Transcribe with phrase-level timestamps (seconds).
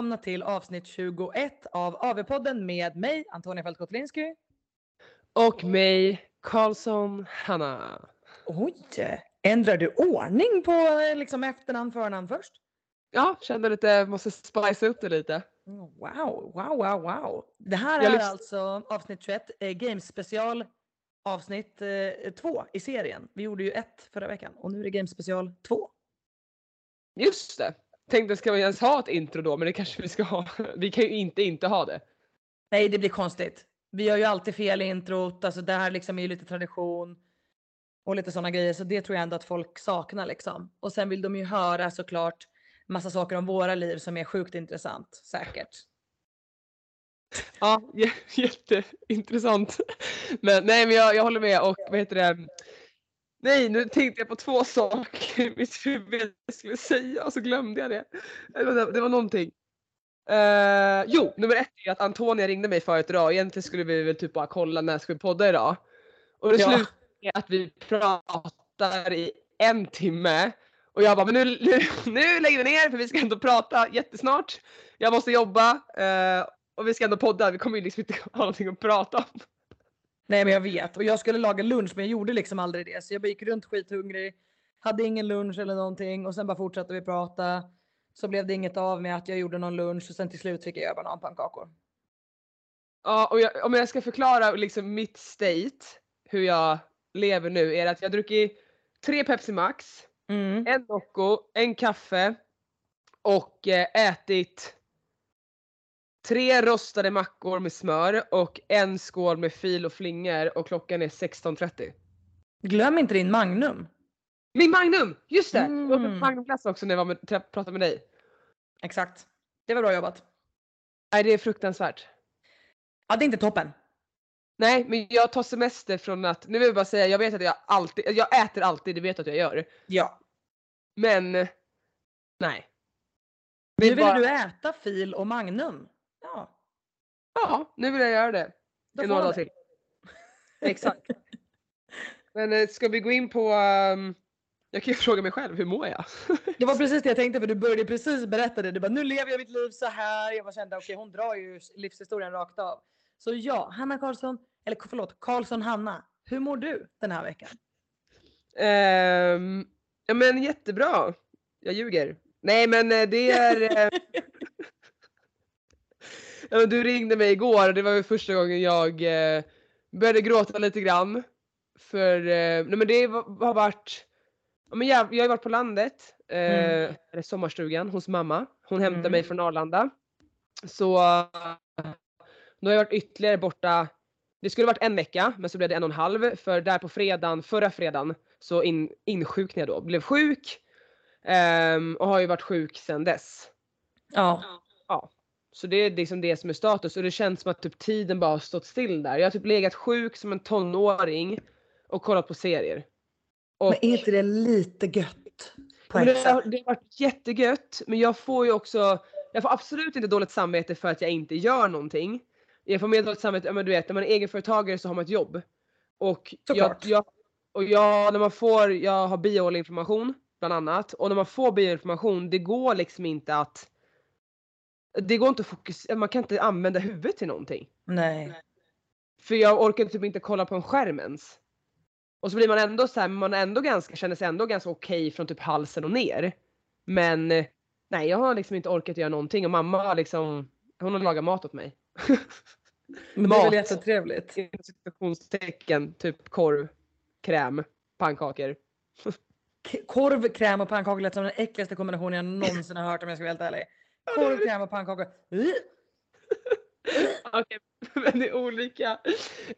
[0.00, 4.34] välkomna till avsnitt 21 av AV-podden med mig, Antonia Fält Kotlinski.
[5.32, 8.08] Och mig, Karlsson Hanna.
[8.46, 8.74] Oj!
[9.42, 10.72] Ändrar du ordning på
[11.16, 12.52] liksom efternamn, förnamn först?
[13.10, 15.42] Ja, kände lite, måste spice upp det lite.
[15.66, 17.44] Wow, wow, wow, wow.
[17.58, 20.64] Det här Jag är lyssn- alltså avsnitt 21, eh, Games special
[21.24, 21.82] avsnitt
[22.40, 23.28] 2 i serien.
[23.34, 25.90] Vi gjorde ju ett förra veckan och nu är det Games special 2.
[27.16, 27.74] Just det.
[28.10, 30.48] Tänkte ska vi ens ha ett intro då men det kanske vi ska ha.
[30.76, 32.00] Vi kan ju inte inte ha det.
[32.70, 33.64] Nej, det blir konstigt.
[33.92, 37.16] Vi gör ju alltid fel i introt, alltså det här liksom är ju lite tradition
[38.04, 40.72] och lite sådana grejer, så det tror jag ändå att folk saknar liksom.
[40.80, 42.46] Och sen vill de ju höra såklart
[42.86, 45.68] massa saker om våra liv som är sjukt intressant, säkert.
[47.60, 47.82] Ja,
[48.34, 49.80] jätteintressant.
[50.40, 52.48] Men nej men jag, jag håller med och vad heter det?
[53.42, 57.40] Nej nu tänkte jag på två saker i mitt huvud jag skulle säga och så
[57.40, 58.04] glömde jag det.
[58.92, 59.50] Det var, någonting.
[60.30, 63.32] Eh, jo, nummer ett är att Antonia ringde mig förut idag.
[63.32, 65.76] Egentligen skulle vi väl typ bara kolla när ska vi podda idag.
[66.40, 66.66] Och det Ja.
[66.66, 66.86] slutade
[67.22, 70.52] med att vi pratar i en timme.
[70.94, 73.88] Och jag bara, men nu, nu, nu lägger vi ner för vi ska ändå prata
[73.92, 74.60] jättesnart.
[74.98, 77.50] Jag måste jobba eh, och vi ska ändå podda.
[77.50, 79.40] Vi kommer ju liksom inte ha någonting att prata om.
[80.30, 83.04] Nej men jag vet och jag skulle laga lunch men jag gjorde liksom aldrig det
[83.04, 84.34] så jag gick runt skithungrig.
[84.78, 87.62] Hade ingen lunch eller någonting och sen bara fortsatte vi prata.
[88.14, 90.64] Så blev det inget av med att jag gjorde någon lunch och sen till slut
[90.64, 91.70] fick jag göra bananpannkakor.
[93.04, 95.86] Ja, och jag, om jag ska förklara liksom mitt state,
[96.28, 96.78] hur jag
[97.14, 98.58] lever nu, är att jag druckit
[99.06, 100.66] tre Pepsi Max, Mm.
[100.66, 102.34] en Nocco, en kaffe
[103.22, 104.74] och eh, ätit
[106.28, 111.08] tre rostade mackor med smör och en skål med fil och flingor och klockan är
[111.08, 111.92] 16.30.
[112.62, 113.86] Glöm inte din Magnum.
[114.54, 115.16] Min Magnum!
[115.28, 115.58] Just det!
[115.58, 116.18] Jag åt Mm.
[116.18, 118.02] Magnumglass också när jag var med, pratade med dig.
[118.82, 119.26] Exakt.
[119.66, 120.22] Det var bra jobbat.
[121.12, 122.06] Nej det är fruktansvärt.
[123.08, 123.70] Ja det är inte toppen.
[124.58, 127.42] Nej men jag tar semester från att, nu vill jag bara säga, jag vet att
[127.42, 129.64] jag alltid, jag äter alltid, det vet jag att jag gör.
[129.86, 130.20] Ja.
[130.96, 132.66] Men nej.
[133.76, 135.88] Nu Vill vill bara- du äta fil och Magnum.
[137.32, 137.74] Ja.
[137.76, 138.52] Nu vill jag göra det.
[138.92, 139.48] Då I några dagar till.
[140.60, 141.06] Exakt.
[142.34, 144.14] Men eh, ska vi gå in på, ehm,
[144.70, 146.04] jag kan ju fråga mig själv, hur mår jag?
[146.58, 148.70] Det var precis det jag tänkte för du började precis berätta det.
[148.70, 150.32] Du bara nu lever jag mitt liv så här.
[150.32, 152.80] Jag bara kände okej hon drar ju livshistorien rakt av.
[153.18, 156.04] Så ja, Hanna Karlsson, eller förlåt Karlsson Hanna.
[156.24, 157.48] Hur mår du den här veckan?
[158.56, 159.66] Ehm,
[160.06, 161.14] ja men jättebra.
[161.60, 162.16] Jag ljuger.
[162.42, 163.90] Nej men eh, det är...
[166.50, 169.42] eh, ja, du ringde mig igår och det var första gången jag eh,
[169.92, 171.22] började gråta lite grann.
[171.78, 174.06] För eh, nej men det var- har varit...
[174.70, 176.94] Ja, men jag, jag har varit på landet, eh, Mm.
[177.12, 178.46] eller sommarstugan hos mamma.
[178.66, 179.12] Hon hämtade Mm.
[179.12, 179.90] mig från Arlanda.
[180.64, 181.90] Så eh,
[182.60, 183.88] nu har jag varit ytterligare borta
[184.42, 186.78] det skulle varit en vecka men så blev det en och en halv för där
[186.78, 189.80] på fredagen, förra fredagen så in, insjuknade jag då.
[189.80, 190.58] Blev sjuk
[191.24, 193.50] ehm, och har ju varit sjuk sedan dess.
[194.12, 194.42] Ja.
[195.52, 198.20] Så det är liksom det som är status och det känns som att typ tiden
[198.20, 199.18] bara har stått still där.
[199.18, 201.38] Jag har typ legat sjuk som en tonåring
[201.88, 202.86] och kollat på serier.
[203.58, 205.52] Och, Men är inte det lite gött?
[205.92, 208.98] Det, det har varit jättegött men jag får ju också,
[209.32, 212.20] jag får absolut inte dåligt samvete för att jag inte gör någonting.
[212.64, 214.94] Jag får mer dåligt samvete, ja, men du vet när man är egenföretagare så har
[214.94, 215.42] man ett jobb.
[215.98, 216.84] Och, jag, Såklart.
[216.84, 217.04] jag,
[217.52, 222.30] och jag, när man får, jag har bioinformation bland annat och när man får bioinformation
[222.30, 223.70] det går liksom inte att
[224.98, 227.68] det går inte att fokusera, man kan inte använda huvudet till någonting.
[227.86, 228.40] Nej.
[229.22, 231.38] För jag orkar typ inte kolla på en skärm ens.
[232.20, 234.70] Och så blir man ändå så här, man är ändå ganska, känner sig ändå ganska
[234.70, 236.32] okej från typ halsen och ner.
[236.86, 237.46] Men eh,
[237.90, 240.50] nej jag har liksom inte orkat göra någonting och mamma har liksom,
[240.80, 241.76] hon har lagat mat åt mig.
[243.14, 244.36] Men det är väl jättetrevligt.
[244.36, 246.68] Inom citationstecken, typ korv,
[247.22, 247.64] kräm,
[247.98, 248.56] pannkakor.
[249.70, 253.08] K- Korv, kräm och pannkakor lät som den äckligaste kombinationen jag någonsin har hört om
[253.08, 253.64] jag ska vara helt ärlig.
[254.04, 255.06] Korv, kräm och pannkakor.
[257.32, 257.58] Okej,
[257.94, 259.00] men det är olika.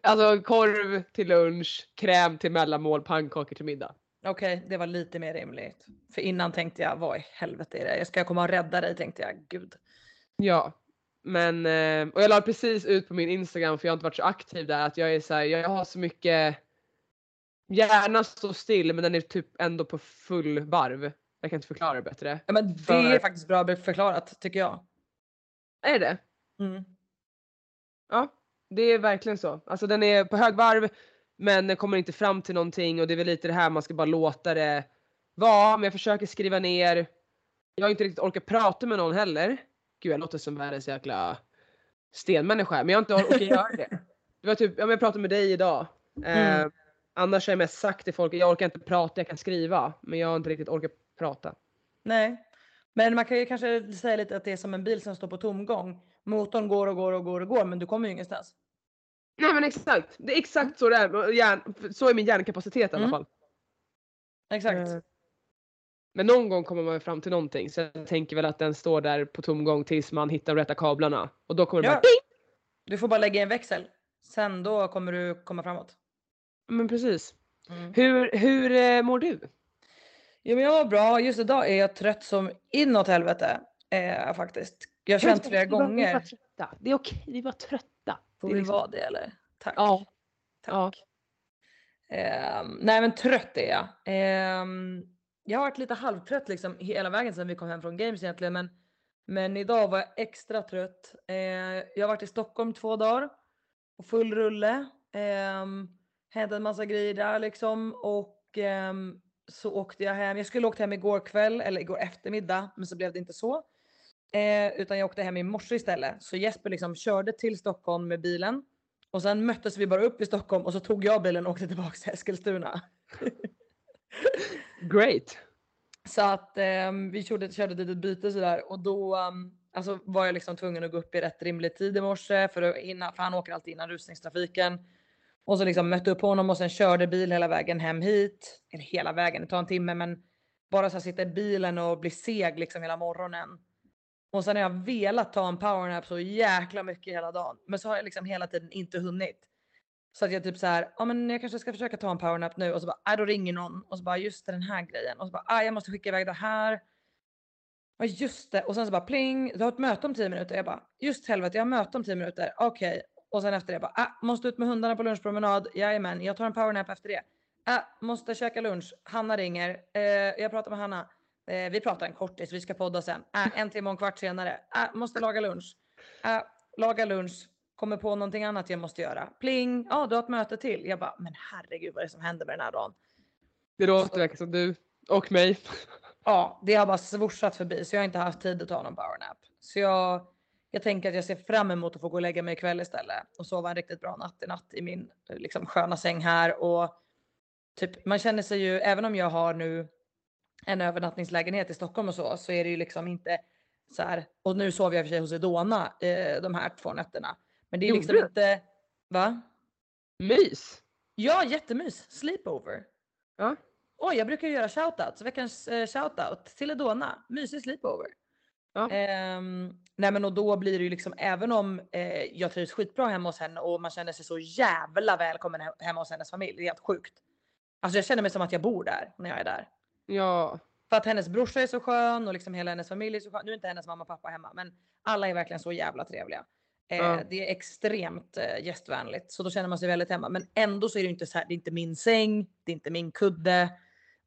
[0.03, 3.95] Alltså korv till lunch, kräm till mellanmål, pannkakor till middag.
[4.27, 5.87] Okej, det var lite mer rimligt.
[6.15, 7.99] För innan tänkte jag, vad i helvete är det?
[7.99, 9.47] Jag ska komma och rädda dig tänkte jag.
[9.49, 9.75] Gud.
[10.37, 10.73] Ja,
[11.25, 14.17] men eh, och jag la precis ut på min Instagram för jag har inte varit
[14.17, 16.57] så aktiv där att jag är så här, jag har så mycket
[17.69, 21.13] Hjärnan står still men den är typ ändå på full varv.
[21.45, 22.41] Jag kan inte förklara det bättre.
[22.47, 24.81] Ja, men det För- är faktiskt bra förklarat tycker jag.
[25.83, 26.19] Är det
[26.61, 26.85] Mm.
[28.09, 28.29] Ja,
[28.71, 29.61] det är verkligen så.
[29.67, 30.89] Alltså den är på hög varv
[31.37, 33.83] men den kommer inte fram till någonting och det är väl lite det här man
[33.83, 34.85] ska bara låta det
[35.35, 35.77] vara.
[35.77, 37.07] Men jag försöker skriva ner.
[37.75, 39.57] Jag har inte riktigt orkat prata med någon heller.
[40.01, 41.39] gud jag låter som världens jäkla
[42.13, 43.99] stenmänniska men jag har inte orkat göra det.
[44.41, 45.87] Det var typ, ja, men jag pratade med dig idag.
[46.25, 46.71] Eh, Mm.
[47.15, 49.93] annars har jag mest sagt till folk, jag orkar inte prata, jag kan skriva.
[50.03, 51.55] Men jag har inte riktigt orkat prata.
[52.05, 52.49] Nej.
[52.95, 55.29] Men man kan ju kanske säga lite att det är som en bil som står
[55.29, 56.01] på tomgång.
[56.25, 58.55] Motorn går och går och går och går men du kommer ju ingenstans.
[59.41, 61.33] Nej men exakt, det är exakt så det är.
[61.33, 63.11] Hjärn, så är min hjärnkapacitet i alla Mm.
[63.11, 63.27] fall.
[64.55, 64.89] Exakt.
[64.89, 64.99] Eh,
[66.15, 68.75] Men någon gång kommer man ju fram till någonting så jag tänker väl att den
[68.75, 71.31] står där på tomgång tills man hittar de rätta kablarna.
[71.47, 71.95] Och då kommer det Ja.
[71.95, 72.21] bara ding!
[72.85, 73.89] Du får bara lägga i en växel.
[74.27, 75.97] Sen då kommer du komma framåt.
[76.69, 77.35] Men precis.
[77.69, 77.93] Mm.
[77.95, 79.41] Hur, hur eh, mår du?
[80.43, 81.21] Jo men jag var bra.
[81.21, 83.61] Just idag är jag trött som inåt helvete.
[83.91, 84.85] Eh, faktiskt.
[85.05, 86.21] Jag har känt flera gånger.
[86.21, 86.77] trötta.
[86.81, 88.19] Det är okej, vi var trötta.
[88.41, 89.33] Får vi liksom- vara det eller?
[89.59, 89.75] Tack.
[89.77, 90.07] Ja.
[90.61, 91.03] Tack.
[92.09, 92.17] ja.
[92.17, 93.89] Ehm, nej men trött är jag.
[94.05, 95.05] Ehm,
[95.45, 98.53] jag har varit lite halvtrött liksom hela vägen sedan vi kom hem från games egentligen.
[98.53, 98.71] Men,
[99.27, 101.15] men idag var jag extra trött.
[101.29, 101.37] Eh,
[101.97, 103.29] jag har varit i Stockholm två dagar.
[103.97, 104.87] På full rulle.
[105.63, 105.99] Um,
[106.31, 107.95] hämtat en massa grejer där liksom.
[108.03, 110.37] Och ehm, så åkte jag hem.
[110.37, 112.71] Jag skulle åkt hem igår kväll eller igår eftermiddag.
[112.77, 113.63] Men så blev det inte så.
[114.33, 116.23] Eh, utan jag åkte hem i morse istället.
[116.23, 118.65] Så Jesper liksom körde till Stockholm med bilen.
[119.11, 121.67] Och sen möttes vi bara upp i Stockholm och så tog jag bilen och åkte
[121.67, 122.81] tillbaka till Eskilstuna.
[124.93, 125.39] Great.
[126.09, 130.27] Så att ehm, vi körde, körde ett litet byte sådär och då ehm, alltså var
[130.27, 133.13] jag liksom tvungen att gå upp i rätt rimlig tid i morse för, att innan,
[133.13, 134.79] för han åker alltid innan rusningstrafiken.
[135.45, 138.61] Och så liksom mötte upp honom och sen körde bil hela vägen hem hit.
[138.73, 140.23] Eller hela vägen, det tar en timme men
[140.71, 143.49] bara så sitta i bilen och bli seg liksom hela morgonen.
[144.33, 147.57] Och sen har jag velat ta en powernap så jäkla mycket hela dagen.
[147.69, 149.39] Men så har jag liksom hela tiden inte hunnit.
[150.13, 152.57] Så att jag typ så här, ja men jag kanske ska försöka ta en powernap
[152.57, 154.83] nu och så bara, äh, då ringer någon och så bara just det, den här
[154.83, 156.81] grejen och så bara, ah, jag måste skicka iväg det här.
[157.99, 160.57] Ja just det och sen så bara pling, du har ett möte om 10 minuter.
[160.57, 162.53] Jag bara, just helvete, jag har möte om 10 minuter.
[162.59, 163.03] Okej.
[163.33, 165.69] Och sen efter det bara, ah, måste ut med hundarna på lunchpromenad.
[165.75, 167.23] Jajamän, jag tar en powernap efter det.
[167.65, 168.95] Ah, måste käka lunch.
[169.03, 169.81] Hanna ringer.
[169.93, 170.03] Eh,
[170.43, 171.09] jag pratar med Hanna.
[171.47, 173.25] Eh, vi pratar en kortis, vi ska podda sen.
[173.31, 174.61] Ah, en timme och en kvart senare.
[174.69, 175.77] Ah, måste laga lunch.
[176.23, 176.43] Ah,
[176.77, 177.49] laga lunch.
[177.77, 179.29] Kommer på någonting annat jag måste göra.
[179.41, 180.87] Pling, ja ah, du har ett möte till.
[180.87, 182.95] Jag bara, men herregud vad är det som händer med den här dagen?
[183.79, 184.75] Det låter verkligen som du
[185.09, 185.59] och mig.
[186.25, 188.97] Ja, det har bara svorsat förbi så jag har inte haft tid att ta någon
[188.97, 189.39] powernap.
[189.61, 190.27] Så jag,
[190.75, 193.37] jag tänker att jag ser fram emot att få gå och lägga mig ikväll istället
[193.39, 196.63] och sova en riktigt bra natt i natt i min eh, liksom, sköna säng här
[196.63, 196.95] och
[197.77, 199.89] typ man känner sig ju, även om jag har nu
[200.67, 203.39] en övernattningslägenhet i Stockholm och så, så är det ju liksom inte
[203.97, 204.25] så här.
[204.43, 207.37] Och nu sov jag i och för sig hos Edona eh, de här två nätterna.
[207.71, 208.27] Men det är Gjorde liksom du?
[208.27, 208.61] inte,
[209.09, 209.41] va?
[210.19, 210.83] Mys.
[211.15, 212.11] Ja, jättemys.
[212.11, 212.85] Sleepover.
[213.37, 213.57] Ja.
[213.97, 215.23] Oj, jag brukar ju göra shoutouts.
[215.23, 217.25] Veckans eh, shoutout till Edona.
[217.29, 218.07] Mysig sleepover.
[218.73, 218.91] Ja.
[218.91, 223.07] Ehm, nej men och då blir det ju liksom även om eh, jag trivs skitbra
[223.09, 226.57] hemma hos henne och man känner sig så jävla välkommen he- hemma hos hennes familj.
[226.57, 227.13] Det är helt sjukt.
[227.81, 229.69] Alltså jag känner mig som att jag bor där när jag är där.
[230.07, 230.59] Ja.
[230.89, 233.43] För att hennes brorsa är så skön och liksom hela hennes familj är så skön.
[233.45, 234.73] Nu är inte hennes mamma och pappa hemma men
[235.03, 236.45] alla är verkligen så jävla trevliga.
[236.89, 237.21] Eh, Ja.
[237.31, 240.29] Det är extremt eh, gästvänligt så då känner man sig väldigt hemma.
[240.29, 241.45] Men ändå så är det inte så här.
[241.49, 243.69] Det är inte min säng, det är inte min kudde,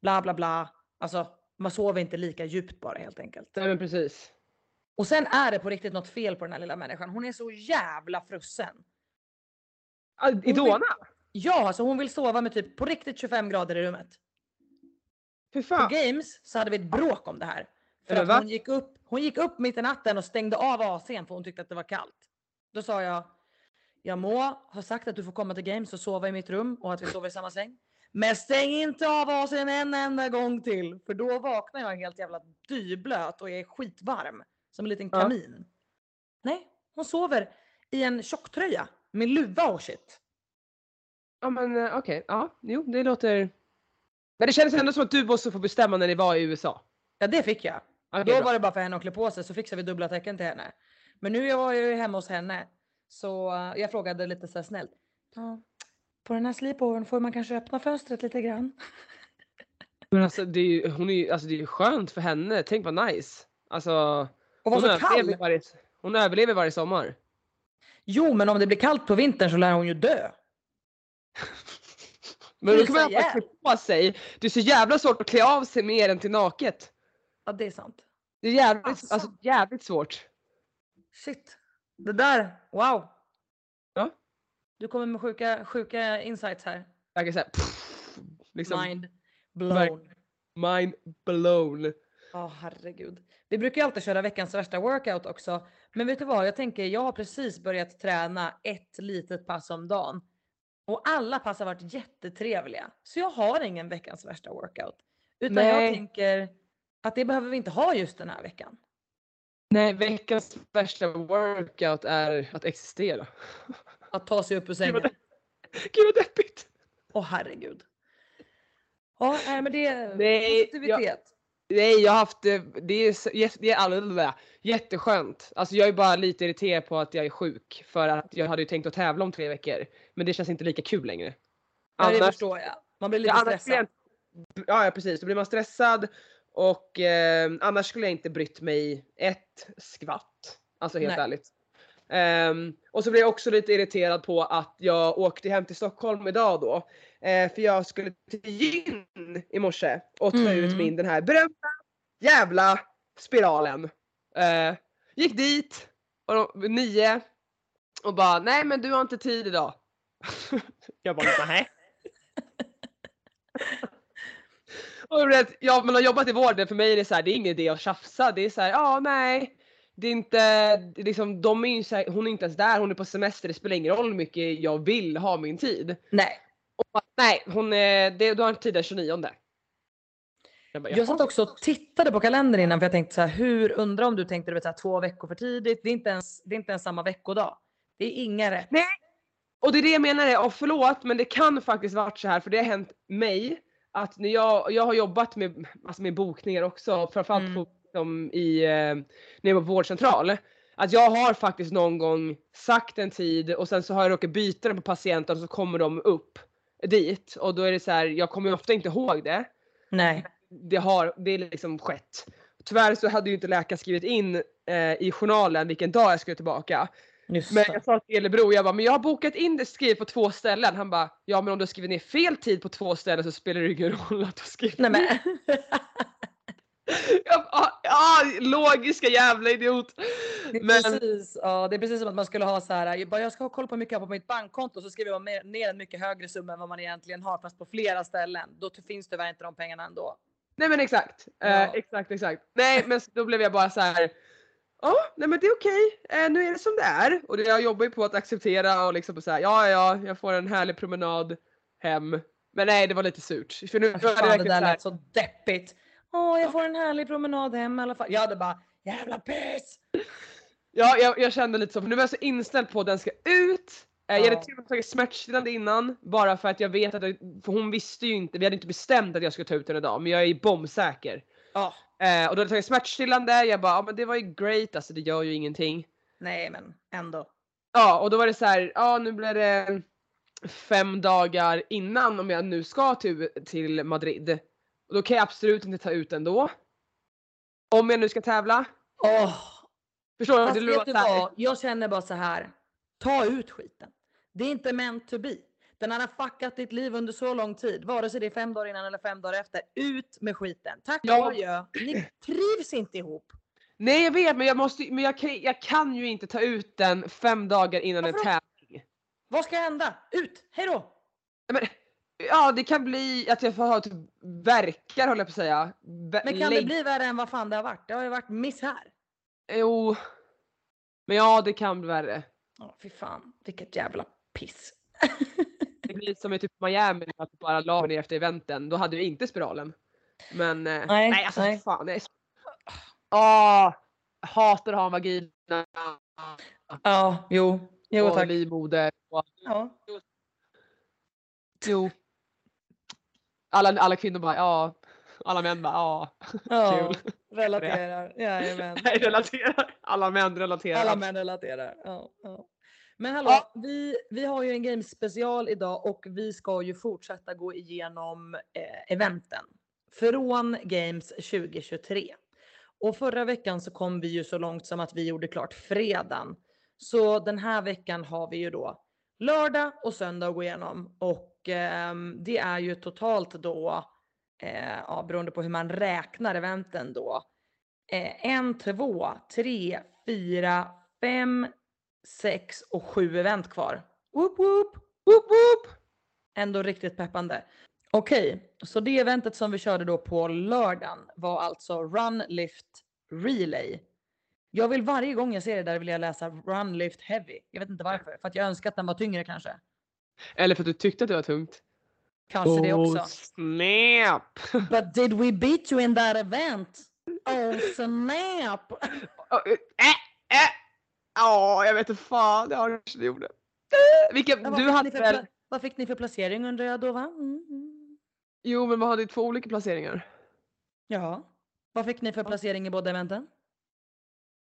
[0.01, 0.69] bla bla bla.
[0.97, 3.49] Alltså man sover inte lika djupt bara helt enkelt.
[3.55, 4.31] Nej men precis.
[4.95, 7.09] Och sen är det på riktigt något fel på den här lilla människan.
[7.09, 8.83] Hon är så jävla frusen.
[10.15, 10.85] Ah, Idona?
[11.31, 14.07] Ja, alltså hon vill sova med typ på riktigt 25 grader i rummet.
[15.53, 15.89] Fy På fan.
[15.91, 17.69] games så hade vi ett bråk om det här.
[18.07, 21.25] För att hon gick, upp, hon gick upp mitt i natten och stängde av AC'n
[21.25, 22.15] för hon tyckte att det var kallt.
[22.73, 23.23] Då sa jag,
[24.01, 26.77] jag må ha sagt att du får komma till games och sova i mitt rum
[26.81, 27.77] och att vi sover i samma säng.
[28.11, 30.99] Men stäng inte av AC'n en enda gång till.
[31.05, 34.43] För då vaknar jag helt jävla dyblöt och är skitvarm.
[34.75, 35.19] Som en liten Ja.
[35.21, 35.65] kamin.
[36.43, 37.49] Nej, hon sover
[37.91, 40.19] i en tjocktröja med luva och shit.
[41.41, 43.49] Ja men eh, okej, ja, jo det låter...
[44.39, 46.81] Men det kändes ändå som att du måste få bestämma när ni var i USA.
[47.19, 47.81] Ja, det fick jag.
[48.11, 48.41] Okej, Då bra.
[48.41, 50.45] var det bara för henne att klä på sig så fixade vi dubbla tecken till
[50.45, 50.71] henne.
[51.19, 52.67] Men nu var jag ju hemma hos henne
[53.07, 54.91] så eh, jag frågade lite så här snällt.
[55.35, 55.61] Ja,
[56.23, 58.73] på den här sleepovern får man kanske öppna fönstret lite grann.
[60.09, 62.63] Men alltså det är ju, hon är ju, alltså det är ju skönt för henne,
[62.63, 63.45] tänk vad nice.
[63.69, 64.27] Alltså
[64.65, 65.35] Och var hon så kall.
[65.35, 65.61] varje,
[66.01, 67.15] hon överlever varje sommar.
[68.05, 70.31] Jo, men om det blir kallt på vintern så lär hon ju dö.
[72.59, 74.17] Men då kan man klä på sig.
[74.39, 76.91] Det är så jävla svårt att klä av sig mer än till naket.
[77.45, 78.01] Ja, det är sant.
[78.41, 79.13] Det är jävligt, Asså.
[79.13, 80.27] alltså, jävligt svårt.
[81.13, 81.57] Shit.
[81.97, 83.07] Det där, wow.
[83.93, 84.09] Ja.
[84.77, 86.85] Du kommer med sjuka, sjuka insights här.
[87.13, 88.17] Jag kan säga pff,
[88.53, 89.07] liksom Mind
[89.53, 90.13] blown.
[90.55, 90.93] mind
[91.25, 91.93] blown.
[92.33, 93.24] Ja, herregud.
[93.49, 95.67] Vi brukar ju alltid köra veckans värsta workout också.
[95.93, 96.47] Men vet du vad?
[96.47, 100.21] Jag tänker, jag har precis börjat träna ett litet pass om dagen.
[100.85, 102.91] Och alla pass har varit jättetrevliga.
[103.03, 104.95] Så jag har ingen veckans värsta workout.
[105.39, 105.93] Utan jag Nej.
[105.93, 106.49] tänker
[107.01, 108.77] att det behöver vi inte ha just den här veckan.
[109.69, 113.27] Nej, veckans värsta workout är att existera.
[114.11, 115.01] Att ta sig upp ur sängen.
[115.71, 116.67] Gud vad deppigt.
[117.13, 117.83] Åh herregud.
[119.19, 121.34] Ja, men det är Nej, positivitet.
[121.69, 122.57] Nej, jag har haft det,
[122.87, 125.51] det är, det är alldeles, jätteskönt.
[125.55, 128.61] Alltså jag är bara lite irriterad på att jag är sjuk för att jag hade
[128.61, 129.85] ju tänkt att tävla om tre veckor.
[130.13, 131.33] Men det känns inte lika kul längre.
[131.97, 132.75] Ja, det Annars- förstår jag.
[133.01, 133.87] Man blir lite Ja, annars stressad.
[134.67, 136.07] Ja, ja precis, då blir man stressad
[136.51, 140.57] och eh, annars skulle jag inte brytt mig ett skvatt.
[140.79, 141.23] Alltså helt Nej.
[141.23, 141.49] ärligt.
[142.09, 146.27] Ehm, och så blev jag också lite irriterad på att jag åkte hem till Stockholm
[146.27, 146.87] idag då.
[147.27, 149.05] Eh, för jag skulle till gyn
[149.65, 150.77] morse och ut Mm.
[150.77, 151.67] min den här berömda
[152.19, 152.79] jävla
[153.19, 153.89] spiralen.
[154.35, 154.75] Eh,
[155.15, 155.89] gick dit
[156.25, 157.21] och de, nio
[158.03, 159.73] och bara nej men du har inte tid idag.
[161.03, 161.67] jag bara nej.
[165.09, 167.31] Och vet, jag, man har jobbat i vården, för mig är det så här, det
[167.31, 168.31] är ingen idé att tjafsa.
[168.31, 169.55] Det är så här, ja nej.
[169.95, 173.05] Det är inte, liksom, de är här, hon är inte ens där, hon är på
[173.05, 175.95] semester, det spelar ingen roll hur mycket jag vill ha min tid.
[176.09, 176.39] Nej,
[176.75, 179.29] Och nej, hon är, det, du har en tid den 29.
[180.75, 183.27] Jag, bara, jag satt också och tittade på kalendern innan för jag tänkte så här,
[183.27, 185.79] hur undrar om du tänkte du vet, så här, två veckor för tidigt.
[185.83, 187.57] Det är inte ens, det är inte ens samma veckodag.
[187.99, 188.67] Det är inga rätt.
[188.69, 188.85] Nej.
[189.59, 192.39] Och det är det jag menar, och förlåt men det kan faktiskt varit så här
[192.39, 193.59] för det har hänt mig
[193.91, 197.55] att när jag, jag har jobbat med, alltså med bokningar också, framförallt Mm.
[197.55, 199.05] på, som i, eh, när
[199.41, 200.37] jag var på vårdcentral.
[200.75, 204.29] Att jag har faktiskt någon gång sagt en tid och sen så har jag råkat
[204.29, 206.39] byta den på patienten och så kommer de upp
[206.87, 209.45] dit och då är det så här, jag kommer ju ofta inte ihåg det.
[209.89, 210.25] Nej.
[210.61, 212.25] Det har det liksom skett.
[212.65, 216.35] Tyvärr så hade ju inte läkaren skrivit in eh, i journalen vilken dag jag skulle
[216.35, 216.89] tillbaka.
[217.27, 219.99] Just Men jag sa till Elebro, jag bara, men jag har bokat in det skrivet
[219.99, 220.75] på två ställen.
[220.75, 223.31] Han bara, ja men om du har skrivit ner fel tid på två ställen så
[223.31, 225.07] spelar det ingen roll att du har skrivit Nej men.
[227.25, 229.93] Jag bara, ah, ah, logiska jävla idiot.
[230.51, 232.97] Det är, Men precis, ja, det är precis som att man skulle ha så här.
[232.97, 234.89] Jag, bara, jag ska ha koll på hur mycket jag har på mitt bankkonto så
[234.89, 238.03] skriver man ner en mycket högre summa än vad man egentligen har fast på flera
[238.03, 238.49] ställen.
[238.59, 240.17] Då finns tyvärr inte de pengarna ändå.
[240.57, 241.47] Nej men exakt, Ja.
[241.47, 242.41] eh, exakt, exakt.
[242.55, 244.09] Nej men då blev jag bara så här.
[244.81, 245.99] Ja, nej men det är okej.
[246.09, 247.21] Eh, nu är det som det är.
[247.27, 250.19] Och det, jag jobbar ju på att acceptera och liksom så här, ja ja, jag
[250.19, 251.37] får en härlig promenad
[251.79, 252.19] hem.
[252.53, 253.53] Men nej, det var lite surt.
[253.71, 255.75] För nu Fan, var det det där så här, lät så deppigt.
[256.13, 258.07] Åh, jag får en härlig promenad hem i alla fall.
[258.09, 259.79] Jag hade bara jävla piss.
[260.71, 262.99] Ja, jag, jag kände lite så, för nu var jag så inställd på att den
[262.99, 263.71] ska ut.
[264.07, 264.29] Eh, Jag Ja.
[264.29, 267.51] hade till och med tagit smärtstillande innan, bara för att jag vet att, det, för
[267.51, 270.01] hon visste ju inte, vi hade inte bestämt att jag skulle ta ut den idag,
[270.01, 271.23] men jag är bombsäker.
[271.53, 274.33] Ja, Eh, och då hade jag tagit smärtstillande, jag bara, ja men det var ju
[274.33, 275.87] great, alltså det gör ju ingenting.
[276.19, 277.29] nej men ändå.
[277.73, 279.81] Ja, och då var det så här, ja nu blir det
[280.47, 284.29] fem dagar innan om jag nu ska till, till Madrid.
[284.89, 286.49] Och då kan jag absolut inte ta ut den då.
[287.75, 288.65] Om jag nu ska tävla.
[289.03, 289.33] Åh,
[290.17, 290.45] Förstår du?
[290.45, 291.33] fast Det vet du vad?
[291.35, 292.51] Jag känner bara så här.
[292.99, 293.89] Ta ut skiten.
[294.35, 295.35] Det är inte meant to be.
[295.77, 298.69] Den har fuckat ditt liv under så lång tid, vare sig det är fem dagar
[298.69, 299.61] innan eller fem dagar efter.
[299.75, 300.81] Ut med skiten.
[300.83, 301.27] Tack Ja.
[301.27, 301.65] adjö.
[301.85, 303.31] Ni trivs inte ihop.
[303.77, 306.77] Nej jag vet men jag måste men jag kan, jag kan ju inte ta ut
[306.77, 308.39] den fem dagar innan en Varför då?
[308.59, 308.83] tävling.
[309.27, 309.95] Vad ska hända?
[310.11, 310.43] Ut!
[310.51, 310.93] Hej då!
[311.51, 313.93] Nej, Men, ja det kan bli att jag får ha typ
[314.45, 315.73] verkar håller jag på att säga.
[315.83, 317.87] Vä- Men kan det bli värre än vad fan det har varit?
[317.87, 318.91] Det har ju varit misär.
[319.53, 319.95] Jo.
[321.07, 322.23] Men ja det kan bli värre.
[322.57, 323.33] Ja, fy fan.
[323.45, 324.73] Vilket jävla piss.
[325.81, 328.69] Det blir som i typ Miami att jag bara la ner efter eventen.
[328.69, 329.73] Då hade vi inte spiralen.
[330.33, 331.59] Men eh, Nej, nej alltså nej.
[331.59, 331.85] fan.
[331.85, 331.99] Nej.
[333.11, 333.73] Åh,
[334.21, 335.31] jag hatar att ha en vagina.
[336.83, 337.59] Ja, jo.
[337.89, 338.27] Jo och tack.
[338.27, 338.91] livmoder.
[339.09, 339.69] Och, Ja.
[341.65, 341.89] jo.
[343.49, 344.73] Alla, alla kvinnor bara ja.
[345.25, 346.15] Alla män bara ja.
[346.43, 346.87] ja.
[346.93, 347.11] Kul.
[347.31, 348.13] Relaterar.
[348.17, 348.77] Jajamän.
[348.83, 349.75] Nej, relaterar.
[349.81, 350.81] Alla män relaterar.
[350.81, 351.75] Alla män relaterar.
[351.83, 352.47] Ja, ja.
[352.97, 353.51] Men hallå, Ja.
[353.55, 358.35] vi, vi har ju en games special idag och vi ska ju fortsätta gå igenom
[358.35, 359.45] eh, eventen
[359.99, 362.15] från Games 2023.
[362.79, 366.35] Och förra veckan så kom vi ju så långt som att vi gjorde klart fredagen.
[366.77, 368.81] Så den här veckan har vi ju då
[369.19, 373.85] lördag och söndag att gå igenom och ehm, det är ju totalt då,
[374.41, 377.21] eh, ja, beroende på hur man räknar eventen då,
[377.91, 380.67] eh, en, två, tre, fyra,
[381.01, 381.47] fem,
[382.07, 383.83] sex och sju event kvar.
[384.13, 384.75] Woop woop!
[385.05, 385.73] Woop, woop.
[386.35, 387.43] Ändå riktigt peppande.
[387.91, 392.67] Okej, så det eventet som vi körde då på lördagen var alltså Run, Lift,
[393.11, 393.79] relay.
[394.51, 397.39] Jag vill varje gång jag ser det där vill jag läsa run lift heavy.
[397.51, 398.17] Jag vet inte varför.
[398.21, 399.59] För att jag önskar att den var tyngre kanske.
[400.35, 401.61] Eller för att du tyckte att det var tungt.
[402.27, 402.97] Kanske det också.
[402.97, 404.39] Oh, snap!
[404.69, 406.79] But did we beat you in that event?
[407.29, 408.71] Oh snap!
[408.71, 409.89] Oh, äh,
[410.29, 410.64] äh.
[411.15, 412.49] Ja, jag vet inte fan.
[412.49, 413.27] Det kanske det gjorde.
[414.13, 415.25] Vilka, Ja, du hade väl?
[415.49, 417.03] Vad fick ni för placering undrar jag då va?
[417.03, 417.97] Mm, mm.
[418.43, 420.07] Jo, men man hade ju två olika placeringar.
[420.87, 421.23] Ja.
[421.73, 423.27] Vad fick ni för placering i båda eventen?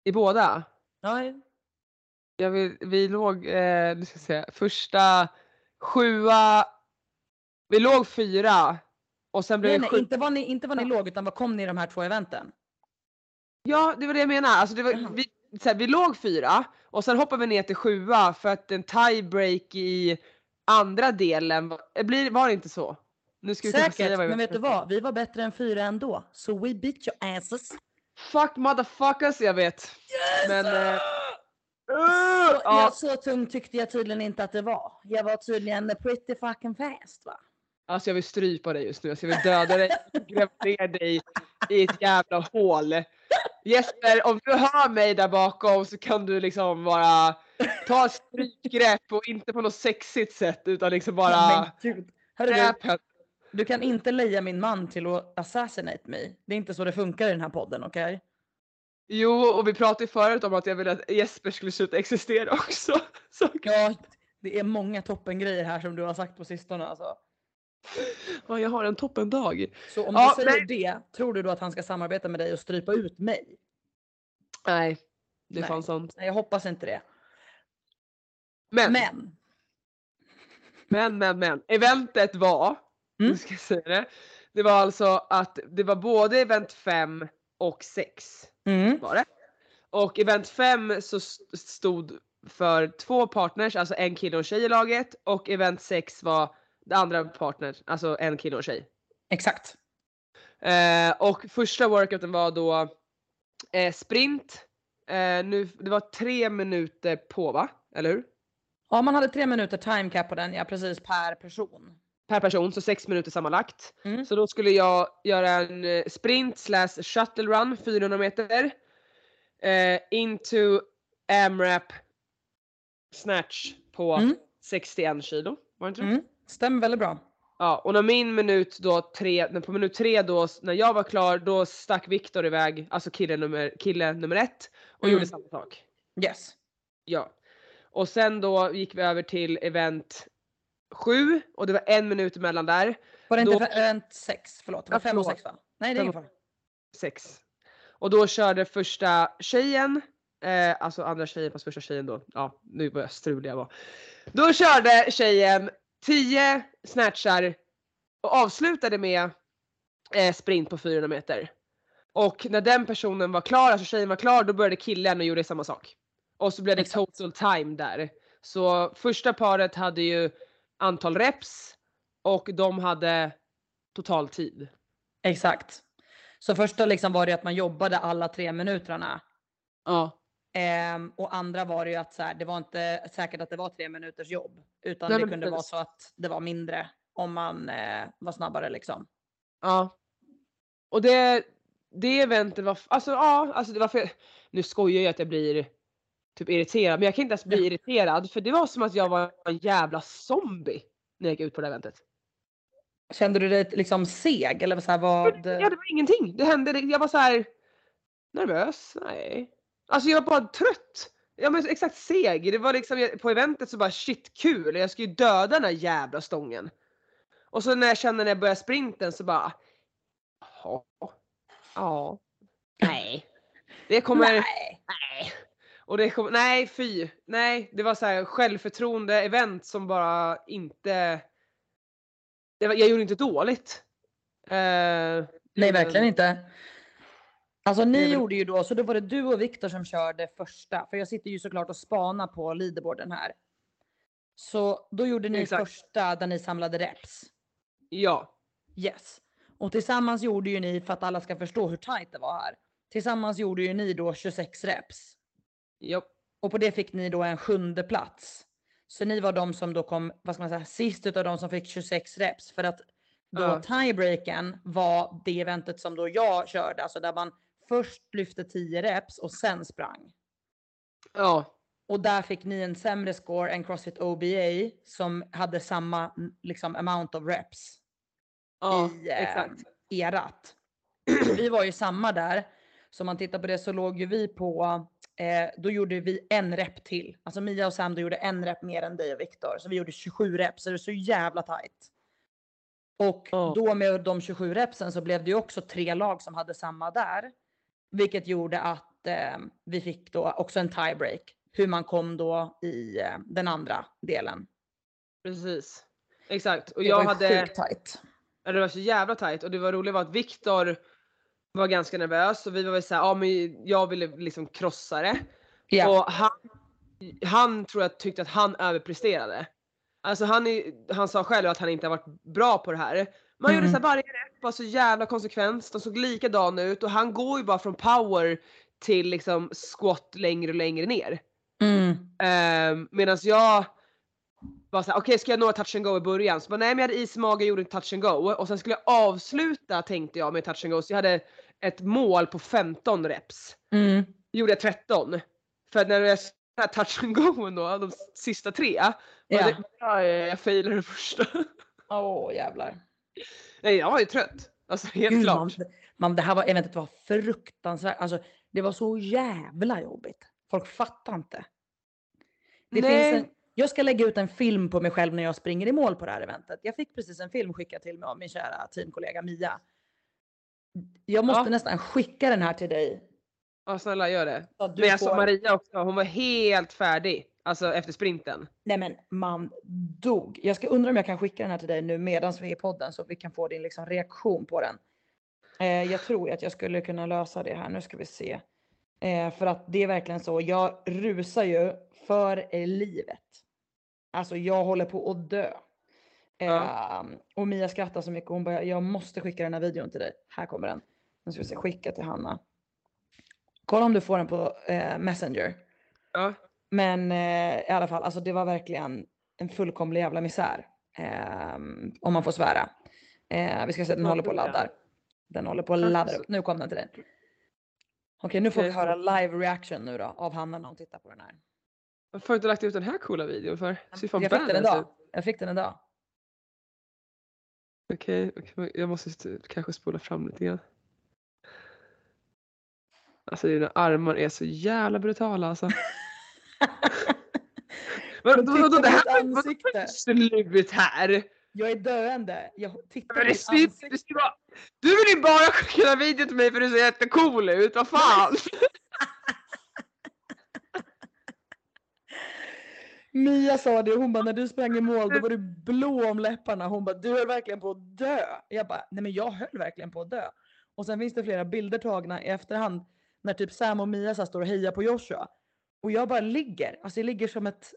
[0.03, 0.63] I båda.
[1.01, 1.33] Ja,
[2.37, 5.27] Jag vill, vi låg, eh, nu ska jag säga, första
[5.79, 6.65] sjua.
[7.69, 8.77] Vi låg fyra.
[9.31, 11.57] Och sen blev nej, nej, inte var ni, inte var ni låg utan vad kom
[11.57, 12.51] ni i de här två eventen?
[13.63, 14.53] Ja, det var det jag menade.
[14.53, 15.25] Alltså det var, vi,
[15.61, 18.83] så här, vi låg fyra och sen hoppade vi ner till sjua för att en
[18.83, 20.17] tiebreak i
[20.67, 22.05] andra delen, var- eh,
[22.47, 22.97] det inte så?
[23.41, 24.89] Nu ska vi Säkert, vad men vet du vad?
[24.89, 26.23] Vi var bättre än fyra ändå.
[26.31, 27.71] So we beat your asses.
[28.17, 29.91] Fuck motherfuckers, jag vet.
[30.47, 30.65] Men...
[30.65, 30.99] Eh,
[31.85, 32.61] Så, uh, ja.
[32.63, 34.91] ja, så tung tyckte jag tydligen inte att det var.
[35.03, 37.39] Jag var tydligen pretty fucking fast va?
[37.91, 39.09] alltså jag vill strypa dig just nu.
[39.09, 39.89] Alltså jag vill döda dig,
[40.27, 41.21] gräva ner dig
[41.69, 42.93] i ett jävla hål.
[43.63, 47.35] Jesper, om du hör mig där bakom så kan du liksom bara
[47.87, 51.71] ta ett strykgrepp och inte på något sexigt sätt utan liksom bara...
[51.83, 52.07] Men.
[52.35, 52.73] Hörru
[53.51, 56.17] du, kan inte leja min man till att assassinate me.
[56.45, 58.21] Det är inte så det funkar i den här podden, okej?
[59.07, 62.53] Jo, och vi pratade ju förut om att jag ville att Jesper skulle sluta existera
[62.53, 62.93] också.
[63.31, 63.93] Så, Ja,
[64.41, 67.17] det är många toppengrejer här som du har sagt på sistone alltså.
[68.47, 69.65] ja, jag har en toppendag.
[69.89, 70.65] Så om Ja, du säger nej.
[70.67, 73.57] det, tror du då att han ska samarbeta med dig och strypa ut mig?
[74.67, 74.97] Nej,
[75.49, 75.67] det är Nej.
[75.67, 76.13] fan sant.
[76.17, 77.01] Nej, jag hoppas inte det.
[78.71, 79.37] Men, Men,
[80.87, 81.61] men, men, men.
[81.67, 82.75] Eventet var,
[83.19, 83.37] Mm.
[83.37, 84.05] ska säga det.
[84.53, 89.25] Det var alltså att det var både event 5 och 6 mm, var det.
[89.89, 92.17] Och event 5 så st- stod
[92.47, 95.15] för två partners, alltså en kille och en tjej i laget.
[95.23, 98.87] Och event 6 var det andra partner, alltså en kille och en tjej.
[99.29, 99.75] exakt.
[100.61, 102.87] Eh, och första workouten var då
[103.71, 104.65] eh, sprint.
[105.07, 107.67] Eh, nu, det var tre minuter på va?
[107.95, 108.23] Eller hur?
[108.89, 111.99] Ja, man hade tre minuter time cap på den, ja precis per person.
[112.27, 113.93] Per person, så sex minuter sammanlagt.
[114.03, 114.25] Mm.
[114.25, 118.71] Så då skulle jag göra en eh, sprint slash shuttle run 400 meter.
[119.61, 120.81] Eh, into
[121.27, 121.93] AMRAP
[123.13, 124.35] snatch på Mm.
[124.63, 125.57] 61 kilo.
[125.77, 126.01] Var det inte?
[126.01, 126.23] Mm.
[126.51, 127.17] Stämmer väldigt bra.
[127.59, 131.03] Ja, och när min minut då tre, när- på minut tre då, när jag var
[131.03, 135.13] klar, då stack Viktor iväg, alltså kille nummer, kille nummer ett och Mm.
[135.13, 135.83] gjorde samma sak.
[136.25, 136.51] Yes.
[137.05, 137.31] Ja.
[137.91, 140.27] Och sen då gick vi över till event
[140.95, 142.95] sju och det var en minut emellan där.
[143.27, 144.61] Var det inte Då- för event sex?
[144.65, 145.37] Förlåt, det var Ja, fem och förlåt.
[145.39, 145.55] sex va?
[145.79, 146.25] Nej, det är ingen fara.
[146.97, 147.37] Sex.
[147.91, 150.01] Och då körde första tjejen,
[150.43, 153.71] eh, alltså andra tjejen fast första tjejen då, ja nu var jag strulig jag var.
[154.31, 155.69] Då körde tjejen
[156.05, 157.55] 10 snatchar
[158.23, 159.31] och avslutade med
[160.15, 161.51] eh, sprint på 400 meter.
[162.13, 165.43] Och när den personen var klar, alltså tjejen var klar, då började killen och gjorde
[165.43, 165.95] samma sak.
[166.37, 167.15] Och så blev det Exakt.
[167.17, 168.09] total time där.
[168.41, 170.29] Så första paret hade ju
[170.77, 171.75] antal reps
[172.23, 173.31] och de hade
[173.95, 174.67] total tid.
[175.23, 175.79] Exakt.
[176.39, 179.21] Så första liksom var det att man jobbade alla tre minuterna.
[179.85, 180.20] Ja.
[180.53, 183.55] Ehm, och andra var det ju att så här, det var inte säkert att det
[183.55, 184.63] var tre minuters jobb.
[184.81, 185.69] Utan Nej, det kunde vara precis.
[185.69, 189.07] så att det var mindre om man eh, var snabbare liksom.
[189.61, 189.97] Ja.
[190.89, 191.43] Och det,
[191.91, 194.09] det eventet var, alltså ja, alltså det var för,
[194.51, 195.65] nu skojar jag att jag blir
[196.35, 199.09] typ irriterad, men jag kan inte ens bli irriterad för det var som att jag
[199.09, 200.83] var en jävla zombie
[201.17, 201.95] när jag gick ut på det eventet.
[203.13, 205.35] Kände du dig liksom seg eller så här, vad?
[205.35, 206.37] Ja, det var ingenting.
[206.37, 207.45] Det hände, jag var så här
[208.33, 209.51] nervös, nej.
[209.91, 211.09] Alltså jag var bara trött.
[211.35, 212.51] Ja men exakt seg.
[212.51, 215.71] Det var liksom på eventet så bara shit kul, jag ska ju döda den här
[215.71, 216.69] jävla stången.
[217.49, 219.53] Och så när jag kände när jag började sprinten så bara
[220.63, 220.85] ja,
[221.75, 222.19] ja,
[222.81, 223.25] nej.
[223.87, 224.81] Det kommer, Nej.
[224.87, 225.33] nej.
[225.85, 227.69] Och det kommer, nej fy, nej.
[227.73, 231.21] Det var så här självförtroende event som bara inte,
[232.59, 233.83] var, jag gjorde inte dåligt.
[234.47, 236.37] Eh, Nej, verkligen inte.
[237.63, 240.27] Alltså ni väl- gjorde ju då, så då var det du och Viktor som körde
[240.37, 240.87] första.
[240.89, 243.33] För jag sitter ju såklart och spanar på leaderboarden här.
[244.35, 245.69] Så då gjorde ni Exakt.
[245.69, 247.21] första där ni samlade reps.
[247.89, 248.37] Ja,
[248.75, 249.21] Yes.
[249.57, 252.55] Och tillsammans gjorde ju ni, för att alla ska förstå hur tight det var här.
[252.91, 255.13] Tillsammans gjorde ju ni då 26 reps.
[255.77, 256.01] ja,
[256.39, 258.45] Och på det fick ni då en sjunde plats.
[258.87, 261.49] Så ni var de som då kom, vad ska man säga, sist utav de som
[261.49, 262.51] fick 26 reps.
[262.51, 262.79] För att
[263.31, 263.61] då Ja.
[263.61, 267.31] tiebreaken var det eventet som då jag körde, alltså där man
[267.71, 270.11] först lyfte 10 reps och sen sprang.
[271.13, 271.57] Ja.
[271.87, 276.75] Och där fick ni en sämre score än Crossfit OBA som hade samma mm, liksom
[276.75, 277.77] amount of reps
[278.61, 279.61] Ja, i eh, exakt.
[279.89, 280.55] erat.
[281.37, 282.47] vi var ju samma där.
[282.89, 284.63] Så om man tittar på det så låg ju vi på,
[285.15, 287.17] eh, då gjorde vi en rep till.
[287.23, 289.57] Alltså Mia och Sam då gjorde en rep mer än dig och Viktor.
[289.59, 291.87] Så vi gjorde 27 reps, så det var så jävla tajt.
[292.99, 293.53] Och Ja.
[293.55, 296.91] då med de 27 repsen så blev det ju också tre lag som hade samma
[296.91, 297.31] där.
[297.91, 301.21] Vilket gjorde att eh, vi fick då också en tiebreak.
[301.51, 304.47] Hur man kom då i eh, den andra delen.
[305.23, 305.85] Precis.
[306.27, 306.71] Exakt.
[306.71, 308.01] Och Det jag var hade, sjukt tajt.
[308.43, 310.75] ja, det var så jävla tajt och det var roligt var att Viktor
[311.51, 315.19] var ganska nervös och vi var väl såhär, ja men jag ville liksom krossa det.
[315.67, 315.89] Ja.
[315.89, 316.31] Och han,
[317.25, 319.47] han tror jag tyckte att han överpresterade.
[320.01, 323.07] Alltså han, är, han sa själv att han inte har varit bra på det här.
[323.41, 323.71] Man gjorde Mm.
[323.71, 327.39] så här varje rep var så jävla konsekvent, de såg likadana ut och han går
[327.39, 328.37] ju bara från power
[328.79, 331.19] till liksom squat längre och längre ner.
[331.61, 331.89] Mm.
[332.73, 333.65] Um, Medan jag
[334.69, 336.41] var såhär, okej ska jag nå touch and go i början?
[336.41, 338.47] Så bara, nej men jag hade is i magen, gjorde en touch and go och
[338.47, 341.19] sen skulle jag avsluta tänkte jag med touch and go så jag hade
[341.61, 343.55] ett mål på 15 reps.
[343.73, 344.03] Mm.
[344.31, 345.19] Gjorde jag 13.
[345.73, 346.17] För när jag
[346.57, 348.73] här touch and go då, de sista tre.
[349.27, 349.45] Ja.
[349.45, 351.25] det, ja, jag failade det första.
[351.89, 352.81] Åh jävlar.
[353.61, 354.51] Nej jag var ju trött.
[354.67, 355.57] Alltså helt Gud, klart.
[355.57, 357.97] Man, man, det här var, eventet var fruktansvärt.
[357.99, 358.19] Alltså,
[358.51, 360.25] det var så jävla jobbigt.
[360.51, 361.45] Folk fattar inte.
[362.69, 363.11] Det Nej.
[363.11, 365.71] finns en, jag ska lägga ut en film på mig själv när jag springer i
[365.71, 366.59] mål på det här eventet.
[366.63, 369.59] Jag fick precis en film skickad till mig av min kära teamkollega Mia.
[371.05, 371.49] Jag måste Ja.
[371.49, 373.03] nästan skicka den här till dig.
[373.65, 374.47] Ja snälla gör det.
[374.59, 377.27] Men jag såg Maria också, hon var helt färdig.
[377.43, 378.47] Alltså efter sprinten.
[378.63, 379.51] Nej men man
[379.99, 380.39] dog.
[380.43, 382.51] Jag ska undra om jag kan skicka den här till dig nu medan vi är
[382.51, 384.77] i podden så vi kan få din liksom reaktion på den.
[385.59, 387.69] Eh, jag tror att jag skulle kunna lösa det här.
[387.69, 388.39] Nu ska vi se.
[388.99, 390.41] Eh, för att det är verkligen så.
[390.41, 391.73] Jag rusar ju
[392.07, 393.19] för livet.
[394.11, 395.43] Alltså jag håller på att dö.
[396.37, 397.05] Eh, Ja.
[397.35, 398.29] Och Mia skrattar så mycket.
[398.29, 400.11] Hon bara, jag måste skicka den här videon till dig.
[400.29, 400.81] Här kommer den.
[401.25, 402.39] Nu ska vi se, skicka till Hanna.
[403.65, 405.53] Kolla om du får den på eh, Messenger.
[406.11, 406.33] Ja.
[406.71, 409.05] Men eh, i alla fall, alltså det var verkligen
[409.37, 410.67] en fullkomlig jävla misär.
[410.97, 412.69] ehm, om man får svära.
[413.29, 414.69] Eh, vi ska se, den håller på att det är ladda.
[415.27, 416.27] Den håller på att ladda upp.
[416.27, 416.89] Nu kom den till dig.
[418.23, 421.09] Okej, nu får vi höra live reaction nu då av Hanna när hon tittar på
[421.09, 421.35] den här.
[422.11, 423.73] Varför har du inte lagt ut den här coola videon för?
[423.73, 424.85] Fan Jag fick den idag.
[425.11, 425.79] Jag fick den idag.
[427.93, 430.59] Okej, okej, jag måste st- kanske spola fram lite grann.
[433.25, 435.69] Alltså dina armar är så jävla brutala alltså.
[438.23, 439.87] Vadå, vadå, det här ansikte.
[439.87, 441.23] slut här!
[441.51, 442.51] Jag är döende.
[442.55, 443.97] Jag tittar Men på det mitt ser, det ansikte.
[443.97, 444.33] ser bara,
[444.79, 447.87] du vill ju bara skicka en video till mig för du ser jättecool ut, vad
[447.87, 448.35] fan!
[453.13, 456.19] Mia sa det, hon bara när du sprang i mål då var du blå om
[456.19, 456.67] läpparna.
[456.67, 458.19] Hon bara du höll verkligen på att dö.
[458.49, 460.29] Jag bara nej men jag höll verkligen på att dö.
[460.75, 462.81] Och sen finns det flera bilder tagna i efterhand
[463.23, 465.27] när typ Sam och Mia så står och hejar på Joshua.
[465.83, 467.73] Och jag bara ligger, alltså jag ligger som, ett,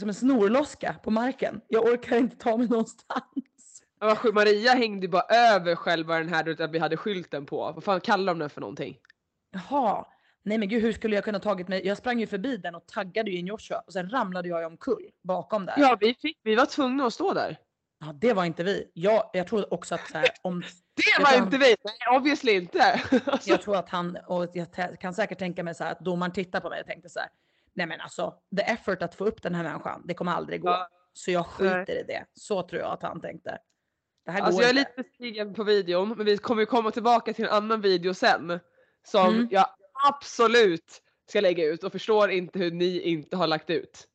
[0.00, 1.60] som en snorloska på marken.
[1.68, 3.82] Jag orkar inte ta mig någonstans.
[4.00, 7.72] Ja, Maria hängde ju bara över själva den här att vi hade skylten på.
[7.74, 8.98] Vad fan kallar de den för någonting?
[9.50, 10.06] Jaha.
[10.42, 11.86] Nej men gud hur skulle jag kunna tagit mig?
[11.86, 14.66] Jag sprang ju förbi den och taggade ju in Joshua och sen ramlade jag ju
[14.66, 15.74] omkull bakom där.
[15.78, 17.58] Ja vi, fick, vi var tvungna att stå där.
[17.98, 18.90] Ja, det var inte vi.
[18.94, 20.62] Jag, jag tror också att så här, om
[20.94, 21.76] Det var inte vi!
[21.84, 23.00] Nej obviously inte!
[23.26, 26.32] alltså, Jag tror att han, och jag kan säkert tänka mig så här att domaren
[26.32, 27.28] tittar på mig och tänkte så här.
[27.74, 30.68] Nej men alltså, the effort att få upp den här människan, det kommer aldrig gå.
[30.68, 30.88] Ja.
[31.12, 32.24] Så jag skiter i det.
[32.34, 33.58] Så tror jag att han tänkte.
[34.24, 34.90] Det här alltså går jag är inte.
[34.96, 38.60] lite besviken på videon men vi kommer ju komma tillbaka till en annan video sen.
[39.06, 39.48] Som Mm.
[39.50, 39.66] jag
[40.08, 44.08] absolut ska lägga ut och förstår inte hur ni inte har lagt ut.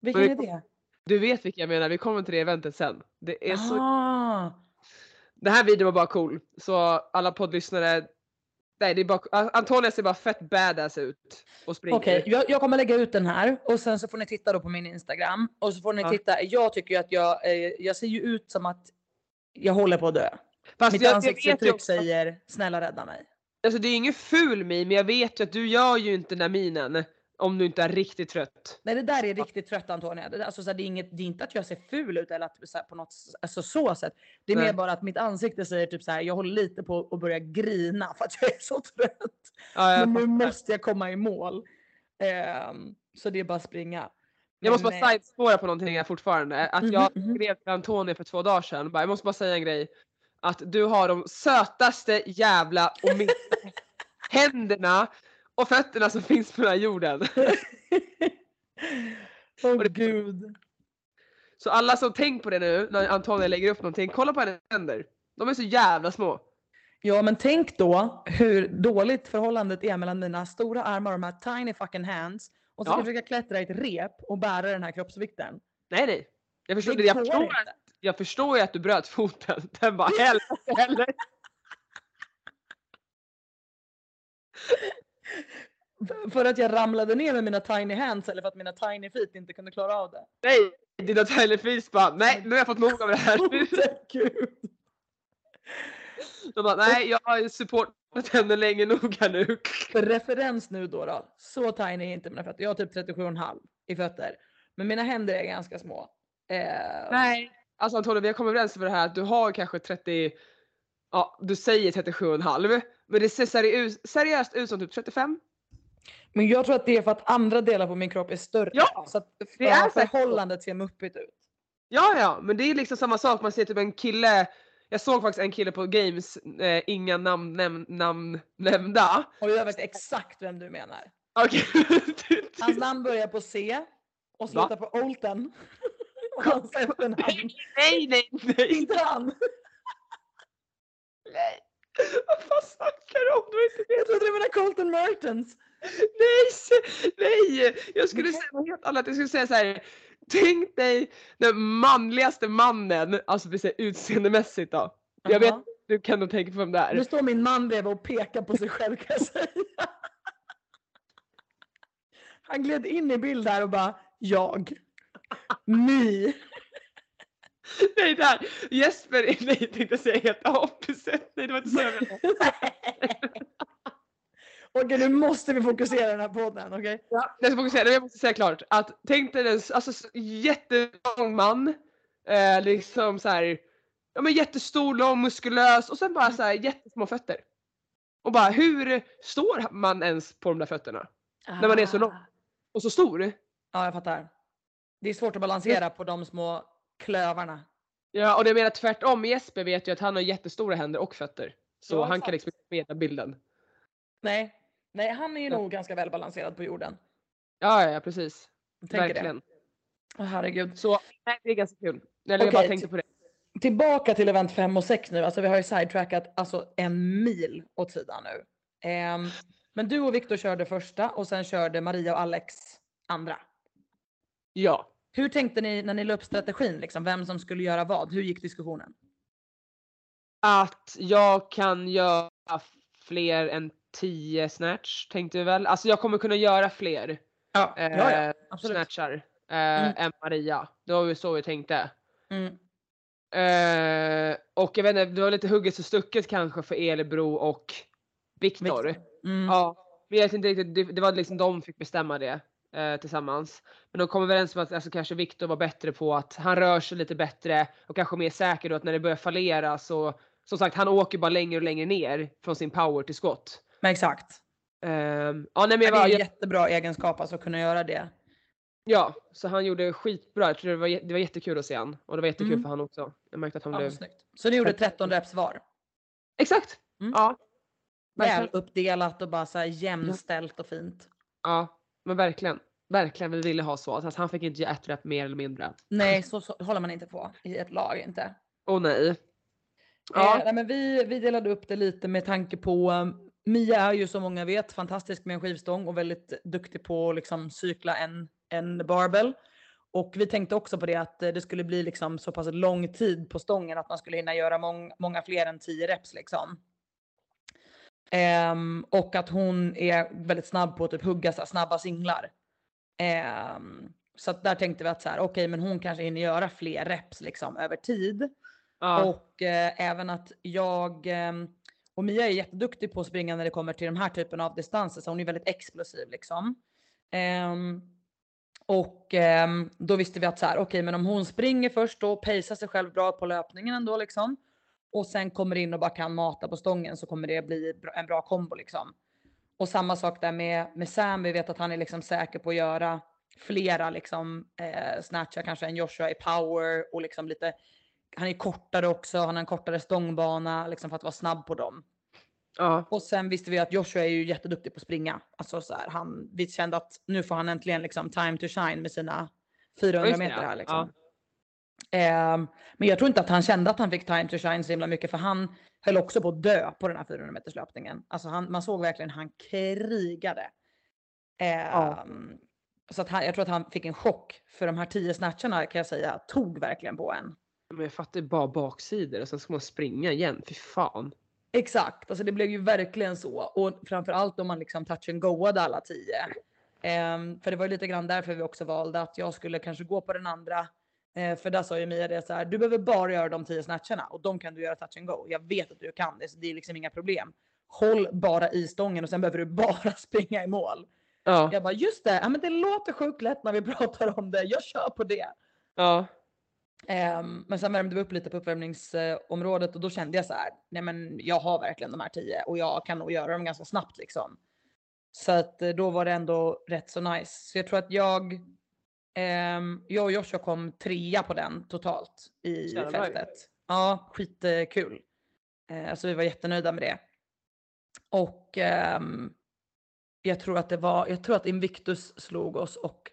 [0.00, 0.62] Vilken är det?
[1.06, 3.02] Du vet vilka jag menar, vi kommer till det eventet sen.
[3.20, 4.52] Det är så Ah,
[5.34, 6.40] Den här videon var bara cool.
[6.60, 6.74] Så
[7.12, 8.06] alla poddlyssnare.
[8.80, 11.44] Nej det är bara, Antonia ser bara fett badass ut.
[11.66, 11.96] Och springer.
[11.98, 14.60] Okej, jag, jag kommer lägga ut den här och sen så får ni titta då
[14.60, 16.10] på min Instagram och så får ni Ja.
[16.10, 16.42] titta.
[16.42, 18.86] Jag tycker ju att jag, eh, jag ser ju ut som att
[19.52, 20.28] jag håller på att dö.
[20.78, 23.24] Fast Mitt jag, ju ansiktsuttryck säger snälla rädda mig.
[23.64, 26.28] alltså det är ingen ful min men jag vet ju att du gör ju inte
[26.34, 27.04] den där minen.
[27.42, 28.80] Om du inte är riktigt trött.
[28.82, 30.28] Nej det där är riktigt trött Antonia.
[30.28, 32.46] Det, alltså, så det, är inget, det är inte att jag ser ful ut eller
[32.46, 34.12] att så här, på något alltså, så sätt.
[34.44, 34.66] Det är Nej.
[34.66, 36.20] mer bara att mitt ansikte säger typ så här.
[36.20, 39.18] Jag håller lite på att börja grina för att jag är så trött.
[39.74, 41.64] Ja, Men nu måste jag komma i mål.
[42.22, 44.10] Ehm, så det är bara att springa.
[44.60, 46.68] jag måste bara eh, sidespåra på någonting här fortfarande.
[46.68, 47.34] Att Mhm, jag mhm.
[47.34, 48.90] skrev till Antonia för två dagar sedan.
[48.92, 49.88] Bara, jag måste bara säga en grej.
[50.40, 53.34] Att du har de sötaste jävla och minsta
[54.30, 55.08] händerna
[55.62, 57.20] och fötterna som finns på den här jorden.
[59.62, 60.56] Åh det- gud.
[61.56, 64.60] Så alla som tänk på det nu när Antonija lägger upp någonting, kolla på hennes
[64.70, 65.06] händer.
[65.36, 66.40] De är så jävla små.
[67.02, 71.56] Ja men tänk då hur dåligt förhållandet är mellan mina stora armar och de här
[71.58, 73.00] tiny fucking hands och så ska Ja.
[73.00, 75.60] jag försöka klättra i ett rep och bära den här kroppsvikten.
[75.90, 76.28] Nej nej.
[76.66, 79.62] Jag förstår, Det jag förstår, att, jag förstår ju att du bröt foten.
[79.80, 81.06] Den bara helvete heller.
[86.32, 89.34] För att jag ramlade ner med mina tiny hands eller för att mina tiny feet
[89.34, 90.24] inte kunde klara av det.
[90.42, 90.72] Nej,
[91.06, 93.38] dina Tyler Fees bara nej nu har jag fått nog av det här.
[94.12, 94.48] Gud.
[96.54, 99.58] De bara nej jag har supportat henne länge nog här nu.
[99.92, 101.34] För referens nu då, då.
[101.36, 102.62] Så tiny är inte mina fötter.
[102.62, 104.36] Jag har typ 37,5 i fötter.
[104.74, 106.10] Men mina händer är ganska små.
[106.48, 107.50] Eh, Nej.
[107.76, 110.32] Alltså Antonija vi har kommit överens om det här att du har kanske 30,
[111.12, 112.80] ja du säger 37,5
[113.12, 115.40] men det ser seriöst, seriöst ut som typ 35.
[116.32, 118.70] Men jag tror att det är för att andra delar på min kropp är större.
[118.72, 121.34] Ja, så att det är förhållandet ser muppigt ut.
[121.88, 124.48] Ja ja men det är liksom samma sak man ser typ en kille
[124.88, 129.26] jag såg faktiskt en kille på games, eh, inga namn, näm, namn nämnda.
[129.40, 131.10] Och jag vet exakt vem du menar.
[131.40, 131.64] Okej.
[132.60, 133.78] Hans namn börjar på C
[134.38, 135.52] och slutar på Olten.
[136.36, 137.24] och hans efternamn.
[137.76, 138.78] nej nej nej.
[138.78, 139.34] Inte han.
[141.32, 141.71] nej.
[142.26, 143.44] Vad fan snackar du om?
[143.52, 143.92] Var inte.
[143.92, 145.56] Jag trodde du menade Colton Mertens.
[146.18, 146.80] Nej,
[147.18, 147.76] nej!
[147.94, 149.06] Jag skulle Men- säga något helt annat.
[149.06, 149.82] Jag skulle säga så här.
[150.30, 154.94] Tänk dig den manligaste mannen, alltså vi säger utseendemässigt då.
[155.22, 155.54] Jag vet,
[155.88, 157.04] du kan nog tänka på vem det Nu är.
[157.04, 159.46] står min man bredvid och pekar på sig själv kan jag säga.
[162.42, 164.72] Han gled in i bild här och bara jag.
[165.64, 166.32] Ni.
[167.96, 168.46] Nej, där!
[168.70, 171.20] Jesper, nej tänkte säga helt opposite.
[171.34, 171.92] Nej det var inte så jag.
[174.74, 177.04] Okej nu måste vi fokusera den här podden okej?
[177.10, 181.74] Ja, jag ska fokusera, jag måste säga klart att tänk dig en alltså, jättelång man,
[182.28, 183.58] eh, liksom så här,
[184.14, 187.36] ja men jättestor, lång, muskulös och sen bara så här jättesmå fötter.
[188.22, 191.06] Och bara hur står man ens på de där fötterna?
[191.48, 192.14] När man är så lång.
[192.74, 193.32] Och så stor?
[193.72, 194.28] Ja jag fattar.
[195.00, 196.64] Det är svårt att balansera på de små
[197.02, 197.60] klövarna.
[198.10, 201.14] Ja och det jag menar tvärtom, Jesper vet ju att han har jättestora händer och
[201.14, 201.54] fötter.
[201.80, 203.36] Så Ja, han kan liksom inte meta bilden.
[204.22, 204.54] Nej.
[204.94, 205.58] Nej han är ju Ja.
[205.58, 206.98] nog ganska välbalanserad på jorden.
[207.58, 208.48] Ja, ja, ja precis.
[208.80, 209.36] Jag tänker Verkligen.
[209.36, 209.42] det.
[210.18, 210.78] Åh, herregud.
[210.78, 212.00] Så nej, det är ganska kul.
[212.28, 213.02] Eller jag Okej, bara tänkte på det.
[213.60, 215.24] Tillbaka till event 5 och 6 nu.
[215.24, 218.44] Alltså vi har ju sidetrackat alltså en mil åt sidan nu.
[218.88, 219.28] Ehm,
[219.72, 222.54] men du och Viktor körde första och sen körde Maria och Alex
[223.08, 223.38] andra.
[224.52, 224.91] Ja.
[225.12, 226.80] Hur tänkte ni när ni la upp strategin?
[226.80, 228.12] Liksom, vem som skulle göra vad?
[228.12, 228.94] Hur gick diskussionen?
[230.42, 232.30] Att jag kan göra
[233.04, 235.66] fler än 10 snatch tänkte vi väl.
[235.66, 237.18] Alltså jag kommer kunna göra fler
[237.52, 238.76] Ja, eh, ja, ja absolut.
[238.76, 239.12] snatchar
[239.50, 239.92] eh, Mm.
[239.96, 240.68] än Maria.
[240.86, 241.90] Det var ju så vi tänkte.
[242.30, 242.58] Mm.
[243.34, 247.64] Eh, och jag vet inte, det var lite hugget och stucket kanske för Elebro och
[248.40, 248.88] Viktor.
[249.24, 249.44] Mm.
[249.44, 249.74] Ja,
[250.08, 252.40] men jag vet inte riktigt, det, det var liksom de fick bestämma det
[252.72, 253.62] eh, tillsammans.
[253.92, 256.80] Men de kom överens om att alltså, kanske Viktor var bättre på att han rör
[256.80, 260.58] sig lite bättre och kanske mer säker då att när det börjar fallera så som
[260.58, 263.62] sagt han åker bara längre och längre ner från sin power till skott.
[263.80, 264.36] Men exakt.
[264.84, 267.60] Ehm, ja, nej, men Det jag är var, en jag, jättebra egenskap alltså, att kunna
[267.60, 268.08] göra det.
[268.84, 270.46] ja, så han gjorde skitbra.
[270.46, 272.62] Jag tror det var, det var jättekul att se han och det var jättekul Mm.
[272.62, 273.12] för han också.
[273.30, 273.90] Jag märkte att han Ja, blev...
[273.90, 274.24] snyggt.
[274.36, 275.60] Så ni gjorde 13 reps var?
[276.38, 276.78] Exakt!
[277.00, 277.12] Mm.
[277.16, 277.36] Ja.
[278.14, 281.08] Väl uppdelat och bara så jämställt och fint.
[281.42, 282.58] Ja, men verkligen.
[282.88, 283.94] Verkligen, vi ville ha så.
[283.94, 285.72] Alltså, han fick inte göra ett rep mer eller mindre.
[285.88, 288.34] Nej, så, så håller man inte på i ett lag inte.
[288.66, 289.06] Åh nej.
[289.06, 289.14] Ja.
[290.14, 290.38] Ja.
[290.38, 293.92] Eh, nej, men vi, vi delade upp det lite med tanke på um, Mia är
[293.92, 297.96] ju som många vet fantastisk med en skivstång och väldigt duktig på att liksom cykla
[297.96, 299.32] en, en barbell.
[299.92, 302.92] Och vi tänkte också på det att eh, det skulle bli liksom så pass lång
[302.92, 306.60] tid på stången att man skulle hinna göra mång, många fler än 10 reps liksom.
[308.14, 312.32] Ehm, och att hon är väldigt snabb på att typ hugga så snabba singlar.
[312.98, 316.84] Ehm, så där tänkte vi att så här, okej, men hon kanske hinner göra fler
[316.84, 318.30] reps liksom över tid.
[318.80, 319.04] Ja.
[319.04, 321.48] Och eh, även att jag ehm,
[321.94, 324.54] och Mia är jätteduktig på att springa när det kommer till den här typen av
[324.54, 325.00] distanser.
[325.00, 326.54] Så hon är väldigt explosiv liksom.
[327.10, 327.82] Ehm,
[328.66, 332.22] och ehm, då visste vi att så här, okej, men om hon springer först och
[332.22, 334.36] pacear sig själv bra på löpningen ändå liksom.
[334.92, 338.06] Och sen kommer in och bara kan mata på stången så kommer det bli en
[338.06, 338.94] bra kombo liksom.
[339.56, 341.22] Och samma sak där med, med Sam.
[341.22, 343.00] Vi vet att han är liksom säker på att göra
[343.38, 347.52] flera liksom eh, snatchar kanske än Joshua i power och liksom lite
[348.16, 351.54] han är kortare också, han har en kortare stångbana liksom för att vara snabb på
[351.54, 351.84] dem.
[352.58, 352.84] Ja.
[352.90, 355.20] Och sen visste vi att Joshua är ju jätteduktig på att springa.
[355.36, 358.82] Alltså så här, han, vi kände att nu får han äntligen liksom time to shine
[358.82, 359.28] med sina
[359.80, 360.48] 400 just det, meter ja.
[360.48, 360.78] här liksom.
[360.78, 360.92] Ehm,
[361.92, 364.86] men jag tror inte att han kände att han fick time to shine så himla
[364.86, 368.02] mycket för han höll också på att dö på den här 400 meters löpningen.
[368.08, 370.50] Alltså han, man såg verkligen han krigade.
[371.38, 372.38] Ehm,
[372.92, 375.66] Så att han, jag tror att han fick en chock för de här 10 snatcharna
[375.66, 377.36] kan jag säga tog verkligen på en.
[377.74, 380.42] Men jag fattar bara baksidor och sen ska man springa igen.
[380.48, 381.12] Fy fan.
[381.52, 383.38] Exakt, alltså det blev ju verkligen så.
[383.38, 386.16] Och framförallt om man liksom touch and goade alla tio.
[386.82, 389.84] Ehm, för det var ju lite grann därför vi också valde att jag skulle kanske
[389.84, 390.68] gå på den andra.
[391.14, 393.62] Eh, för där sa ju Mia det så här, du behöver bara göra de tio
[393.62, 395.26] snatcharna och de kan du göra touch and go.
[395.28, 397.32] Jag vet att du kan det, så det är liksom inga problem.
[397.66, 400.86] Håll bara i stången och sen behöver du bara springa i mål.
[401.24, 401.50] Ja.
[401.52, 404.42] Jag bara just det, ja, men det låter sjukt lätt när vi pratar om det.
[404.42, 405.26] Jag kör på det.
[405.74, 406.06] Ja.
[406.86, 410.50] Ehm, men sen värmde vi upp lite på uppvärmningsområdet och då kände jag så här,
[410.68, 413.64] nej men jag har verkligen de här tio och jag kan nog göra dem ganska
[413.64, 414.36] snabbt liksom.
[415.12, 417.50] Så att eh, då var det ändå rätt så nice.
[417.50, 418.40] Så jag tror att jag,
[419.86, 422.90] jag och Joshua kom trea på den totalt i Jävlar.
[422.90, 423.28] fältet.
[423.68, 425.00] Ja, skitkul.
[425.70, 426.98] Eh, så vi var jättenöjda med det.
[428.10, 429.32] Och ehm,
[430.22, 433.10] jag tror att det var, jag tror att Invictus slog oss och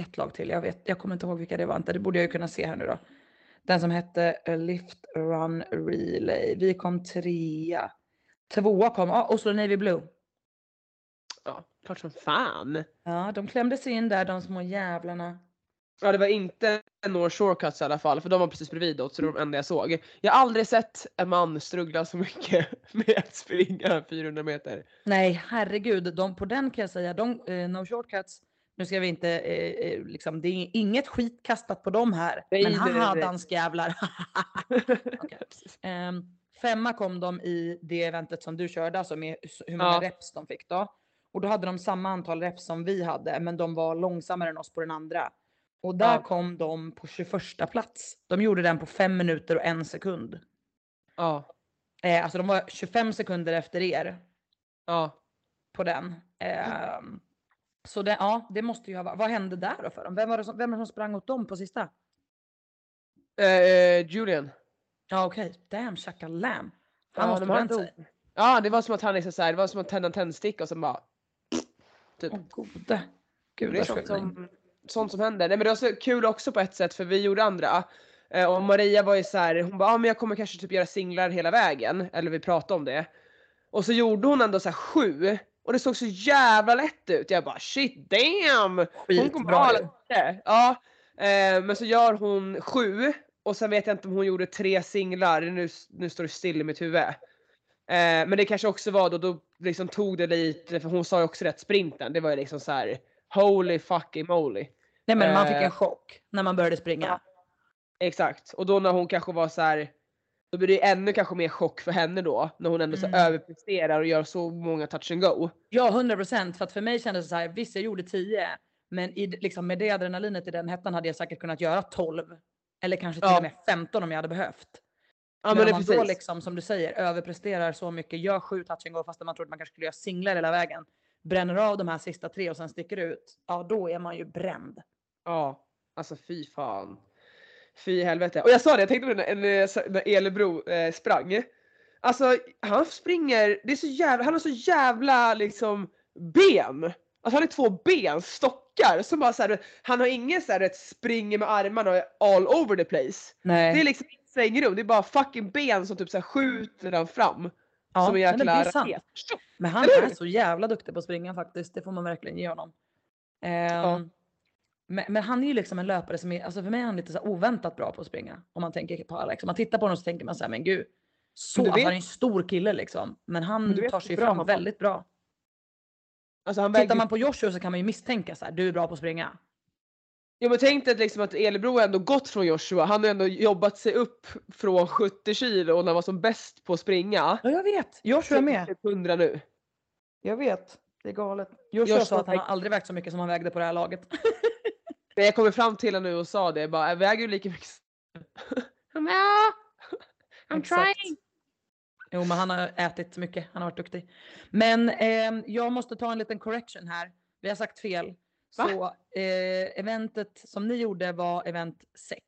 [0.00, 0.48] ett lag till.
[0.48, 1.76] Jag, vet, jag kommer inte ihåg vilka det var.
[1.76, 1.92] Inte.
[1.92, 2.98] Det borde jag ju kunna se här nu då.
[3.62, 6.54] Den som hette Lift Run Relay.
[6.58, 7.92] Vi kom trea.
[8.54, 10.02] Tvåa kom ah, Oslo Navy Blue.
[11.86, 12.84] Klart som fan.
[13.04, 15.38] Ja, de klämde sig in där de små jävlarna.
[16.02, 19.16] Ja det var inte North Shortcuts i alla fall för de var precis bredvid oss
[19.16, 19.98] så det var de enda jag såg.
[20.20, 24.84] Jag har aldrig sett en man struggla så mycket med att springa 400 meter.
[25.04, 26.14] Nej, herregud.
[26.16, 28.40] De, på den kan jag säga, de, eh, no shortcuts.
[28.76, 32.44] Nu ska vi inte, eh, eh, liksom, det är inget skit kastat på dem här.
[32.50, 33.94] Nej, men haha, danskjävlar.
[35.22, 35.38] Okej.
[35.82, 36.22] Ehm,
[36.62, 40.00] femma kom de i det eventet som du körde, alltså med hur många Ja.
[40.02, 40.86] reps de fick då.
[41.32, 44.58] Och då hade de samma antal reps som vi hade, men de var långsammare än
[44.58, 45.30] oss på den andra.
[45.82, 46.22] Och där Ja.
[46.22, 48.14] kom de på 21 plats.
[48.26, 50.40] De gjorde den på fem minuter och en sekund.
[51.16, 51.54] Ja.
[52.02, 54.18] Eh, alltså de var 25 sekunder efter er
[54.86, 55.10] Ja.
[55.72, 56.14] på den.
[56.38, 57.20] Ehm,
[57.88, 59.18] så det, ja, det måste ju ha varit.
[59.18, 60.14] Vad hände där då för dem?
[60.14, 61.88] Vem var det som, vem var det som sprang åt dem på sista?
[63.40, 64.50] Eh, Julian.
[65.08, 66.70] Ja okej, damn shakalam.
[67.16, 67.94] Han Ja, måste ha bränt sig.
[68.34, 70.64] Ja det var som att han liksom såhär, det var som att tända en tändsticka
[70.64, 71.00] och sen bara
[72.20, 72.32] typ.
[72.32, 73.02] Åh gode.
[73.56, 74.48] Gud Det är vad sånt som...
[74.88, 75.48] sånt som händer.
[75.48, 77.84] Nej men det var så kul också på ett sätt för vi gjorde andra.
[78.30, 80.72] Eh, och Maria var ju så här, hon bara ah, men jag kommer kanske typ
[80.72, 82.06] göra singlar hela vägen.
[82.12, 83.06] Eller vi pratade om det.
[83.70, 85.38] Och så gjorde hon ändå så här sju.
[85.64, 87.30] Och det såg så jävla lätt ut.
[87.30, 88.78] Jag bara shit damn!
[88.78, 88.86] Hon
[89.30, 90.42] kommer Skitbra ha lite.
[90.44, 90.82] Ja.
[91.18, 93.12] Eh, men så gör hon sju.
[93.42, 95.40] Och sen vet jag inte om hon gjorde tre singlar.
[95.40, 97.02] Nu, nu står det still i mitt huvud.
[97.90, 101.18] Eh, men det kanske också var då, då liksom tog det lite, för hon sa
[101.18, 102.12] ju också rätt sprinten.
[102.12, 102.98] Det var ju liksom så här
[103.34, 104.66] holy fucking moly.
[105.06, 107.06] Nej men man fick Eh, en chock när man började springa.
[107.06, 107.20] ja.
[108.02, 108.52] Exakt.
[108.52, 109.90] Och då när hon kanske var så här.
[110.52, 112.50] Då blir det ännu kanske mer chock för henne då.
[112.58, 113.20] När hon ändå så Mm.
[113.20, 115.50] överpresterar och gör så många touch and go.
[115.68, 117.48] Ja 100 procent för att för mig kändes det så här.
[117.48, 118.48] Visst jag gjorde 10
[118.90, 122.24] men i, liksom med det adrenalinet i den hettan hade jag säkert kunnat göra 12
[122.82, 123.36] eller kanske till Ja.
[123.36, 124.68] och med 15 om jag hade behövt.
[125.42, 128.86] Ja men men, man då liksom som du säger överpresterar så mycket, gör sju touch
[128.86, 130.84] and go fast man att man kanske skulle göra singlar hela vägen.
[131.22, 133.38] Bränner av de här sista tre och sen sticker ut.
[133.46, 134.82] Ja då är man ju bränd.
[135.24, 136.98] Ja, alltså fy fan.
[137.84, 138.42] Fy helvete.
[138.42, 141.42] Och jag sa det, jag tänkte på det när, när, Elebro eh, sprang.
[142.00, 145.90] Alltså han springer, det är så jävla, han har så jävla liksom
[146.34, 146.84] ben.
[146.84, 149.02] Alltså han har två ben, stockar.
[149.02, 152.76] Som bara så här, han har ingen så här ett springer med armarna all over
[152.76, 153.34] the place.
[153.42, 153.74] Nej.
[153.74, 156.90] Det är liksom inte svängrum, det är bara fucking ben som typ så här skjuter
[156.90, 157.50] den fram.
[157.94, 158.90] ja, som en men jäkla det är sant.
[159.58, 161.74] Men han är så jävla duktig på att springa faktiskt.
[161.74, 162.72] Det får man verkligen ge honom.
[163.42, 164.10] Ehm,
[164.88, 166.96] men, men han är ju liksom en löpare som är, alltså för mig är han
[166.96, 168.42] lite så oväntat bra på att springa.
[168.52, 169.42] Om man tänker på Alex.
[169.42, 170.86] Om man tittar på honom så tänker man så här, men gud.
[171.34, 173.16] Så, Men alltså, vet- han är en stor kille liksom.
[173.26, 175.04] Men han Men vet tar sig fram väldigt bra.
[176.44, 178.86] Alltså Tittar man på Joshua så kan man ju misstänka så här, du är bra
[178.86, 179.38] på att springa.
[180.42, 183.10] Ja men tänk dig att liksom att Elebro har ändå gått från Joshua, han har
[183.10, 187.38] ändå jobbat sig upp från 70 kilo när han var som bäst på att springa.
[187.42, 188.66] Ja jag vet, Joshua är med.
[188.66, 189.40] Till 100 nu.
[190.22, 191.48] Jag vet, det är galet.
[191.72, 193.64] Joshua Joshua sa att han har aldrig vägt så mycket som han vägde på det
[193.64, 194.00] här laget.
[195.16, 197.68] Det jag kommer fram till nu och sa det, bara, jag väger ju lika mycket.
[198.92, 199.52] Han bara, ja.
[200.48, 201.00] I'm Exakt.
[201.00, 201.16] trying.
[202.10, 204.10] Jo men han har ätit mycket, han har varit duktig.
[204.50, 207.12] Men ehm, jag måste ta en liten correction här.
[207.40, 208.14] Vi har sagt fel.
[208.58, 208.68] Va?
[208.68, 208.84] Så
[209.20, 212.20] eh, eventet som ni gjorde var event 6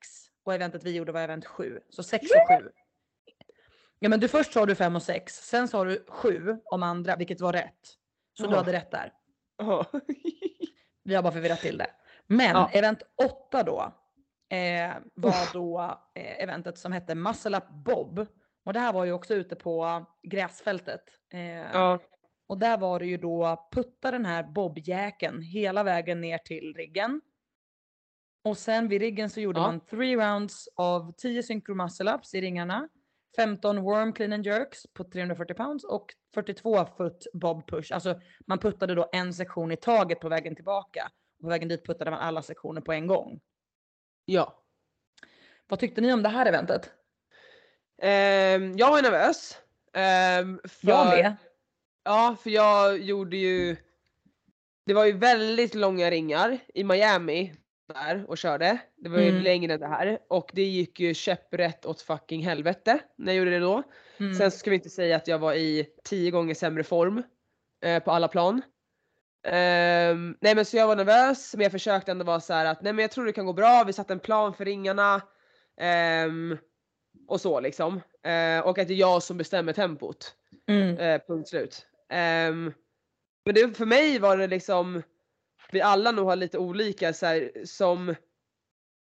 [0.44, 1.80] och eventet vi gjorde var event 7.
[1.88, 2.70] Så 6 och 7.
[3.98, 7.16] Ja men du först sa du 5 och 6, sen sa du 7 om andra,
[7.16, 7.98] vilket var rätt.
[8.34, 8.56] Så du Jaha.
[8.58, 9.12] hade rätt där.
[9.58, 9.86] Ja.
[11.04, 11.90] Vi har bara förvirrat till det.
[12.26, 12.70] Men Ja.
[12.72, 13.92] event 8 då
[14.56, 15.80] eh, var då
[16.14, 18.26] eh, eventet som hette Muscle Up Bob.
[18.64, 21.02] Och det här var ju också ute på gräsfältet.
[21.32, 21.98] Eh, ja.
[22.46, 27.20] Och där var det ju då putta den här bobjäkeln hela vägen ner till riggen.
[28.44, 29.66] Och sen vid riggen så gjorde Ja.
[29.66, 32.88] man three rounds av 10 synchro muscle ups i ringarna.
[33.36, 37.92] 15 worm clean and jerks på 340 pounds och 42 foot bob push.
[37.92, 41.10] Alltså man puttade då en sektion i taget på vägen tillbaka.
[41.38, 43.40] Och på vägen dit puttade man alla sektioner på en gång.
[44.24, 44.58] ja.
[45.68, 46.90] Vad tyckte ni om det här eventet?
[48.02, 49.58] Ehm, jag var nervös.
[49.92, 51.36] Ehm, för, Jag med.
[52.04, 53.76] Ja, för jag gjorde ju...
[54.86, 57.54] Det var ju väldigt långa ringar i Miami
[57.94, 58.78] där och körde.
[58.96, 59.42] Det var ju Mm.
[59.42, 63.50] längre än det här och det gick ju käpprätt åt fucking helvete när jag gjorde
[63.50, 63.82] det då.
[64.18, 64.34] Mm.
[64.34, 67.22] Sen ska vi inte säga att jag var i tio gånger sämre form
[67.84, 68.62] eh, på alla plan.
[69.46, 72.82] Ehm, nej men så jag var nervös men jag försökte ändå vara så här att
[72.82, 75.22] nej men jag tror det kan gå bra, vi satte en plan för ringarna.
[75.80, 76.58] ehm,
[77.28, 78.00] och så liksom.
[78.26, 80.34] Eh, och att det är jag som bestämmer tempot.
[80.68, 80.98] Mm.
[80.98, 81.86] Eh, punkt slut.
[82.12, 82.72] Ehm,
[83.44, 85.02] men det, för mig var det liksom,
[85.70, 88.14] vi alla nog har lite olika så här, som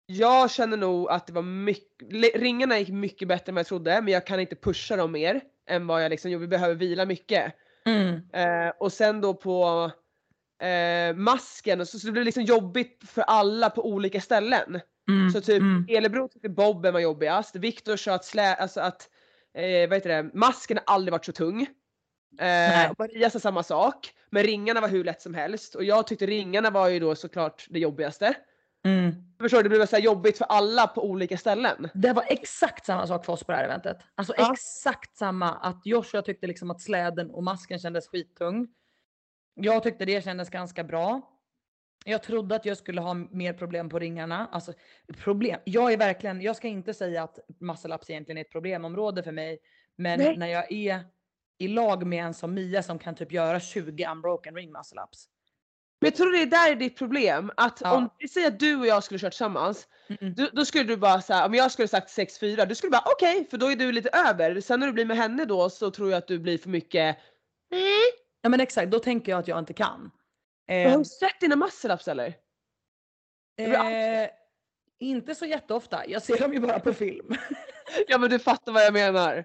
[0.05, 4.01] jag känner nog att det var mycket, ringarna gick mycket bättre än vad jag trodde
[4.01, 7.05] men jag kan inte pusha dem mer än vad jag liksom gjorde, vi behöver vila
[7.05, 7.53] mycket.
[7.85, 8.21] Mm.
[8.33, 9.91] Eh, och sen då på
[10.61, 14.81] eh, masken, så, så det blev liksom jobbigt för alla på olika ställen.
[15.09, 15.29] Mm.
[15.29, 15.85] Så typ Mm.
[15.89, 19.09] Elebro tyckte Bobben var jobbigast, Viktor sa att, slä, alltså att
[19.53, 21.67] eh, vad heter det, masken har aldrig varit så tung.
[22.39, 26.25] Eh, Maria sa samma sak, men ringarna var hur lätt som helst och jag tyckte
[26.25, 28.33] ringarna var ju då såklart det jobbigaste.
[28.85, 29.11] Mm.
[29.41, 29.63] Förstår du?
[29.63, 31.89] Det blev så jobbigt för alla på olika ställen.
[31.93, 33.97] Det var exakt samma sak för oss på det här eventet.
[34.15, 34.53] Alltså Ja.
[34.53, 35.55] exakt samma.
[35.55, 38.67] Att Joshua tyckte liksom att släden och masken kändes skittung.
[39.55, 41.21] Jag tyckte det kändes ganska bra.
[42.05, 44.49] Jag trodde att jag skulle ha mer problem på ringarna.
[44.51, 44.73] Alltså
[45.17, 45.59] problem.
[45.63, 47.39] Jag är verkligen, jag ska inte säga att
[47.93, 49.59] ups egentligen är ett problemområde för mig.
[49.95, 50.37] Men Nej.
[50.37, 51.03] när jag är
[51.59, 55.25] i lag med en som Mia som kan typ göra 20 unbroken ring muscle ups.
[56.01, 57.51] Men jag tror det är där är ditt problem.
[57.57, 57.97] Att Ja.
[57.97, 59.87] om vi säger att du och jag skulle kört tillsammans,
[60.21, 60.33] Mm.
[60.33, 63.47] då, då skulle du bara säga om jag skulle sagt 6-4, du skulle bara okej
[63.49, 64.61] för då är du lite över.
[64.61, 67.17] Sen när du blir med henne då så tror jag att du blir för mycket
[68.41, 70.11] Ja men exakt, då tänker jag att jag inte kan.
[70.67, 72.33] Men Har Eh, du sett dina muscle-ups eller?
[73.57, 74.29] Eh,
[74.99, 77.35] inte så jätteofta, jag ser dem ju bara på film.
[78.07, 79.43] Ja men du fattar vad jag menar.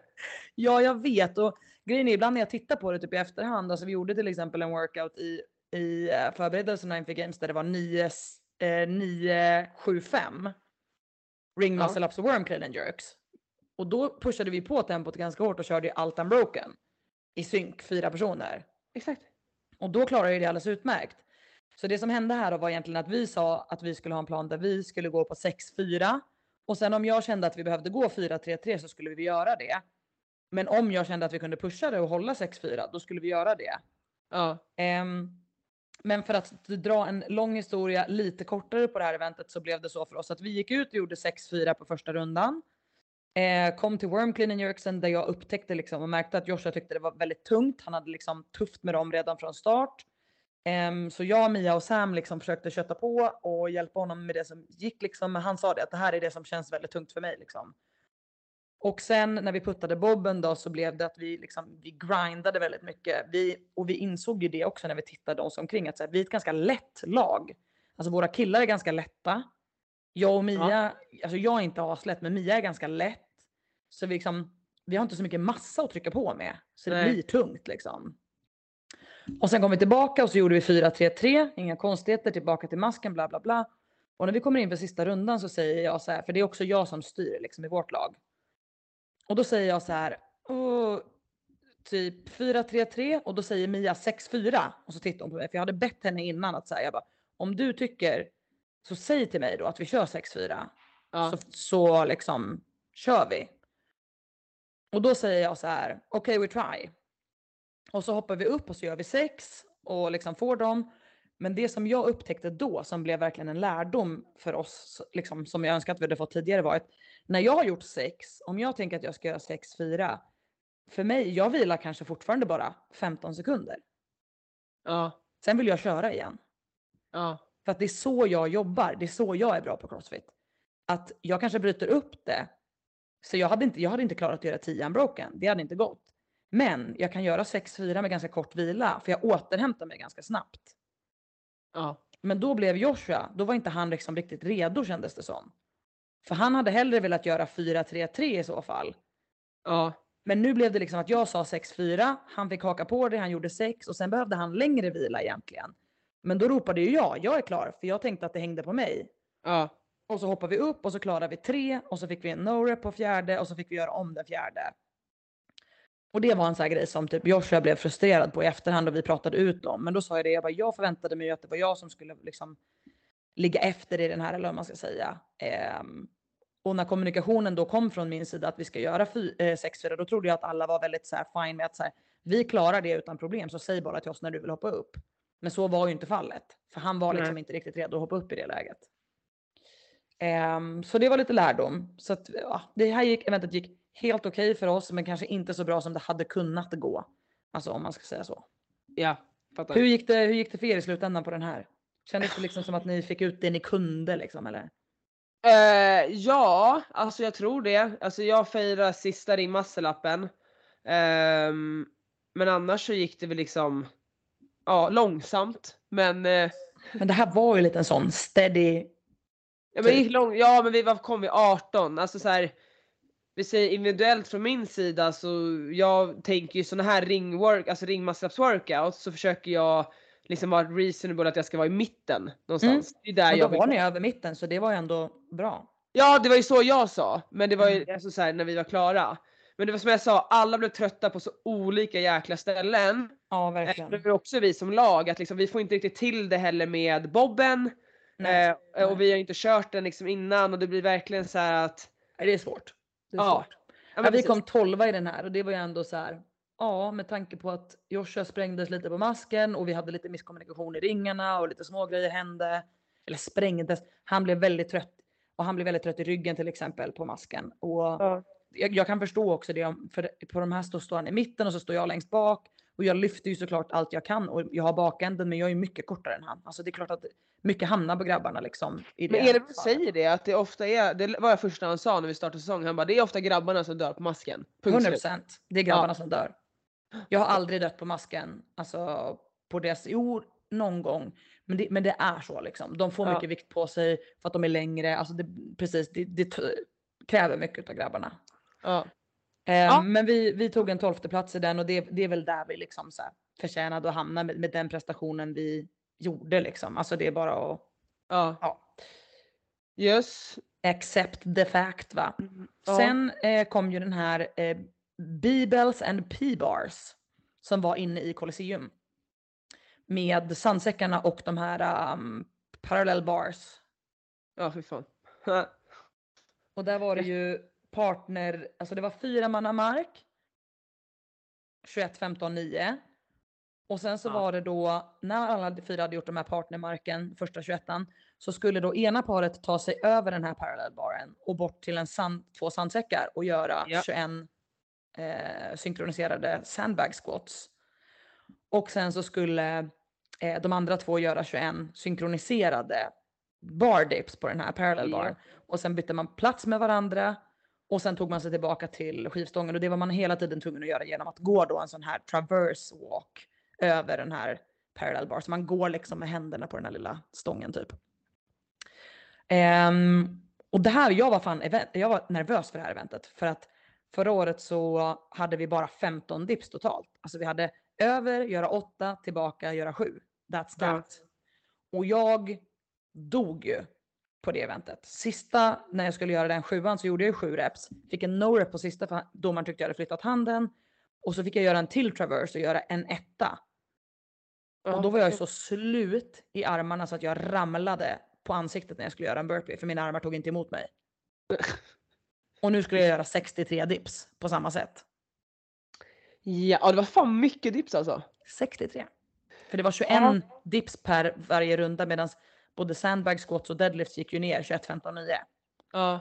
[0.55, 1.57] Ja, jag vet och
[1.87, 4.29] grejen är ibland när jag tittar på det typ i efterhand, alltså vi gjorde till
[4.29, 5.41] exempel en workout i,
[5.77, 8.11] i eh, förberedelserna inför games där det var 9,
[8.59, 10.51] eh, 9 7, 5.
[11.61, 11.83] Ring Ja.
[11.87, 13.05] muscle ups och worm clean and jerks.
[13.77, 16.73] Och då pushade vi på tempot ganska hårt och körde ju allt unbroken.
[17.35, 18.65] I synk, fyra personer.
[18.95, 19.23] Exakt.
[19.79, 21.17] Och då klarade jag det alldeles utmärkt.
[21.77, 24.19] Så det som hände här då var egentligen att vi sa att vi skulle ha
[24.21, 26.21] en plan där vi skulle gå på 6-4.
[26.67, 29.83] Och sen om jag kände att vi behövde gå 4-3-3 så skulle vi göra det.
[30.55, 33.29] Men om jag kände att vi kunde pusha det och hålla 6-4 då skulle vi
[33.29, 33.79] göra det.
[34.31, 34.59] Ja.
[34.77, 35.29] Ehm,
[36.03, 39.81] men för att dra en lång historia lite kortare på det här eventet så blev
[39.81, 42.63] det så för oss att vi gick ut och gjorde 6-4 på första rundan.
[43.35, 46.73] Eh, kom till Worm Clean and Jerksen där jag upptäckte liksom och märkte att Joshua
[46.73, 47.83] tyckte det var väldigt tungt.
[47.85, 50.07] Han hade liksom tufft med dem redan från start.
[50.65, 54.45] Ehm, så jag, Mia och Sam liksom försökte kötta på och hjälpa honom med det
[54.45, 55.33] som gick liksom.
[55.33, 57.37] Men han sa det att det här är det som känns väldigt tungt för mig
[57.39, 57.75] liksom.
[58.85, 62.59] Och sen när vi puttade bobben då så blev det att vi liksom, vi grindade
[62.59, 63.27] väldigt mycket.
[63.33, 66.11] Vi, och vi insåg ju det också när vi tittade oss omkring att så här,
[66.11, 67.53] vi är ett ganska lätt lag.
[67.97, 69.43] Alltså våra killar är ganska lätta.
[70.13, 73.29] Jag och Mia, alltså jag är inte aslätt men Mia är ganska lätt.
[73.91, 74.53] Så vi liksom,
[74.85, 76.57] vi har inte så mycket massa att trycka på med.
[76.75, 77.13] Så det Nej.
[77.13, 78.19] blir tungt liksom.
[79.41, 83.15] Och sen kom vi tillbaka och så gjorde vi 4-3-3, inga konstigheter, tillbaka till masken,
[83.15, 83.69] bla bla bla.
[84.17, 86.41] Och när vi kommer in för sista rundan så säger jag så här, för det
[86.41, 88.17] är också jag som styr liksom i vårt lag.
[89.29, 90.17] Och då säger jag så här,
[90.49, 90.99] "Åh,
[91.85, 95.63] typ 4-3-3 och då säger Mia 6-4 och så tittar hon på mig för jag
[95.63, 97.05] hade bett henne innan att säga jag bara
[97.37, 98.29] om du tycker
[98.89, 100.71] så säg till mig då att vi kör 6-4
[101.13, 101.31] Ja.
[101.31, 102.61] så, så liksom
[102.95, 103.49] kör vi.
[104.93, 106.91] Och då säger jag så här, okej we try.
[107.93, 110.93] Och så hoppar vi upp och så gör vi sex och liksom får dem.
[111.39, 115.65] Men det som jag upptäckte då som blev verkligen en lärdom för oss, liksom, som
[115.65, 116.87] jag önskar att vi hade fått tidigare var att
[117.27, 120.19] när jag har gjort sex, om jag tänker att jag ska göra 6-4,
[120.91, 123.77] för mig, jag vilar kanske fortfarande bara 15 sekunder.
[124.85, 125.23] Ja.
[125.45, 126.39] Sen vill jag köra igen.
[127.13, 127.39] Ja.
[127.65, 130.31] För att det är så jag jobbar, det är så jag är bra på crossfit.
[130.87, 132.49] Att jag kanske bryter upp det
[133.21, 135.33] Så jag hade inte, jag hade inte klarat att göra 10 unbroken.
[135.35, 136.03] Det hade inte gått.
[136.51, 140.61] Men jag kan göra 6-4 med ganska kort vila för jag återhämtar mig ganska snabbt.
[141.73, 142.03] Ja.
[142.21, 145.53] Men då blev Joshua, då var inte han liksom riktigt redo kändes det som.
[146.29, 148.95] För han hade hellre velat göra 4-3-3 i så fall.
[149.65, 149.93] Ja.
[150.25, 153.31] Men nu blev det liksom att jag sa 6-4, han fick haka på det, han
[153.31, 155.75] gjorde 6 och sen behövde han längre vila egentligen.
[156.23, 158.73] Men då ropade ju jag, jag är klar, för jag tänkte att det hängde på
[158.73, 159.09] mig.
[159.43, 159.69] Ja.
[160.07, 162.49] Och så hoppade vi upp och så klarade vi tre och så fick vi en
[162.49, 164.73] no-rep på fjärde och så fick vi göra om den fjärde.
[166.13, 168.89] Och det var en sån här grej som typ Joshua blev frustrerad på i efterhand
[168.89, 169.85] och vi pratade ut om.
[169.85, 171.91] Men då sa jag det, jag bara, jag förväntade mig att det var jag som
[171.91, 172.57] skulle liksom
[173.37, 175.21] ligga efter i den här eller vad man ska säga.
[175.39, 176.09] Ehm,
[176.63, 180.29] och när kommunikationen då kom från min sida att vi ska göra 6-4 då trodde
[180.29, 182.93] jag att alla var väldigt så här fine med att så här, vi klarar det
[182.93, 184.97] utan problem så säg bara till oss när du vill hoppa upp.
[185.41, 186.45] Men så var ju inte fallet.
[186.75, 187.41] För han var liksom Nej.
[187.41, 188.79] inte riktigt redo att hoppa upp i det läget.
[190.19, 191.95] Ehm, så det var lite lärdom.
[191.99, 195.55] Så att, ja, det här gick, eventet gick helt okej för oss men kanske inte
[195.55, 197.07] så bra som det hade kunnat gå.
[197.51, 198.45] Alltså om man ska säga så.
[198.87, 199.17] Ja.
[199.57, 199.75] Fattar.
[199.75, 201.67] Hur gick det, hur gick det för er i slutändan på den här?
[202.11, 204.71] Kändes det liksom som att ni fick ut det ni kunde liksom eller?
[205.47, 207.93] Eh, ja, alltså jag tror det.
[208.01, 210.29] Alltså jag firar sista ringmasselappen.
[210.89, 211.87] Ehm,
[212.35, 213.87] men annars så gick det väl liksom
[214.67, 215.77] ja, långsamt.
[215.91, 216.51] Men, eh,
[216.93, 218.87] Men det här var ju lite en sån steady.
[219.75, 221.99] ja, men gick lång, ja men vi var, kom vi 18.
[221.99, 222.53] Alltså så här,
[223.35, 225.29] vi säger individuellt från min sida så
[225.73, 229.93] jag tänker ju såna här ringwork, alltså ringmasselaps workout så försöker jag
[230.29, 232.93] liksom vara reasonable att jag ska vara i mitten någonstans.
[233.03, 233.39] Det är där Mm.
[233.39, 235.71] Men då jag var ni över mitten så det var ju ändå bra.
[235.93, 237.95] Ja det var ju så jag sa, men det var ju Mm.
[237.95, 239.17] alltså så här, när vi var klara.
[239.57, 243.09] Men det var som jag sa, alla blev trötta på så olika jäkla ställen.
[243.31, 243.91] Ja Eh, verkligen.
[243.91, 246.67] Det var också vi som lag, att liksom, vi får inte riktigt till det heller
[246.67, 247.71] med bobben.
[248.19, 248.85] Nej, Eh, nej.
[248.85, 251.89] och vi har inte kört den liksom innan och det blir verkligen så här att...
[252.19, 252.75] Nej, det är svårt.
[253.11, 253.31] Det är Ja.
[253.47, 253.57] svårt.
[253.97, 256.21] Ja, Ja, vi kom 12 i den här och det var ju ändå så här.
[256.59, 260.77] Ja, med tanke på att Joshua sprängdes lite på masken och vi hade lite misskommunikation
[260.77, 262.65] i ringarna och lite små grejer hände.
[263.07, 263.81] Eller sprängdes.
[264.05, 264.93] Han blev väldigt trött
[265.37, 267.53] och han blev väldigt trött i ryggen till exempel på masken.
[267.61, 268.23] Och Ja.
[268.51, 271.47] jag, jag kan förstå också det, för på de här står, står han i mitten
[271.47, 272.49] och så står jag längst bak.
[272.77, 275.55] Och jag lyfter ju såklart allt jag kan och jag har bakänden men jag är
[275.55, 276.43] mycket kortare än han.
[276.45, 277.05] Alltså det är klart att
[277.43, 278.83] mycket hamnar på grabbarna liksom.
[278.97, 282.01] I Men Elin säger det, att det ofta är, det var jag första han sa
[282.01, 284.41] när vi startade säsongen, han bara det är ofta grabbarna som dör på masken.
[284.41, 284.93] Punkt 100 slut.
[284.93, 285.41] procent.
[285.49, 286.35] Det är grabbarna som dör.
[287.09, 288.43] Jag har aldrig dött på masken.
[288.55, 289.19] Alltså
[289.49, 289.83] på det.
[289.87, 291.19] Jo, någon gång.
[291.45, 292.77] Men det, men det är så liksom.
[292.79, 293.15] De får Ja.
[293.15, 294.97] mycket vikt på sig för att de är längre.
[294.97, 295.27] Alltså det,
[295.57, 296.39] precis, det, det
[297.09, 298.13] kräver mycket av grabbarna.
[298.63, 298.87] Ja.
[299.47, 299.83] Eh, Ja.
[299.83, 302.45] Men vi, vi tog en tolfte plats i den och det, det är väl där
[302.49, 305.69] vi liksom så här förtjänade att hamna med, med den prestationen vi
[305.99, 306.79] gjorde liksom.
[306.79, 307.61] Alltså det är bara att
[308.09, 308.37] ja.
[308.41, 308.61] ja,
[309.77, 310.39] Yes.
[310.63, 312.15] accept the fact va.
[312.67, 312.77] Ja.
[312.77, 314.57] Sen eh, kom ju den här eh,
[314.99, 316.95] B-bells and P-bars
[317.41, 318.71] som var inne i Colosseum.
[319.87, 322.25] Med sandsäckarna och de här um,
[322.61, 323.37] parallel bars.
[324.37, 324.85] Ja fy fan.
[326.57, 327.39] Och där var det ju
[327.71, 330.07] partner, alltså det var fyra manna mark.
[331.67, 332.77] 21, 15, 9.
[333.69, 334.13] Och sen så Ja.
[334.13, 337.63] var det då, när alla fyra hade gjort de här partnermarken, första 21
[338.19, 341.87] så skulle då ena paret ta sig över den här parallellbaren och bort till en
[341.87, 343.83] sand, två sandsäckar och göra Ja.
[343.83, 344.11] 21
[344.97, 347.51] eh, synkroniserade sandbag squats.
[348.51, 349.69] Och sen så skulle
[350.21, 352.91] eh, de andra två göra 21 synkroniserade
[353.41, 355.17] bar dips på den här parallel baren.
[355.47, 357.17] Och sen bytte man plats med varandra
[357.69, 360.63] och sen tog man sig tillbaka till skivstången och det var man hela tiden tvungen
[360.63, 363.29] att göra genom att gå då en sån här traverse walk
[363.59, 364.39] över den här
[364.75, 365.21] parallel bar.
[365.21, 367.73] Så man går liksom med händerna på den här lilla stången typ.
[369.29, 370.21] Ehm,
[370.51, 373.27] och det här, jag var fan event, jag var nervös för det här eventet för
[373.27, 373.49] att
[373.95, 376.89] förra året så hade vi bara 15 dips totalt.
[377.01, 380.01] Alltså vi hade över, göra 8, tillbaka, göra 7.
[380.33, 380.67] That's Ja.
[380.67, 381.01] that.
[381.73, 382.39] Och jag
[382.93, 383.65] dog ju
[384.23, 384.87] på det eventet.
[384.87, 387.69] Sista när jag skulle göra den sjuan så gjorde jag ju sju reps.
[387.91, 390.49] Fick en no rep på sista för domaren tyckte jag hade flyttat handen.
[391.03, 393.39] Och så fick jag göra en till traverse och göra en etta.
[394.65, 398.85] Och då var jag så slut i armarna så att jag ramlade på ansiktet när
[398.85, 400.67] jag skulle göra en burpee för mina armar tog inte emot mig.
[402.45, 404.85] Och nu skulle jag göra 63 dips på samma sätt.
[406.23, 408.03] Ja, det var fan mycket dips alltså.
[408.39, 408.85] 63.
[409.51, 410.41] För det var 21 Ja.
[410.45, 412.09] dips per varje runda medan
[412.57, 415.05] både sandbag squats och deadlifts gick ju ner 21, 15, 9.
[415.73, 416.01] Ja.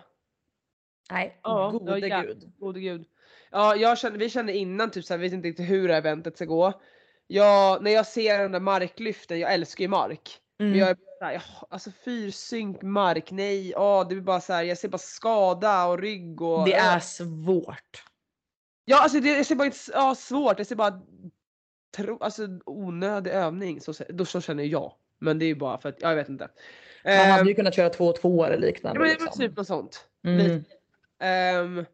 [1.11, 2.51] Nej, Ja, gode ja, gud.
[2.57, 3.05] Gode gud.
[3.51, 6.01] Ja, jag kände, vi kände innan typ såhär, vi vet inte riktigt hur det här
[6.01, 6.81] eventet ska gå.
[7.27, 10.39] Jag, när jag ser de där marklyften, jag älskar ju mark.
[10.63, 10.79] Men Mm.
[10.79, 14.77] jag är bara såhär, "Jaha, alltså fyrsynk mark, nej, ja det blir bara såhär, jag
[14.77, 16.65] ser bara skada och rygg och...
[16.65, 18.03] Det är svårt.
[18.85, 21.01] Ja alltså det, jag ser bara inte, ja svårt, jag ser bara
[21.95, 24.93] tro, alltså onödig övning, så, då, så känner jag.
[25.19, 26.49] Men det är ju bara för att, ja, jag vet inte.
[27.05, 28.99] Man hade Ehm, ju kunnat köra två och två eller ja, liknande.
[28.99, 29.41] men det var liksom.
[29.47, 30.07] typ något sånt.
[30.25, 30.63] mm.
[31.19, 31.85] Ehm,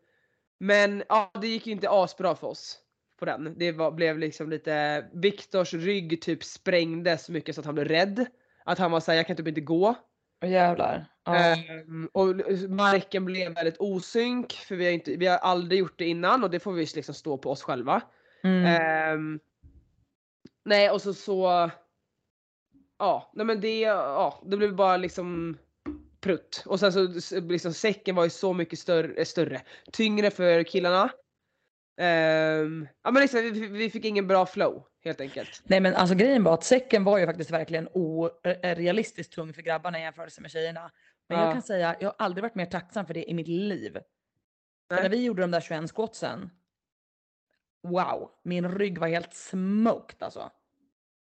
[0.60, 2.80] men ja, det gick ju inte asbra för oss
[3.20, 3.54] på den.
[3.58, 7.88] Det var, blev liksom lite, Viktors rygg typ sprängdes så mycket så att han blev
[7.88, 8.26] rädd.
[8.70, 9.96] Att han var såhär, jag kan typ inte gå.
[10.44, 11.06] Åh, jävlar.
[11.26, 11.36] Ja.
[11.36, 12.36] Ehm, och
[12.70, 16.50] marken blev väldigt osynk för vi har, inte, vi har aldrig gjort det innan och
[16.50, 18.02] det får vi liksom stå på oss själva.
[18.44, 18.66] Mm.
[18.66, 19.40] Ehm,
[20.66, 21.70] nej och så så.
[23.00, 25.58] Ja, nej men det, ja, det blev bara liksom
[26.22, 26.64] prutt.
[26.66, 27.08] Och sen så
[27.42, 29.62] liksom säcken var ju så mycket större, eh, större
[29.92, 31.10] tyngre för killarna.
[31.98, 35.62] Ehm, ja men liksom, vi, vi fick ingen bra flow helt enkelt.
[35.64, 40.00] Nej men alltså grejen var att säcken var ju faktiskt verkligen orealistiskt tung för grabbarna
[40.00, 40.92] i jämförelse med tjejerna.
[41.30, 41.46] Men Ja.
[41.46, 43.98] jag kan säga, jag har aldrig varit mer tacksam för det i mitt liv.
[44.92, 45.02] Nej.
[45.02, 46.50] när vi gjorde de där 21 squatsen.
[47.84, 50.52] Wow, min rygg var helt smoked alltså.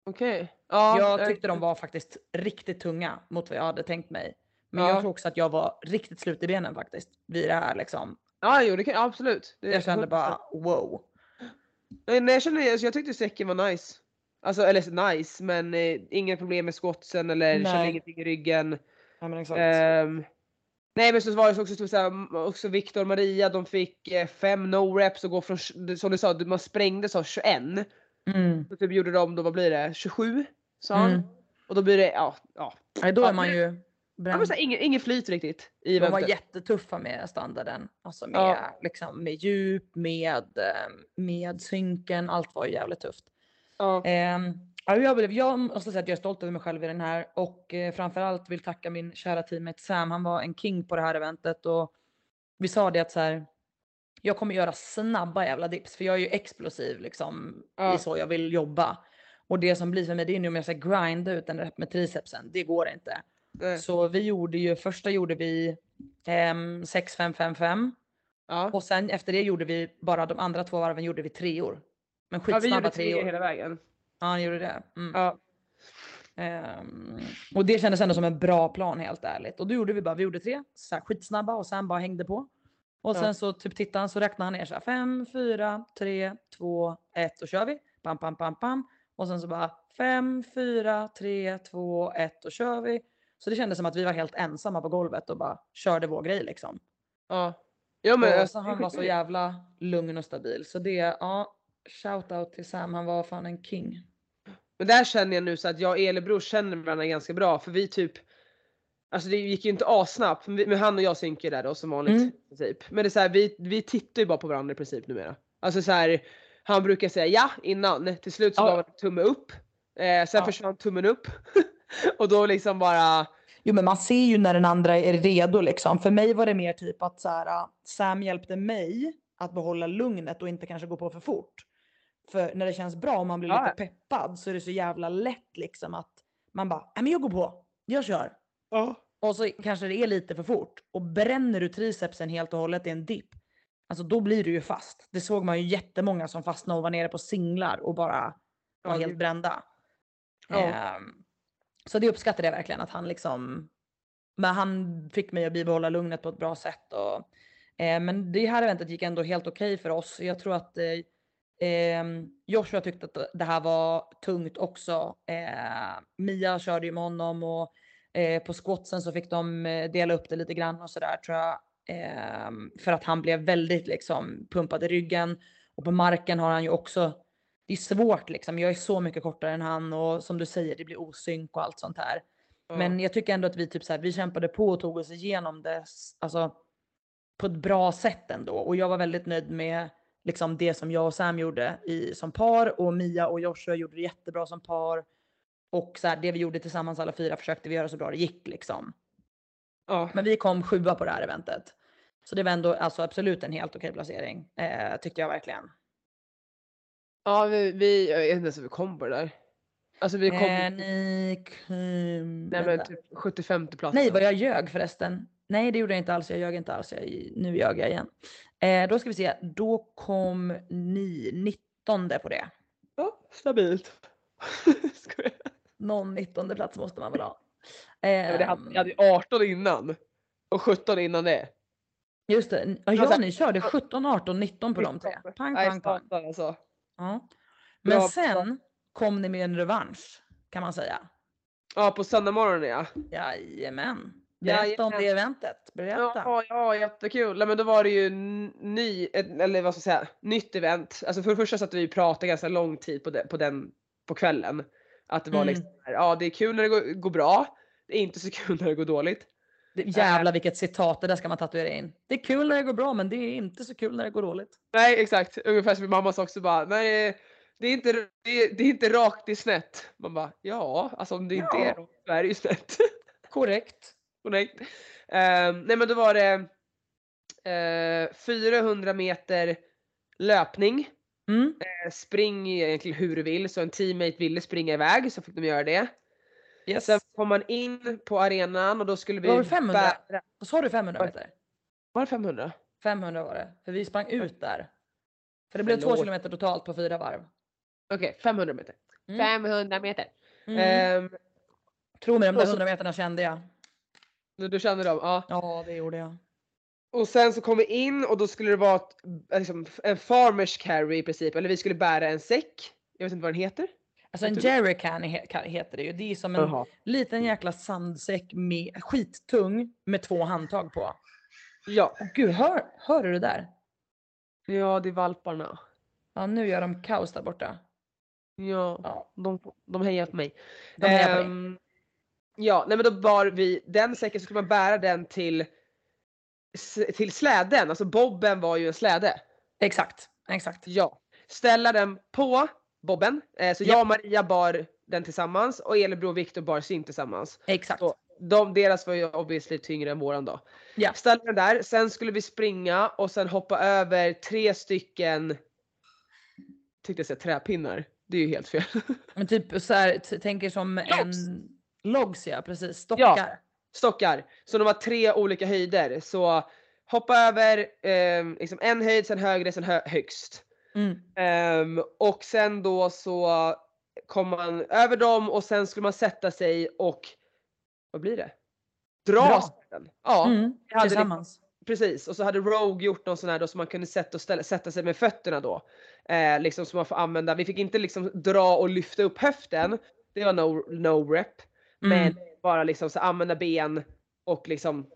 [0.05, 0.53] Okej.
[0.69, 4.33] Ja, jag eh, tyckte de var faktiskt riktigt tunga mot vad jag hade tänkt mig.
[4.71, 4.89] Men Ja.
[4.89, 7.09] jag tror också att jag var riktigt slut i benen faktiskt.
[7.27, 8.17] Vid det här liksom.
[8.39, 9.57] Ja, jo, det kan, absolut.
[9.61, 11.03] Det, Jag kände bara wow.
[12.07, 13.95] Nej, nej jag kände, alltså, jag tyckte säcken var nice.
[14.41, 17.89] Alltså eller nice men eh, inga problem med squatsen eller kände Nej.
[17.89, 18.77] ingenting i ryggen.
[19.19, 19.59] Ja, men exakt.
[19.59, 20.23] Ehm,
[20.95, 24.27] nej men så var det också, så här, också Viktor och Maria de fick eh,
[24.27, 25.57] fem no reps och gå från,
[25.97, 27.61] som du sa, man sprängdes av 21.
[28.29, 28.65] Mm.
[28.69, 30.45] Så typ gjorde de, då vad blir det, 27?
[30.79, 31.11] Sa han.
[31.11, 31.21] Mm.
[31.67, 32.35] Och då blir det, ja.
[32.55, 32.73] ja.
[33.01, 33.81] Nej, då är man ju
[34.17, 34.47] bränd.
[34.47, 37.87] så här, ingen, ingen flyt riktigt i De var jättetuffa med standarden.
[38.01, 38.77] Alltså med, Ja.
[38.81, 42.29] liksom, med djup, med, eh, med synken.
[42.29, 43.25] Allt var ju jävligt tufft.
[43.77, 44.01] Ja.
[44.87, 47.01] Ja, jag, blev, jag måste säga att jag är stolt över mig själv i den
[47.01, 50.11] här och eh, framförallt vill tacka min kära teammate Sam.
[50.11, 51.91] Han var en king på det här eventet och
[52.57, 53.45] vi sa det att så här.
[54.21, 57.95] Jag kommer göra snabba jävla dips för jag är ju explosiv liksom Ja.
[57.95, 58.97] i så jag vill jobba.
[59.47, 61.57] Och det som blir för mig det är nu om jag ska grinda ut en
[61.59, 62.51] rep med tricepsen.
[62.51, 63.21] Det går inte.
[63.59, 63.79] Nej.
[63.79, 65.77] Så vi gjorde ju, första gjorde vi
[66.25, 67.91] ehm, 6-5-5-5
[68.47, 68.69] Ja.
[68.73, 71.81] och sen efter det gjorde vi bara de andra två varven gjorde vi treor.
[72.29, 73.25] Men ja, vi skitsnabba gjorde tre treor.
[73.25, 73.77] hela vägen.
[74.19, 74.83] Ja, han gjorde det.
[74.97, 75.11] Mm.
[75.15, 75.37] Ja.
[76.35, 77.19] Ehm,
[77.55, 79.59] och det kändes ändå som en bra plan helt ärligt.
[79.59, 82.25] Och då gjorde vi bara, vi gjorde tre så här, skitsnabba och sen bara hängde
[82.25, 82.47] på.
[83.01, 83.19] Och Ja.
[83.21, 86.97] sen så typ tittade han så räknade han ner så här 5, 4, 3, 2,
[87.15, 87.79] 1 och kör vi.
[88.03, 88.87] Pam, pam, pam, pam.
[89.15, 93.01] Och sen så bara 5, 4, 3, 2, 1 och kör vi.
[93.37, 96.21] Så det kändes som att vi var helt ensamma på golvet och bara körde vår
[96.21, 96.79] grej liksom.
[97.29, 97.53] Ja.
[98.01, 100.65] Ja men och alltså, så han var så jävla lugn och stabil.
[100.65, 101.55] Så det, ja,
[102.03, 102.93] shout out till Sam.
[102.93, 103.99] Han var fan en king.
[104.77, 107.71] Men där känner jag nu så att jag och Elebror känner varandra ganska bra för
[107.71, 108.11] vi typ
[109.09, 112.15] Alltså det gick ju inte assnabbt men, han och jag synkar där då som vanligt.
[112.15, 112.31] Mm.
[112.49, 112.77] princip.
[112.91, 115.35] Men det är så här, vi, vi tittar ju bara på varandra i princip numera.
[115.59, 116.23] Alltså så här,
[116.63, 118.65] han brukar säga ja innan, till slut så Ja.
[118.67, 119.51] gav han tumme upp.
[119.99, 120.45] Eh, sen Ja.
[120.45, 121.27] försvann tummen upp.
[122.19, 123.27] och då liksom bara
[123.67, 125.99] Jo men man ser ju när den andra är redo liksom.
[125.99, 130.41] För mig var det mer typ att så här, Sam hjälpte mig att behålla lugnet
[130.41, 131.53] och inte kanske gå på för fort.
[132.31, 133.63] För när det känns bra och man blir Ja.
[133.63, 136.09] lite peppad så är det så jävla lätt liksom att
[136.53, 138.33] man bara, nej men jag går på, jag kör.
[138.69, 138.95] ja.
[139.19, 142.87] Och så kanske det är lite för fort och bränner du tricepsen helt och hållet
[142.87, 143.29] i en dipp.
[143.89, 145.07] Alltså då blir du ju fast.
[145.11, 148.33] Det såg man ju jättemånga som fastnade och var nere på singlar och bara
[148.83, 149.63] var Ja, helt brända.
[150.49, 150.99] Ja.
[151.89, 153.69] Så det uppskattade jag verkligen att han liksom.
[154.37, 156.93] Men han fick mig att bibehålla lugnet på ett bra sätt.
[156.93, 157.15] Och,
[157.85, 160.19] eh, men det här eventet gick ändå helt okej för oss.
[160.19, 160.83] Jag tror att eh,
[161.61, 165.15] ehm, Joshua tyckte att det här var tungt också.
[165.25, 167.73] Eh, Mia körde ju med honom och
[168.13, 171.37] eh, på squatsen så fick de eh, dela upp det lite grann och sådär tror
[171.37, 171.59] jag.
[171.87, 175.37] Ehm, för att han blev väldigt liksom pumpad i ryggen.
[175.75, 177.13] Och på marken har han ju också
[177.67, 178.59] det är svårt liksom.
[178.59, 181.63] Jag är så mycket kortare än han och som du säger, det blir osynk och
[181.63, 182.23] allt sånt här.
[182.67, 182.75] Ja.
[182.75, 185.11] Men jag tycker ändå att vi typ så här, vi kämpade på och tog oss
[185.11, 185.83] igenom det
[186.19, 186.55] alltså,
[187.37, 188.55] på ett bra sätt ändå.
[188.55, 189.89] Och jag var väldigt nöjd med
[190.23, 193.95] liksom det som jag och Sam gjorde i, som par och Mia och Joshua gjorde
[193.95, 195.05] det jättebra som par.
[195.69, 198.17] Och så här, det vi gjorde tillsammans alla fyra försökte vi göra så bra det
[198.17, 198.93] gick liksom.
[199.87, 200.09] ja.
[200.13, 201.73] Men vi kom sjua på det här eventet.
[202.23, 204.49] Så det var ändå alltså absolut en helt okej placering.
[204.55, 205.69] Eh, tyckte jag verkligen.
[207.25, 209.29] Ja vi, vi, jag vet inte ens hur vi kom på det där.
[209.99, 212.49] Alltså vi kom, Eh, ni kom...
[212.49, 213.95] nej men typ 75 plats.
[213.95, 215.27] Nej, vad jag ljög förresten.
[215.47, 216.29] Nej, det gjorde jag inte alls.
[216.29, 216.91] Jag ljög inte alls.
[216.93, 217.01] Jag,
[217.35, 218.07] nu ljög jag igen.
[218.59, 219.33] Eh, då ska vi se.
[219.41, 222.49] Då kom ni 19 på det.
[222.95, 223.91] Ja, stabilt.
[224.93, 225.31] Skojar.
[225.77, 227.39] Någon 19 plats måste man väl ha.
[228.01, 228.47] Ehm, jag
[228.77, 229.95] hade ju 18 innan.
[230.49, 231.49] Och 17 innan det.
[232.27, 232.77] Just det.
[232.85, 235.11] Ja, Alltså, ni körde 17, 18, 19 på de tre.
[235.37, 236.25] Pang, pang, pang.
[236.25, 236.55] alltså.
[236.97, 237.27] Ja.
[237.83, 237.99] Bra.
[237.99, 238.59] Men sen
[238.93, 240.97] kom ni med en revansch kan man säga.
[241.75, 242.85] Ja på söndag morgonen ja.
[243.11, 244.13] Jajamän.
[244.41, 245.01] Berätta om Jajamän.
[245.01, 245.57] det eventet.
[245.73, 246.11] Berätta.
[246.15, 247.45] Ja, ja jättekul.
[247.47, 251.03] Men då var det ju ny, eller vad ska jag säga, nytt event.
[251.07, 253.71] Alltså för det första satt vi och pratade ganska lång tid på, det, på den
[254.07, 254.63] på kvällen.
[255.07, 255.47] Att det var Mm.
[255.47, 257.57] liksom, ja det är kul när det går, går bra.
[257.87, 259.27] Det är inte så kul när det går dåligt.
[259.75, 261.93] Det- Jävlar vilket citat, det där ska man tatuera in.
[262.07, 264.09] Det är kul när det går bra men det är inte så kul när det
[264.09, 264.55] går dåligt.
[264.73, 267.17] Nej exakt, ungefär som min mamma sa också bara, nej
[267.59, 267.91] det är inte,
[268.23, 269.89] det är, det är inte rakt, det är snett.
[269.99, 271.65] Man bara, ja alltså om det inte Ja.
[271.65, 272.77] är rakt så är det ju snett.
[273.29, 273.91] Korrekt.
[274.23, 274.61] Korrekt.
[275.07, 276.33] Ehm, nej men då var det
[277.51, 279.55] eh, 400 meter
[280.19, 280.89] löpning.
[281.29, 281.53] Mm.
[281.59, 285.43] Eh, Spring egentligen hur du vill, så en teammate ville springa iväg så fick de
[285.45, 285.87] göra det.
[286.67, 286.85] Yes.
[286.85, 289.81] Sen kom man in på arenan och då skulle vi Var det 500?
[290.09, 291.29] bära- sa du 500 Var- meter?
[291.91, 292.51] Var det 500?
[292.83, 293.51] 500 var det.
[293.65, 294.71] För vi sprang ut där.
[295.51, 295.99] För det blev två Förlåt.
[295.99, 297.23] kilometer totalt på fyra varv.
[297.93, 298.75] Okej, 500 meter.
[299.07, 299.19] Mm.
[299.19, 300.05] 500 meter.
[300.47, 300.59] Mm.
[300.59, 301.09] Ehm,
[301.99, 303.39] Tro mig, de där och så- 100 meterna kände jag.
[304.37, 304.99] du, du kände dem?
[305.01, 305.23] Ja.
[305.29, 306.17] Ja, det gjorde jag.
[306.91, 308.95] Och sen så kom vi in och då skulle det vara ett,
[309.39, 311.35] liksom, en farmers carry i princip.
[311.35, 312.71] Eller vi skulle bära en säck.
[312.97, 313.67] Jag vet inte vad den heter.
[314.23, 315.93] Alltså en jerrycan heter det ju.
[315.93, 320.93] Det är som en liten jäkla sandsäck med skittung med två handtag på.
[321.67, 321.95] Ja.
[322.13, 323.47] Gud, hör, hör du det där?
[324.45, 325.59] Ja, det är valparna.
[326.13, 327.59] Ja, nu gör de kaos där borta.
[328.35, 330.33] Ja, Ja, de, de hejar på mig.
[330.77, 331.21] de hejar på.
[331.21, 331.57] Ehm,
[332.37, 335.45] Ja, nej men då bar vi den säcken så skulle man bära den till,
[336.95, 337.69] till släden.
[337.69, 339.21] Alltså bobben var ju en släde.
[339.59, 340.67] Exakt, exakt.
[340.67, 340.99] Ja.
[341.27, 342.47] Ställa den på
[342.85, 343.21] bobben.
[343.39, 343.67] Eh, så Ja.
[343.73, 347.39] jag och Maria bar den tillsammans och Elebro och Viktor bar sin tillsammans.
[347.47, 347.79] Exakt.
[347.79, 350.39] Så de, deras var ju obviously tyngre än våran då.
[350.75, 350.93] Ja.
[350.93, 355.37] Ställa den där, sen skulle vi springa och sen hoppa över tre stycken
[356.83, 357.83] tyckte jag säga träpinnar.
[358.07, 358.63] Det är ju helt fel.
[359.13, 361.17] Men typ så här, tänker som en Logs.
[361.83, 362.77] logs ja, precis.
[362.77, 363.39] Stockar.
[363.75, 364.25] stockar.
[364.45, 365.99] Så de har tre olika höjder.
[365.99, 366.49] Så
[366.91, 370.43] hoppa över eh, liksom en höjd, sen högre, sen hö- högst.
[370.75, 370.95] Mm.
[371.15, 373.29] Ehm, och sen då så
[374.07, 376.99] kom man över dem och sen skulle man sätta sig och
[377.91, 378.31] vad blir det?
[379.05, 379.89] Dra släden.
[380.03, 380.53] Ja, Mm.
[380.71, 381.39] hade Tillsammans.
[381.65, 382.07] precis.
[382.07, 384.43] Och så hade Rogue gjort någon sån här då som man kunde sätta, och ställa,
[384.43, 385.61] sätta sig med fötterna då.
[386.09, 387.35] Eh, liksom som man får använda.
[387.35, 389.77] Vi fick inte liksom dra och lyfta upp höften.
[390.13, 391.41] Det var no, no rep.
[391.79, 392.15] Men Mm.
[392.43, 393.83] bara liksom så använda ben
[394.25, 394.91] och liksom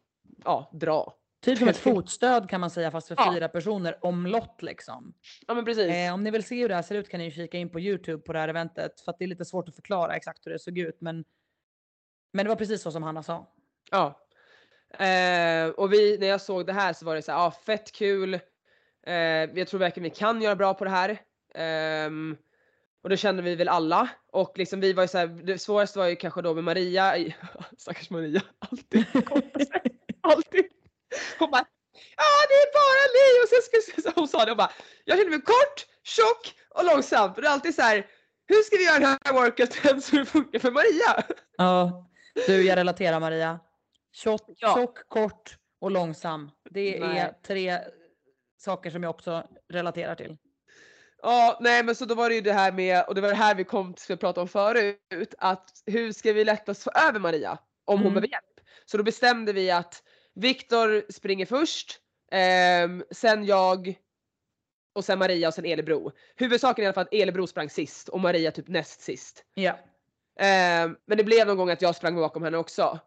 [0.45, 1.13] ja, dra.
[1.41, 3.33] Typ som ett fotstöd kan man säga fast för Ja.
[3.33, 5.13] fyra personer omlott liksom.
[5.47, 5.91] Ja men precis.
[5.91, 7.79] Eh, om ni vill se hur det här ser ut kan ni kika in på
[7.79, 10.51] Youtube på det här eventet för att det är lite svårt att förklara exakt hur
[10.51, 11.25] det såg ut men
[12.33, 13.53] men det var precis så som Hanna sa.
[13.91, 14.19] Ja.
[15.05, 17.91] Eh, och vi, när jag såg det här så var det så här, ja fett
[17.91, 18.33] kul.
[19.07, 21.17] Eh, jag tror verkligen vi kan göra bra på det här.
[21.55, 22.37] Ehm,
[23.03, 24.09] och det kände vi väl alla.
[24.31, 27.33] Och liksom vi var ju så här, det svåraste var ju kanske då med Maria.
[27.77, 28.41] Stackars Maria.
[28.59, 29.05] Alltid.
[30.21, 30.65] Alltid.
[31.39, 31.65] Hon bara,
[32.17, 33.43] ja det är bara ni!
[33.43, 34.71] Och sen så hon sa det och bara,
[35.05, 37.31] jag känner mig kort, tjock och långsam.
[37.31, 38.07] Och det är alltid så här,
[38.47, 41.23] hur ska vi göra den här workouten så det funkar för Maria?
[41.57, 42.09] Ja,
[42.47, 43.59] du jag relaterar Maria.
[44.11, 44.75] Tjock, Ja.
[44.75, 46.51] tjock kort och långsam.
[46.69, 47.33] Det är Nej.
[47.47, 47.79] tre
[48.57, 49.43] saker som jag också
[49.73, 50.37] relaterar till.
[51.21, 53.35] Ja, nej men så då var det ju det här med, och det var det
[53.35, 57.19] här vi kom till att prata om förut, att hur ska vi lättast få över
[57.19, 57.51] Maria
[57.85, 58.13] om hon Mm.
[58.13, 58.45] behöver hjälp?
[58.85, 60.03] Så då bestämde vi att
[60.39, 61.99] Viktor springer först,
[62.31, 63.95] ehm, sen jag
[64.93, 66.11] och sen Maria och sen Elebro.
[66.35, 69.43] Huvudsaken är i alla fall att Elebro sprang sist och Maria typ näst sist.
[69.53, 69.79] Ja.
[70.39, 72.99] Ehm, men det blev någon gång att jag sprang bakom henne också.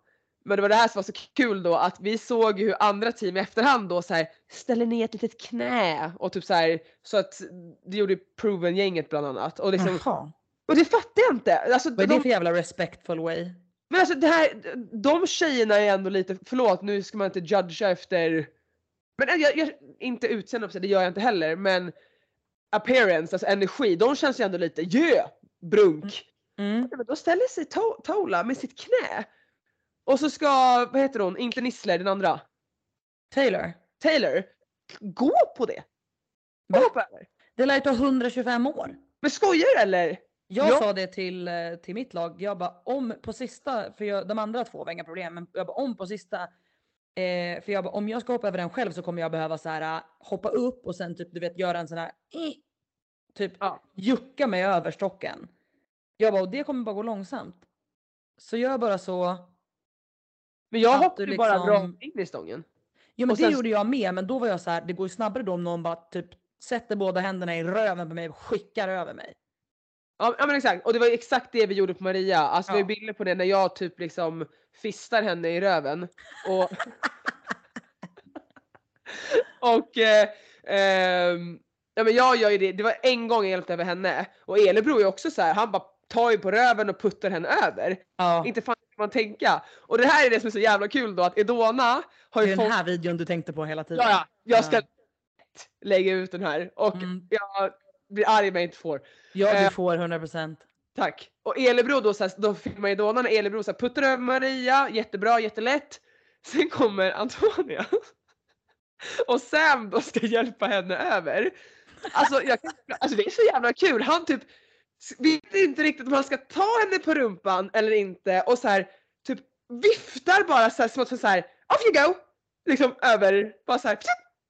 [0.45, 3.12] Men det var det här som var så kul då att vi såg hur andra
[3.12, 6.80] team i efterhand då så här ställer ner ett litet knä och typ så här
[7.03, 7.41] så att
[7.87, 9.59] det gjorde Proven-gänget bland annat.
[9.61, 10.33] Och, liksom, Jaha.
[10.68, 11.59] och det fattar jag inte!
[11.59, 13.51] Alltså, Vad är det de, för jävla respectful way?
[13.93, 17.90] Men alltså det här, de tjejerna är ändå lite, förlåt nu ska man inte judga
[17.90, 18.49] efter,
[19.18, 21.93] men jag, jag, inte utseende det gör jag inte heller, men
[22.70, 25.30] appearance, alltså energi, de känns ju ändå lite yeah,
[25.61, 26.24] brunk.
[26.59, 26.88] Mm.
[26.90, 29.24] Ja, men då ställer sig to- Tola med sitt knä.
[30.05, 30.49] Och så ska,
[30.93, 32.40] vad heter hon, inte Nissler, den andra,
[33.34, 33.72] Taylor.
[34.03, 34.43] Taylor,
[35.01, 35.84] gå på det.
[36.68, 37.26] Gå på det.
[37.57, 38.97] Det lär ju ta 125 år.
[39.20, 40.18] Men skojar du eller?
[40.55, 40.76] Jag Ja.
[40.78, 42.42] sa det till, eh, till mitt lag.
[42.42, 45.66] Jag bara om på sista, för jag, de andra två var inga problem, men jag
[45.66, 46.42] bara om på sista.
[47.14, 49.59] Eh, för jag bara om jag ska hoppa över den själv så kommer jag behöva
[49.59, 52.53] så här eh, hoppa upp och sen typ du vet göra en sån här eh,
[53.34, 53.80] typ Ja.
[53.94, 55.48] jucka mig över stocken.
[56.16, 57.57] Jag bara, och det kommer bara gå långsamt.
[58.36, 59.36] Så gör bara så.
[60.70, 62.64] Men jag hoppade ju bara liksom- rakt in i stången.
[63.16, 64.92] Jo men Och det sen- gjorde jag med, men då var jag så här, det
[64.92, 66.26] går ju snabbare då om någon bara typ
[66.62, 69.32] sätter båda händerna i röven på mig och skickar över mig.
[70.23, 72.39] Ja, ja men exakt, och det var exakt det vi gjorde på Maria.
[72.39, 72.87] Alltså vi har Ja.
[72.87, 74.47] bilder på det när jag typ liksom
[74.83, 76.09] fistar henne i röven.
[76.49, 76.70] Och,
[79.61, 80.29] och eh,
[80.66, 81.59] ehm,
[81.95, 84.27] ja, men jag gör ju det, det var en gång jag hjälpte över henne.
[84.45, 87.49] Och Elebro är också så här, han bara tar ju på röven och puttar henne
[87.66, 87.97] över.
[88.16, 88.47] Ja.
[88.47, 89.62] Inte fan kan man tänka.
[89.81, 92.47] Och det här är det som är så jävla kul då att Edona har Det
[92.47, 94.05] ju är fått den här videon du tänkte på hela tiden.
[94.09, 94.83] Ja, ja, jag ska Ja.
[95.85, 97.27] lägga ut den här och Mm.
[97.31, 97.73] jag
[98.13, 99.01] blir arg om jag inte får.
[99.33, 99.65] Ja, Eh.
[99.65, 100.57] du får 100%.
[100.97, 101.31] Tack.
[101.43, 104.17] Och Elebro då, så här, då filmar ju Donna när Elebro så här, puttar över
[104.17, 106.01] Maria, jättebra, jättelätt.
[106.47, 107.87] Sen kommer Antonia.
[109.27, 111.51] Och Sam då ska hjälpa henne över.
[112.13, 112.59] Alltså, jag,
[113.01, 114.03] alltså det är så jävla kul.
[114.03, 114.41] Han typ
[115.19, 118.91] vet inte riktigt om han ska ta henne på rumpan eller inte och så här
[119.27, 119.39] typ
[119.83, 122.15] viftar bara så här som att så här off you go!
[122.67, 123.99] Liksom över, bara så här.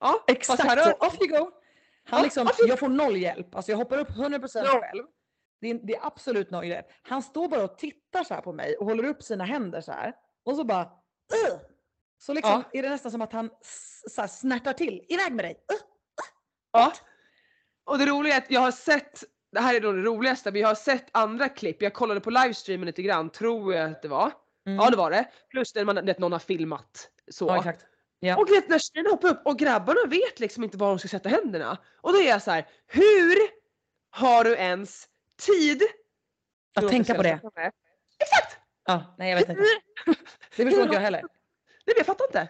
[0.00, 1.50] Ja, Exakt så, här, off you go!
[2.04, 4.80] Han Ja, liksom, off you- jag får noll hjälp, alltså jag hoppar upp 100% Ja.
[4.80, 5.04] själv.
[5.60, 6.86] Det är, det är absolut noll hjälp.
[7.02, 9.92] Han står bara och tittar så här på mig och håller upp sina händer så
[9.92, 10.14] här.
[10.44, 10.82] Och så bara
[11.46, 11.60] "Ugh!"
[12.18, 13.50] Så liksom är det nästan som att han
[14.10, 15.04] så här, snärtar till.
[15.08, 15.64] Iväg med dig!
[15.72, 15.82] Ugh!
[16.72, 16.92] Ja.
[17.84, 20.68] Och det roliga är att jag har sett, det här är då det roligaste, jag
[20.68, 21.82] har sett andra klipp.
[21.82, 24.32] Jag kollade på livestreamen lite grann, tror jag att det var.
[24.64, 25.28] Ja det var det.
[25.50, 27.10] Plus när man, vet, någon har filmat.
[27.30, 27.48] Så.
[27.50, 27.54] Mm.
[27.64, 27.86] Ja, exakt.
[28.24, 28.36] Ja.
[28.36, 31.28] Och vet, när tjejerna hoppar upp och grabbarna vet liksom inte var de ska sätta
[31.28, 31.78] händerna.
[32.00, 33.38] Och då är jag så här: hur
[34.10, 35.06] har du ens
[35.46, 35.82] tid?
[36.74, 37.40] Att tänka på det.
[38.18, 38.58] Exakt!
[38.84, 39.62] Ja, nej jag vet inte.
[40.56, 41.22] Det förstår inte jag heller.
[41.86, 42.48] Nej jag fattar inte.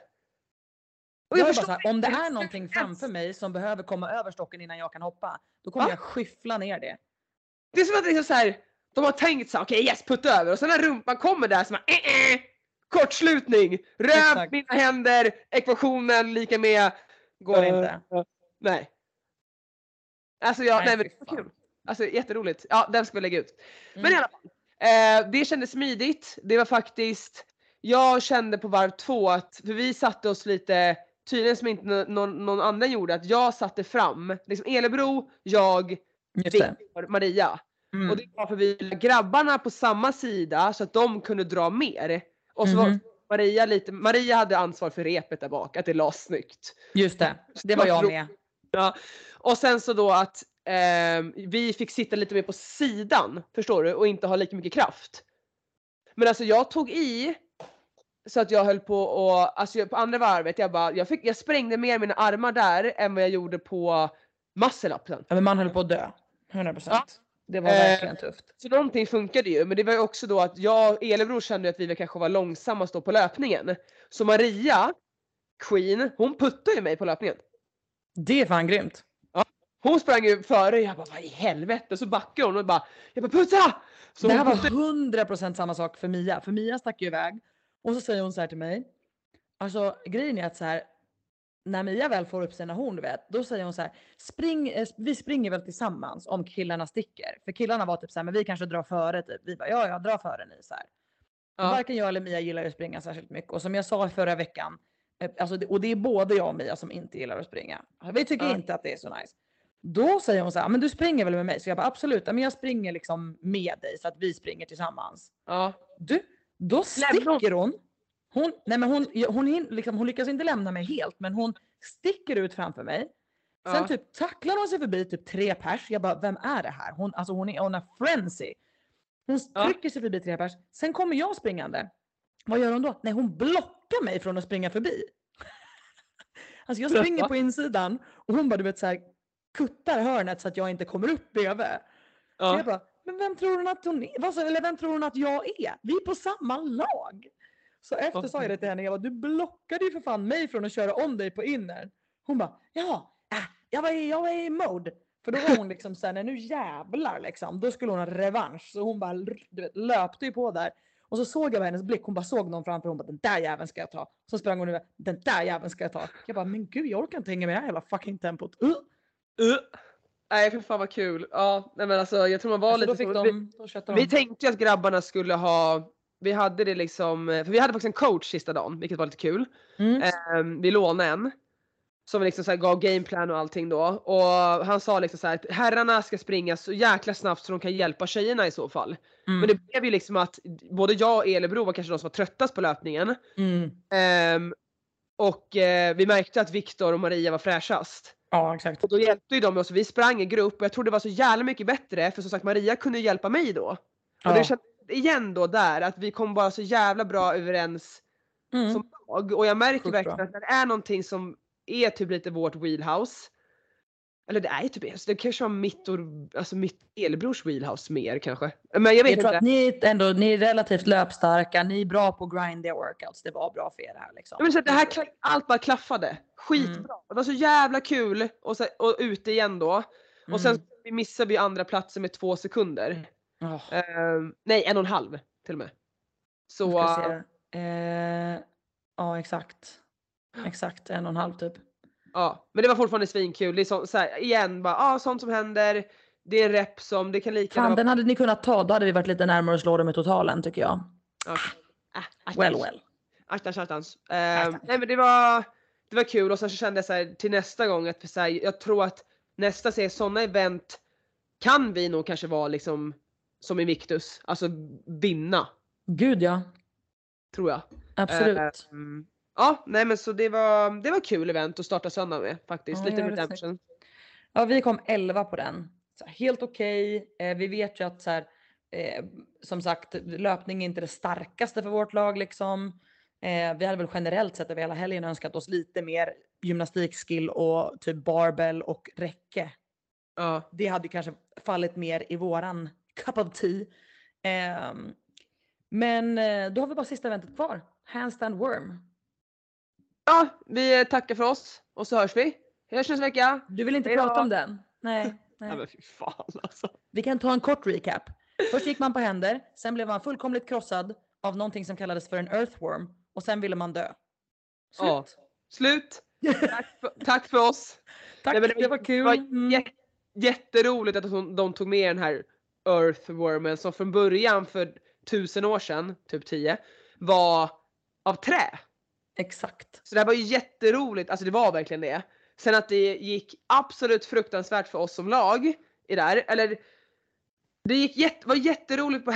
[1.30, 4.10] Och Jag bara förstår så här, om det är någonting framför mig som behöver komma
[4.10, 5.90] över stocken innan jag kan hoppa, då kommer Va?
[5.92, 6.96] jag skyffla ner det.
[7.72, 8.56] Det är som att liksom så här,
[8.94, 11.64] de har tänkt så här, okej yes putta över och sen när rumpan kommer där
[11.64, 12.40] så man, eh, eh,
[12.92, 14.52] kortslutning, Exakt.
[14.52, 16.92] mina händer, ekvationen lika med
[17.44, 18.00] Går Eh, inte.
[18.60, 18.90] Nej.
[20.44, 21.50] Alltså jag, Nej, men det var kul.
[21.88, 22.66] Alltså jätteroligt.
[22.70, 23.60] Ja den ska vi lägga ut.
[23.94, 24.18] Men i Mm.
[24.18, 24.40] alla fall.
[25.24, 26.38] Eh, det kändes smidigt.
[26.42, 27.44] Det var faktiskt,
[27.80, 30.96] jag kände på varv två att, för vi satte oss lite,
[31.30, 35.96] tydligen som inte nå- någon, någon annan gjorde, att jag satte fram, liksom Elebro, jag.
[36.34, 37.60] Viktor, Maria.
[37.94, 38.10] Mm.
[38.10, 42.22] Och det var för vi grabbarna på samma sida så att de kunde dra mer.
[42.54, 43.00] Och så Mhm.
[43.30, 46.74] Maria lite, Maria hade ansvar för repet där bak, att det lades snyggt.
[46.94, 47.34] Just det,
[47.64, 48.26] det var jag med.
[48.70, 48.94] Ja.
[49.38, 53.94] Och sen så då att ehm, vi fick sitta lite mer på sidan, förstår du?
[53.94, 55.24] Och inte ha lika mycket kraft.
[56.14, 57.34] Men alltså jag tog i
[58.26, 61.24] så att jag höll på och, alltså jag- på andra varvet, jag bara, jag, fick,
[61.24, 64.08] jag sprängde mer mina armar där än vad jag gjorde på
[64.60, 65.24] muscle-upen.
[65.28, 66.10] Ja, men man höll på att dö.
[66.52, 66.82] 100%.
[66.90, 67.04] Ja.
[67.52, 68.44] Det var Eh, verkligen tufft.
[68.56, 71.68] Så någonting funkade ju, men det var ju också då att jag och Elebror kände
[71.68, 73.76] att vi kanske var långsammast då på löpningen.
[74.10, 74.94] Så Maria,
[75.68, 77.36] Queen, hon puttade ju mig på löpningen.
[78.14, 79.04] Det är fan grymt.
[79.82, 81.96] Hon sprang ju före, jag bara vad i helvete?
[81.96, 82.82] Så backade hon och bara,
[83.14, 83.82] jag bara putta!
[84.12, 86.40] Så det här var puttade, 100% samma sak för Mia.
[86.40, 87.40] För Mia stack ju iväg.
[87.84, 88.84] Och så säger hon så här till mig.
[89.58, 90.82] Alltså grejen är att så här.
[91.64, 93.90] När Mia väl får upp sina horn, du vet, då säger hon så här.
[94.18, 97.38] Spring, eh, vi springer väl tillsammans om killarna sticker.
[97.44, 99.40] För killarna var typ så här, men vi kanske drar före typ.
[99.44, 100.84] Vi bara, ja, ja, dra före ni så här.
[101.56, 101.64] Ja.
[101.64, 103.50] Varken jag eller Mia gillar att springa särskilt mycket.
[103.50, 104.78] Och som jag sa förra veckan,
[105.22, 107.82] eh, alltså, och det är både jag och Mia som inte gillar att springa.
[108.14, 108.54] Vi tycker Ja.
[108.56, 109.34] inte att det är så nice.
[109.80, 111.60] Då säger hon så här, men du springer väl med mig?
[111.60, 115.32] Så jag bara absolut, men jag springer liksom med dig så att vi springer tillsammans.
[115.46, 115.72] ja.
[115.98, 116.22] Du,
[116.58, 117.72] då sticker hon.
[118.32, 121.54] Hon, nej men hon, hon, hin- liksom, hon lyckas inte lämna mig helt, men hon
[121.80, 123.08] sticker ut framför mig.
[123.66, 123.88] Sen Ja.
[123.88, 125.90] typ tacklar hon sig förbi typ tre pers.
[125.90, 126.92] Jag bara, vem är det här?
[126.92, 128.54] Hon, alltså hon är on a frenzy.
[129.26, 129.64] Hon Ja.
[129.64, 130.52] trycker sig förbi tre pers.
[130.72, 131.90] Sen kommer jag springande.
[132.46, 133.00] Vad gör hon då?
[133.02, 135.02] Nej, hon blockar mig från att springa förbi.
[136.66, 138.98] alltså jag springer på insidan och hon bara, du vet så här
[139.54, 141.66] kuttar hörnet så att jag inte kommer upp bredvid.
[142.36, 142.62] Så jag ja.
[142.64, 144.46] bara, men vem tror hon att hon är?
[144.46, 145.76] Eller vem tror hon att jag är?
[145.82, 147.26] Vi är på samma lag.
[147.84, 150.48] Så efter sa jag det till henne, jag bara, du blockade ju för fan mig
[150.48, 151.90] från att köra om dig på inner.
[152.26, 153.38] Hon bara, ja, äh,
[153.70, 154.92] jag var i, jag var i mode.
[155.24, 157.60] För då var hon liksom såhär, nej nu jävlar liksom.
[157.60, 158.70] Då skulle hon ha revansch.
[158.72, 160.70] Så hon bara du vet, löpte ju på där.
[161.08, 163.18] Och så såg jag på hennes blick, hon bara såg någon framför hon bara den
[163.22, 164.10] där jäveln ska jag ta.
[164.30, 166.08] Så sprang hon iväg, den där jäveln ska jag ta.
[166.26, 168.62] Jag bara men gud jag orkar inte hänga med det här jävla fucking tempot.
[168.62, 168.68] Uh.
[168.70, 169.56] Uh.
[170.30, 171.26] Nej för fan vad kul.
[171.30, 173.94] Ja, nej men alltså jag tror man var Alltså, då lite fick så- de, då
[173.94, 174.06] Vi de.
[174.16, 175.90] tänkte ju att grabbarna skulle ha,
[176.22, 179.16] vi hade det liksom, för vi hade faktiskt en coach sista dagen, vilket var lite
[179.16, 179.44] kul.
[179.78, 180.02] Mm.
[180.02, 181.30] Ehm, vi lånade en.
[182.10, 183.80] som liksom så här gav gameplan och allting då.
[183.84, 184.22] Och
[184.66, 187.72] han sa liksom så här att herrarna ska springa så jäkla snabbt så de kan
[187.72, 188.96] hjälpa tjejerna i så fall.
[189.28, 189.40] Mm.
[189.40, 190.38] Men det blev ju liksom att
[190.70, 193.14] både jag och Elebro var kanske de som var tröttast på löpningen.
[193.36, 193.70] Mm.
[193.94, 194.54] Ehm,
[195.18, 198.14] och eh, vi märkte att Viktor och Maria var fräschast.
[198.30, 198.82] Ja exakt.
[198.84, 200.98] Och då hjälpte ju de oss, vi sprang i grupp och jag tror det var
[200.98, 203.64] så jävla mycket bättre för som sagt Maria kunde hjälpa mig då.
[203.66, 203.78] Och
[204.24, 204.32] Ja.
[204.32, 208.02] det kändes igen då där att vi kom bara så jävla bra överens
[208.54, 208.72] Mm.
[208.72, 209.32] som lag.
[209.32, 210.24] Och jag märker Sjukt verkligen bra.
[210.24, 211.36] att när det är någonting som
[211.66, 213.28] är typ lite vårt wheelhouse.
[214.30, 215.98] Eller det är ju typ, alltså det kanske var mitt och,
[216.34, 218.50] alltså mitt elbrors wheelhouse mer kanske.
[218.78, 219.36] Men jag vet Jag tror inte.
[219.36, 223.22] att ni är, ändå, ni är relativt löpstarka, ni är bra på grindiga workouts.
[223.22, 224.38] Det var bra för er här liksom.
[224.52, 226.16] Säga att det här, allt bara klaffade.
[226.36, 226.74] Skitbra.
[226.74, 226.86] Mm.
[227.08, 229.82] Det var så jävla kul och, så, och ute igen då.
[230.32, 230.66] Och sen Mm.
[230.84, 233.06] vi missade vi andra platsen med två sekunder.
[233.42, 235.70] Åh, Ehm, nej, en och en halv till och med.
[236.46, 236.80] Så.
[237.54, 238.40] Eh,
[238.96, 239.80] ja exakt.
[240.46, 241.52] Exakt en och en halv typ.
[242.12, 242.48] ja.
[242.52, 243.56] Men det var fortfarande svinkul.
[243.56, 245.84] Det är så, här, igen, bara, ah, sånt som händer.
[246.24, 248.74] Det är rep som, det kan lika Fan gärna den hade ni kunnat ta, då
[248.74, 250.80] hade vi varit lite närmare att slå dem i totalen tycker jag.
[251.26, 251.38] vara...
[251.94, 252.36] Ah, attans.
[252.38, 252.80] Well well.
[253.26, 253.98] Attans, attans.
[254.10, 254.62] Ehm, Attans.
[254.68, 255.44] nej men det var,
[255.90, 258.20] det var kul och sen så kände jag så här, till nästa gång att så
[258.20, 259.04] här, jag tror att
[259.36, 260.80] nästa serie sådana event
[261.40, 262.94] kan vi nog kanske vara liksom
[263.44, 264.48] som i Victus, alltså
[264.86, 265.48] vinna.
[265.86, 266.42] Gud ja.
[267.34, 267.62] Tror jag.
[267.94, 268.68] Absolut.
[268.72, 272.36] Ehm, ja, nej men så det var, det var kul event att starta söndag med
[272.48, 272.84] faktiskt.
[272.84, 273.58] Ja, Lite redemption.
[274.32, 275.68] Ja, vi kom 11 på den.
[275.98, 277.08] Så helt okej.
[277.18, 278.26] Eh, vi vet ju att så här,
[278.70, 279.04] eh,
[279.42, 282.66] som sagt, löpning är inte det starkaste för vårt lag liksom.
[283.22, 287.80] Eh, vi hade väl generellt sett över hela helgen önskat oss lite mer gymnastikskill och
[287.80, 289.52] typ barbell och räcke.
[290.16, 290.42] Ja.
[290.52, 291.12] Det hade kanske
[291.44, 293.64] fallit mer i våran cup of tea.
[294.22, 294.94] Ehm,
[295.68, 297.60] men eh, då har vi bara sista eventet kvar.
[297.84, 298.78] Handstand worm.
[300.04, 302.36] ja, vi tackar för oss och så hörs vi.
[302.70, 303.40] Hörs nästa vecka.
[303.48, 304.02] Du vill inte Hej då.
[304.02, 304.58] prata om den?
[304.80, 305.14] Nej.
[305.38, 305.56] Ja nej.
[305.56, 306.68] men fy fan alltså.
[306.90, 308.02] Vi kan ta en kort recap.
[308.50, 312.16] Först gick man på händer, sen blev man fullkomligt krossad av någonting som kallades för
[312.16, 313.86] en earthworm och sen ville man dö.
[314.76, 314.88] Slut.
[314.88, 315.04] Ja.
[315.48, 316.02] Slut.
[316.40, 317.76] Tack för, tack för oss.
[318.24, 318.96] Tack, Nej, men det, var kul.
[318.98, 319.50] Det var Mm.
[319.50, 319.70] jä-
[320.14, 322.22] jätteroligt att de, de tog med den här
[322.68, 324.72] earthwormen som från början för
[325.06, 326.56] tusen år sedan, typ tio,
[326.98, 327.50] var
[328.02, 328.58] av trä.
[329.16, 329.80] Exakt.
[329.82, 332.02] Så det här var ju jätteroligt, alltså det var verkligen det.
[332.36, 335.52] Sen att det gick absolut fruktansvärt för oss som lag
[335.88, 336.56] i där, eller
[337.64, 339.10] det gick jätte, var jätteroligt på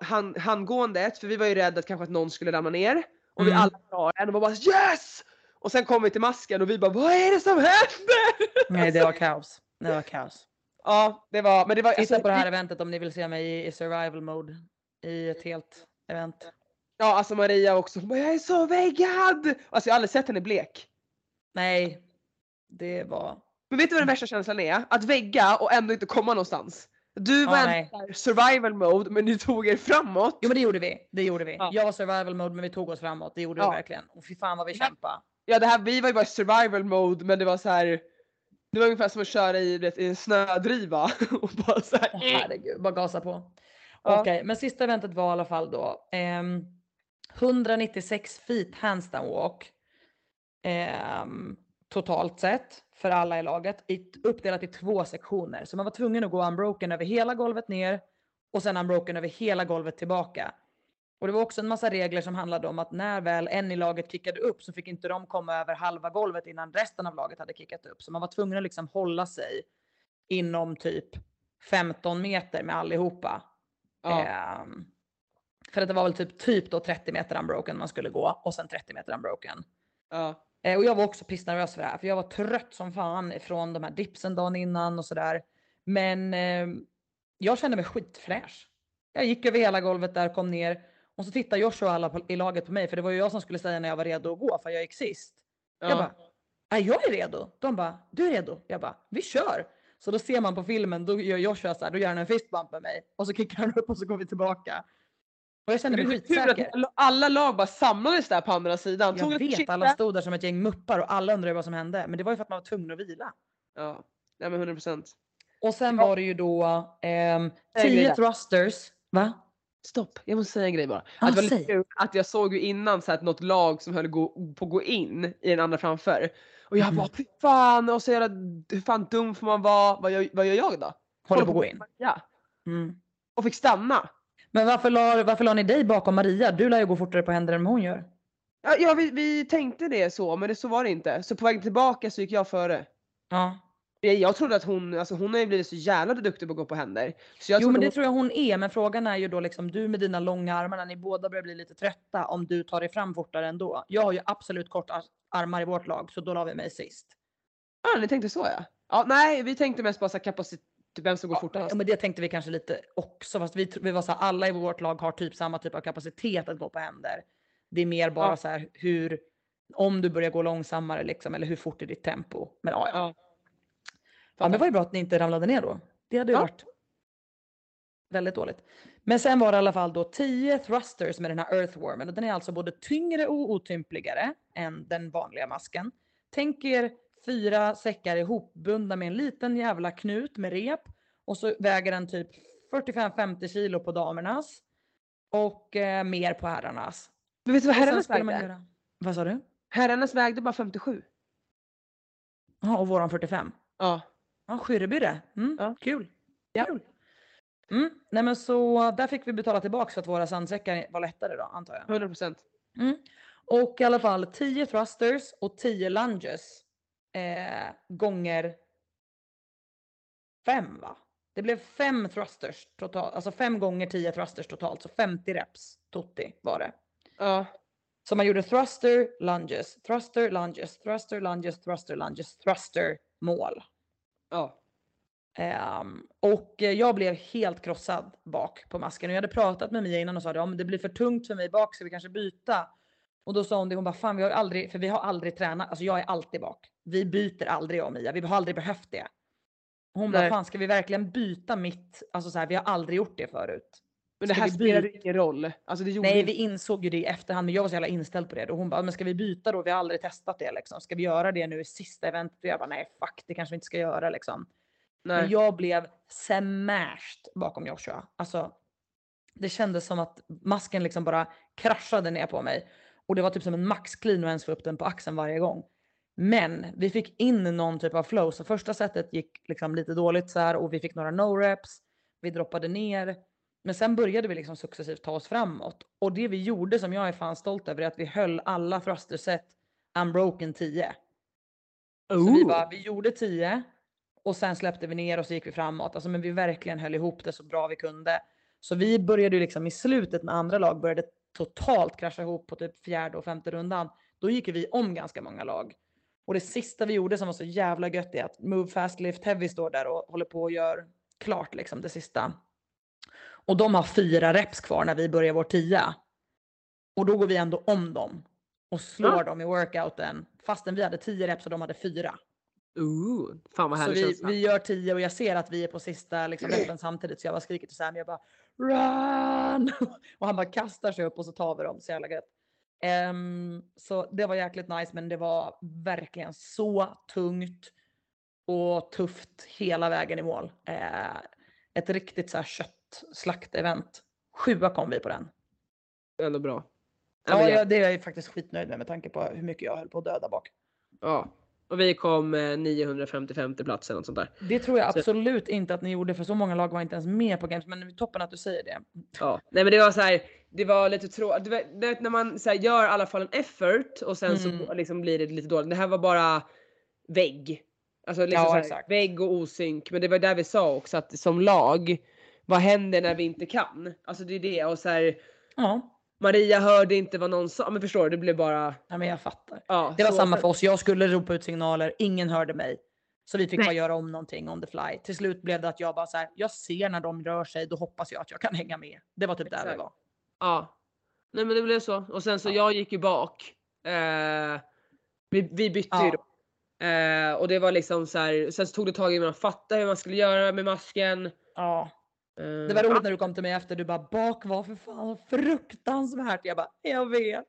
[0.00, 3.02] hand, handgåendet för vi var ju rädda att kanske att någon skulle ramla ner.
[3.34, 3.62] Och vi Mm.
[3.62, 5.24] alla klarade och var bara yes!
[5.60, 8.70] Och sen kom vi till masken och vi bara vad är det som händer?
[8.72, 9.60] Nej, det var kaos.
[9.80, 10.44] Det var kaos.
[10.88, 13.12] Ja, det var, men det var Titta alltså, på det här eventet om ni vill
[13.12, 14.56] se mig i, i survival mode
[15.04, 16.52] i ett helt event.
[16.96, 18.00] Ja, alltså Maria också.
[18.00, 19.54] Bara, jag är så väggad!
[19.70, 20.86] Alltså jag har aldrig sett henne blek.
[21.54, 22.02] Nej,
[22.68, 23.38] det var...
[23.70, 24.84] Men vet du vad den värsta känslan är?
[24.90, 26.88] Att vägga och ändå inte komma någonstans.
[27.14, 30.38] Du var här survival mode men ni tog er framåt.
[30.42, 30.98] Jo men det gjorde vi.
[31.12, 31.56] Det gjorde vi.
[31.56, 31.70] Ja.
[31.72, 33.32] Jag var survival mode men vi tog oss framåt.
[33.34, 33.70] Det gjorde Ja.
[33.70, 34.04] vi verkligen.
[34.14, 34.84] Och fy fan vad vi Ja.
[34.86, 35.22] kämpade.
[35.44, 38.00] Ja det här, vi var ju bara survival mode men det var så här.
[38.72, 41.04] Det var ungefär som att köra i, vet, i en snödriva.
[41.42, 43.52] och bara så här, Åh, herregud, bara gasa på.
[44.02, 44.20] Ja.
[44.20, 46.64] Okej, men sista eventet var i alla fall då ehm,
[47.34, 49.72] 196 feet handstand walk.
[50.62, 51.56] ehm,
[51.88, 55.64] totalt sett för alla i laget i, uppdelat i två sektioner.
[55.64, 58.00] Så man var tvungen att gå unbroken över hela golvet ner
[58.52, 60.54] och sen unbroken över hela golvet tillbaka.
[61.18, 63.76] Och det var också en massa regler som handlade om att när väl en i
[63.76, 67.38] laget kickade upp så fick inte de komma över halva golvet innan resten av laget
[67.38, 68.02] hade kickat upp.
[68.02, 69.62] Så man var tvungen att liksom hålla sig
[70.28, 71.08] inom typ
[71.70, 73.42] 15 meter med allihopa.
[74.02, 74.24] ja.
[74.24, 74.86] Ehm,
[75.72, 78.54] för att det var väl typ, typ då 30 meter unbroken man skulle gå och
[78.54, 79.62] sen 30 meter unbroken.
[80.10, 80.44] ja.
[80.62, 83.32] Eh, och jag var också pissnervös för det här för jag var trött som fan
[83.40, 85.42] från de här dipsen dagen innan och sådär.
[85.84, 86.86] Men ehm,
[87.38, 88.70] jag kände mig skitfräsch.
[89.12, 90.80] Jag gick över hela golvet där, kom ner
[91.18, 93.16] och så tittade Joshua och alla på, i laget på mig för det var ju
[93.18, 95.34] jag som skulle säga när jag var redo att gå för jag gick sist.
[95.80, 95.96] Jag ja.
[95.96, 96.14] bara,
[96.70, 97.50] "Ja, jag är redo.
[97.58, 98.60] De bara, du är redo?
[98.66, 99.66] Jag bara, vi kör.
[99.98, 102.26] Så då ser man på filmen, då gör Joshua så här, då gör han en
[102.26, 104.84] fistbump med mig och så kickar han upp och så går vi tillbaka.
[105.66, 106.70] Och jag kände Det mig är skitsäker.
[106.84, 109.16] att alla lag bara samlades där på andra sidan.
[109.16, 111.64] Tog Jag ett vet, alla stod där som ett gäng muppar och alla undrade vad
[111.64, 112.04] som hände.
[112.08, 113.32] Men det var ju för att man var tvungen att vila.
[113.74, 114.04] Ja,
[114.38, 115.12] nej men 100 procent.
[115.60, 118.14] Och sen var det ju då 10 där.
[118.14, 118.92] thrusters.
[119.10, 119.32] Va?
[119.86, 121.02] Stopp, jag måste säga en grej bara.
[121.20, 123.82] Ja, att, det var lite kul att jag såg ju innan så att något lag
[123.82, 126.28] som höll på att gå in i den andra framför.
[126.70, 126.96] Och jag Mhm.
[126.96, 127.08] bara
[127.40, 128.28] fan, och så jävla,
[128.70, 130.00] hur fan dum får man vara?
[130.00, 130.92] Vad gör, vad gör jag då?
[131.28, 131.80] Håller på att gå in.
[131.96, 132.20] Ja,
[132.66, 132.94] Mm.
[133.36, 134.08] och fick stanna.
[134.50, 136.52] Men varför la, varför la ni dig bakom Maria?
[136.52, 138.04] Du lär ju gå fortare på händer än vad hon gör.
[138.62, 141.22] Ja, ja vi, vi tänkte det så men det, så var det inte.
[141.22, 142.86] Så på väg tillbaka så gick jag före.
[143.30, 143.58] Ja.
[144.00, 146.64] Jag, trodde att hon, alltså hon har ju blivit så jävla duktig på att gå
[146.64, 147.12] på händer.
[147.40, 149.40] Så jag Jo men det hon, tror jag hon är men frågan är ju då
[149.40, 152.62] liksom du med dina långa armar när ni båda börjar bli lite trötta om du
[152.64, 153.84] tar dig fram fortare ändå.
[153.88, 156.70] Jag har ju absolut korta ar- armar i vårt lag så då la vi mig
[156.70, 157.06] sist.
[157.82, 158.64] ja, ni tänkte så ja.
[158.88, 161.70] Ja nej vi tänkte mest bara kapacitet, typ vem som går fortast.
[161.70, 164.48] Ja, men det tänkte vi kanske lite också fast vi, vi var så här, alla
[164.48, 167.24] i vårt lag har typ samma typ av kapacitet att gå på händer.
[167.70, 168.36] Det är mer bara Ja.
[168.36, 169.20] så här hur
[169.74, 172.48] om du börjar gå långsammare liksom eller hur fort är ditt tempo.
[172.62, 173.14] Men ja, ja.
[174.38, 174.44] Ja.
[174.44, 175.80] men det var ju bra att ni inte ramlade ner då.
[176.08, 176.40] Det hade ju Ja.
[176.42, 176.64] varit
[178.10, 178.64] väldigt dåligt.
[179.02, 182.14] Men sen var det i alla fall då 10 thrusters med den här earthwormen och
[182.14, 185.92] den är alltså både tyngre och otympligare än den vanliga masken.
[186.30, 186.90] Tänk er
[187.26, 190.80] fyra säckar ihopbundna med en liten jävla knut med rep
[191.24, 192.28] och så väger den typ
[192.72, 194.62] 45-50 kilo på damernas
[195.30, 197.10] och eh, mer på herrarnas.
[197.44, 198.32] Men vet du vad herrarnas vägde?
[198.32, 198.64] göra-
[198.98, 199.40] Vad sa du?
[199.68, 201.02] Herrarnas vägde bara 57.
[202.60, 203.52] Ja, och våran 45.
[203.78, 204.00] Ja.
[204.48, 205.20] Ja, skyrrebyrre.
[205.36, 205.74] Mm, Ja.
[205.80, 206.06] Kul.
[206.52, 206.64] Ja.
[206.64, 206.80] Kul.
[207.70, 207.90] Mm.
[208.10, 211.42] Nej men så där fick vi betala tillbaka för att våra sandsäckar var lättare då
[211.42, 211.90] antar jag.
[211.90, 212.38] 100 procent.
[212.78, 212.96] Mm.
[213.44, 216.62] Och i alla fall 10 thrusters och 10 lunges
[217.12, 218.56] eh, gånger
[220.46, 220.96] 5 va?
[221.34, 226.32] Det blev 5 thrusters totalt, alltså 5 gånger 10 thrusters totalt, så 50 reps Totti
[226.40, 226.72] var det.
[227.18, 227.46] Ja.
[228.08, 233.62] Så man gjorde thruster, lunges, thruster, lunges, thruster, lunges, thruster, lunges, thruster, mål.
[234.30, 234.60] Ja.
[235.38, 240.00] Ehm, och jag blev helt krossad bak på masken och jag hade pratat med Mia
[240.00, 242.08] innan och sa ja, men det blir för tungt för mig bak så vi kanske
[242.08, 242.68] byta.
[243.24, 245.36] Och då sa hon det, hon bara fan vi har aldrig, för vi har aldrig
[245.36, 246.66] tränat, alltså jag är alltid bak.
[246.84, 249.06] Vi byter aldrig jag och Mia, vi har aldrig behövt det.
[249.94, 250.30] Hon bara Nej.
[250.30, 253.82] fan ska vi verkligen byta mitt, alltså så här, vi har aldrig gjort det förut.
[254.20, 254.98] Men det här spelade byta?
[255.02, 255.52] ingen roll.
[255.64, 257.86] Alltså det gjorde Nej vi insåg ju det i efterhand men jag var så jävla
[257.86, 258.46] inställd på det.
[258.46, 259.62] Och hon bara men ska vi byta då?
[259.62, 260.80] Vi har aldrig testat det liksom.
[260.80, 262.38] Ska vi göra det nu i sista eventet?
[262.38, 264.46] Och jag bara nej fuck det kanske vi inte ska göra liksom.
[265.04, 265.20] Nej.
[265.22, 268.08] Men jag blev smashed bakom Joshua.
[268.16, 268.52] Alltså,
[269.34, 272.68] det kändes som att masken liksom bara kraschade ner på mig.
[273.06, 275.38] Och det var typ som en maxclean att ens få upp den på axeln varje
[275.38, 275.64] gång.
[276.16, 278.30] Men vi fick in någon typ av flow.
[278.30, 281.78] Så första setet gick liksom lite dåligt så här och vi fick några no-reps.
[282.20, 283.16] Vi droppade ner.
[283.68, 285.86] Men sen började vi liksom successivt ta oss framåt.
[285.98, 288.80] Och det vi gjorde som jag är fan stolt över är att vi höll alla
[288.80, 289.44] thrusterset
[289.98, 290.94] unbroken 10.
[292.12, 293.62] Så vi, bara, vi gjorde 10
[294.22, 295.94] och sen släppte vi ner och så gick vi framåt.
[295.94, 298.20] Alltså, men vi verkligen höll ihop det så bra vi kunde.
[298.60, 301.02] Så vi började ju liksom i slutet när andra lag började
[301.38, 303.88] totalt krascha ihop på typ fjärde och femte rundan.
[304.18, 305.74] Då gick vi om ganska många lag.
[306.26, 309.24] Och det sista vi gjorde som var så jävla gött är att Move Fast Lift
[309.24, 310.86] Heavy står där och håller på och gör
[311.18, 312.32] klart liksom det sista.
[313.48, 315.94] Och de har fyra reps kvar när vi börjar vår tia.
[316.96, 318.24] Och då går vi ändå om dem
[318.70, 319.22] och slår Ja.
[319.24, 322.18] dem i workouten fastän vi hade tio reps och de hade fyra.
[322.80, 324.28] Ooh, fan vad Så härlig vi, känsla.
[324.28, 327.26] vi gör tio och jag ser att vi är på sista liksom, repen samtidigt så
[327.26, 328.20] jag bara skriker till Sam, jag bara
[328.58, 329.70] run!
[330.18, 332.28] och han bara kastar sig upp och så tar vi dem, så jävla gött.
[332.82, 337.72] Ehm, så det var jäkligt nice men det var verkligen så tungt
[338.46, 340.52] och tufft hela vägen i mål.
[340.64, 341.16] Eh,
[341.74, 342.44] ett riktigt så här
[342.92, 344.02] köttslakt-event.
[344.36, 345.28] Sjua kom vi på den.
[346.22, 346.64] Ändå bra.
[347.28, 349.76] Ja, Ja, jag, det är jag faktiskt skitnöjd med med tanke på hur mycket jag
[349.76, 350.48] höll på att döda bak.
[351.00, 351.28] ja.
[351.70, 354.30] Och vi kom eh, 955 plats eller något sånt där.
[354.48, 356.94] Det tror jag Så- absolut inte att ni gjorde för så många lag var inte
[356.94, 358.78] ens med på games men toppen att du säger det.
[359.20, 359.40] Ja.
[359.50, 360.20] Nej men det var så här,
[360.50, 361.52] det var lite tråkigt.
[362.00, 364.66] När man så här, gör i alla fall en effort och sen Mm.
[364.66, 365.70] så liksom blir det lite dåligt.
[365.70, 366.42] Det här var bara
[367.08, 367.62] vägg.
[368.06, 369.90] Alltså liksom Ja, så här, vägg och osynk.
[369.90, 371.96] Men det var där vi sa också att som lag,
[372.48, 373.94] vad händer när vi inte kan?
[374.04, 375.16] Alltså det är det och så här,
[375.56, 375.80] Ja,
[376.20, 377.70] Maria hörde inte vad någon sa.
[377.70, 378.74] Men förstår du, det blev bara.
[378.88, 379.62] ja men jag fattar.
[379.68, 380.62] Ja, Det var samma för oss.
[380.62, 382.76] Jag skulle ropa ut signaler, ingen hörde mig.
[383.24, 383.66] Så vi fick Nej.
[383.66, 384.98] bara göra om någonting on the fly.
[385.04, 387.66] Till slut blev det att jag bara så här, jag ser när de rör sig,
[387.66, 389.00] då hoppas jag att jag kan hänga med.
[389.16, 389.78] Det var typ där vi Exakt.
[389.78, 389.92] var.
[390.40, 390.74] Ja.
[391.32, 392.04] Nej men det blev så.
[392.08, 392.54] Och sen så Ja.
[392.54, 393.54] jag gick ju bak.
[393.86, 394.60] Eh,
[395.30, 396.10] vi, vi bytte ju Ja.
[396.12, 396.24] då.
[396.86, 398.50] Eh, och det var liksom så här.
[398.50, 401.30] Sen så tog det tag i man fatta hur man skulle göra med masken.
[401.54, 401.90] Ja,
[402.38, 403.76] det var roligt när du kom till mig efter.
[403.76, 406.40] Du bara bak var för fan fruktansvärt.
[406.44, 407.44] Jag bara, jag vet.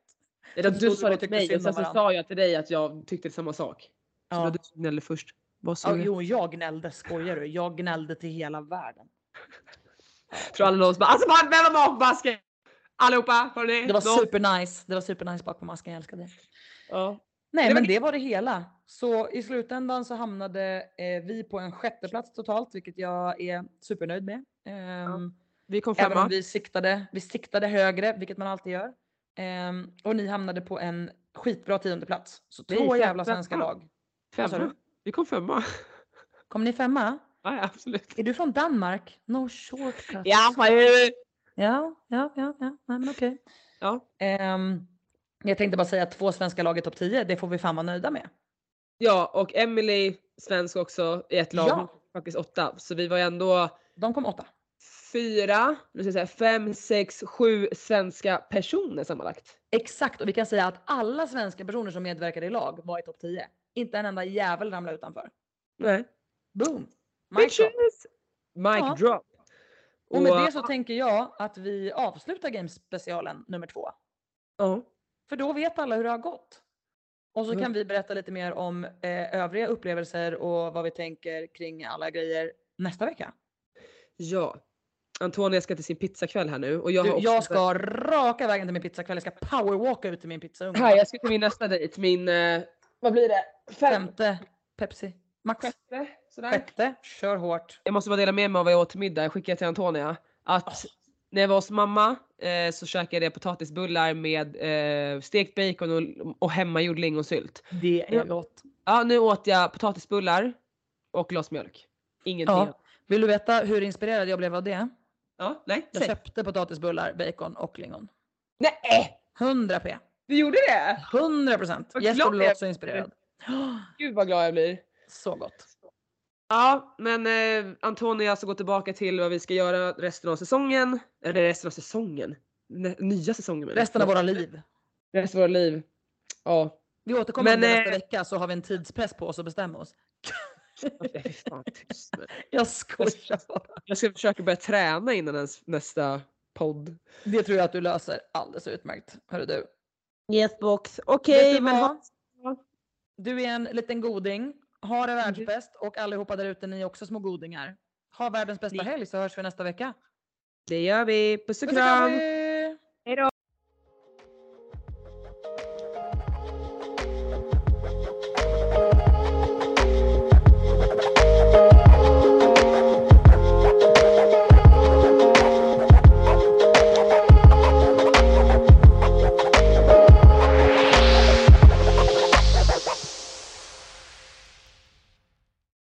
[0.55, 2.69] Då, Så du sa det till mig och sen så sa jag till dig att
[2.69, 3.81] jag tyckte samma sak.
[4.33, 4.49] Så det Ja.
[4.49, 5.29] du gnällde först.
[5.61, 6.03] Vad sa Ja, du?
[6.03, 7.45] jo, jag gnällde, skojar du?
[7.45, 9.07] Jag gnällde till hela världen.
[10.55, 12.37] Tror alla som bara alltså vem var bak masken?
[12.95, 13.87] Allihopa hörni.
[13.87, 14.83] Det var supernice.
[14.87, 16.29] Det var supernice bak på masken, jag älskade det.
[16.89, 17.19] Ja.
[17.51, 17.99] Nej, men det.
[17.99, 18.65] var det hela.
[18.85, 24.23] Så i slutändan så hamnade eh, vi på en sjätteplats totalt, vilket jag är supernöjd
[24.23, 24.45] med.
[24.65, 25.33] Ehm,
[25.67, 26.23] Vi kom även femma.
[26.23, 28.93] om vi siktade, vi siktade högre, vilket man alltid gör.
[29.35, 32.41] Ehm, och ni hamnade på en skitbra tionde plats.
[32.49, 33.35] Så Nej, två jävla femma.
[33.35, 33.87] svenska lag.
[34.35, 34.71] Femma.
[35.03, 35.63] Vi kom femma.
[36.47, 37.17] Kom ni femma?
[37.43, 38.19] Ja, ja, absolut.
[38.19, 39.19] Är du från Danmark?
[39.25, 40.21] No shortcuts.
[40.23, 40.71] Ja, ja,
[41.55, 42.77] ja, ja, ja.
[42.85, 43.37] Nej, men okej.
[43.79, 44.05] Ja.
[44.19, 44.87] Ehm,
[45.43, 47.75] jag tänkte bara säga att två svenska lag i topp 10, det får vi fan
[47.75, 48.29] vara nöjda med.
[48.97, 51.67] ja, och Emily svensk också i ett lag.
[51.69, 52.01] Ja.
[52.13, 52.73] Faktiskt åtta.
[52.77, 54.45] Så vi var ju ändå De kom åtta.
[55.11, 59.57] fyra, nu ska jag säga fem, sex, sju svenska personer sammanlagt.
[59.71, 63.01] Exakt, och vi kan säga att alla svenska personer som medverkade i lag var i
[63.01, 63.47] topp 10.
[63.75, 65.29] Inte en enda jävel ramlade utanför.
[65.77, 66.03] Nej.
[66.53, 66.87] Boom!
[67.29, 67.67] Mic drop.
[67.71, 68.05] Bitches!
[68.55, 68.95] Mic Ja.
[68.99, 69.25] drop.
[70.09, 73.89] Och med det så tänker jag att vi avslutar Games specialen nummer två.
[74.57, 74.81] Ja.
[75.29, 76.61] För då vet alla hur det har gått.
[77.33, 77.63] Och så Mm.
[77.63, 82.09] kan vi berätta lite mer om eh, övriga upplevelser och vad vi tänker kring alla
[82.09, 83.33] grejer nästa vecka.
[84.17, 84.55] Ja.
[85.19, 88.67] Antonia ska till sin pizzakväll här nu och jag Du, också jag ska raka vägen
[88.67, 89.19] till min pizzakväll.
[89.23, 90.75] Jag ska powerwalka ut till min pizzaugn.
[90.75, 92.61] Här, jag ska till min nästa dejt, min, eh,
[92.99, 93.45] vad blir det?
[93.73, 94.39] Fem, Femte
[94.77, 95.13] Pepsi.
[95.43, 95.65] Max.
[95.65, 96.07] sjätte?
[96.29, 96.51] Sådär.
[96.51, 96.95] Sjätte.
[97.03, 97.81] Kör hårt.
[97.83, 99.67] Jag måste bara dela med mig av vad jag åt till middag, jag skickade till
[99.67, 100.17] Antonia.
[100.43, 100.73] Att Åh.
[101.31, 104.55] När jag var hos mamma eh, så käkade jag potatisbullar med
[105.15, 105.91] eh, stekt bacon
[106.21, 107.63] och, och hemmagjord lingonsylt.
[107.81, 108.63] Det är gott.
[108.85, 110.53] Ja, nu åt jag potatisbullar
[111.11, 111.85] och glas mjölk.
[112.23, 112.79] Ingenting Ja.
[113.07, 114.89] Vill du veta hur inspirerad jag blev av det?
[115.37, 116.07] Ja, nej, Jag säg.
[116.07, 118.07] köpte potatisbullar, bacon och lingon.
[118.59, 119.17] Nej!
[119.39, 119.97] 100 p.
[120.27, 121.17] Du gjorde det?
[121.17, 121.93] 100 procent.
[122.01, 123.11] Jesper blev också inspirerad.
[123.97, 124.79] Gud vad glad jag blir.
[125.07, 125.65] Så gott.
[126.49, 130.99] Ja, men eh, Antonia ska gå tillbaka till vad vi ska göra resten av säsongen.
[131.25, 132.35] Eller resten av säsongen.
[132.73, 133.69] N- nya säsongen.
[133.69, 134.61] Resten av våra liv.
[135.13, 135.83] Resten av våra liv.
[136.43, 136.79] Ja.
[137.05, 139.79] Vi återkommer Men, nästa eh, vecka så har vi en tidspress på oss att bestämma
[139.79, 139.95] oss.
[141.49, 142.27] Fan, tyst dig.
[142.49, 143.63] Jag skojar bara.
[143.85, 146.21] Jag ska försöka börja träna innan ens nästa
[146.53, 146.97] podd.
[147.23, 149.15] Det tror jag att du löser alldeles utmärkt.
[149.27, 149.65] Hörru du.
[150.33, 150.99] Yes box.
[151.05, 151.99] Okej, du men
[153.17, 154.53] Du är en liten goding.
[154.81, 157.75] Ha det världsbäst och allihopa där ute ni är också små godingar.
[158.17, 159.93] Ha världens bästa helg så hörs vi nästa vecka.
[160.69, 161.43] det gör vi.
[161.47, 162.38] Puss och kram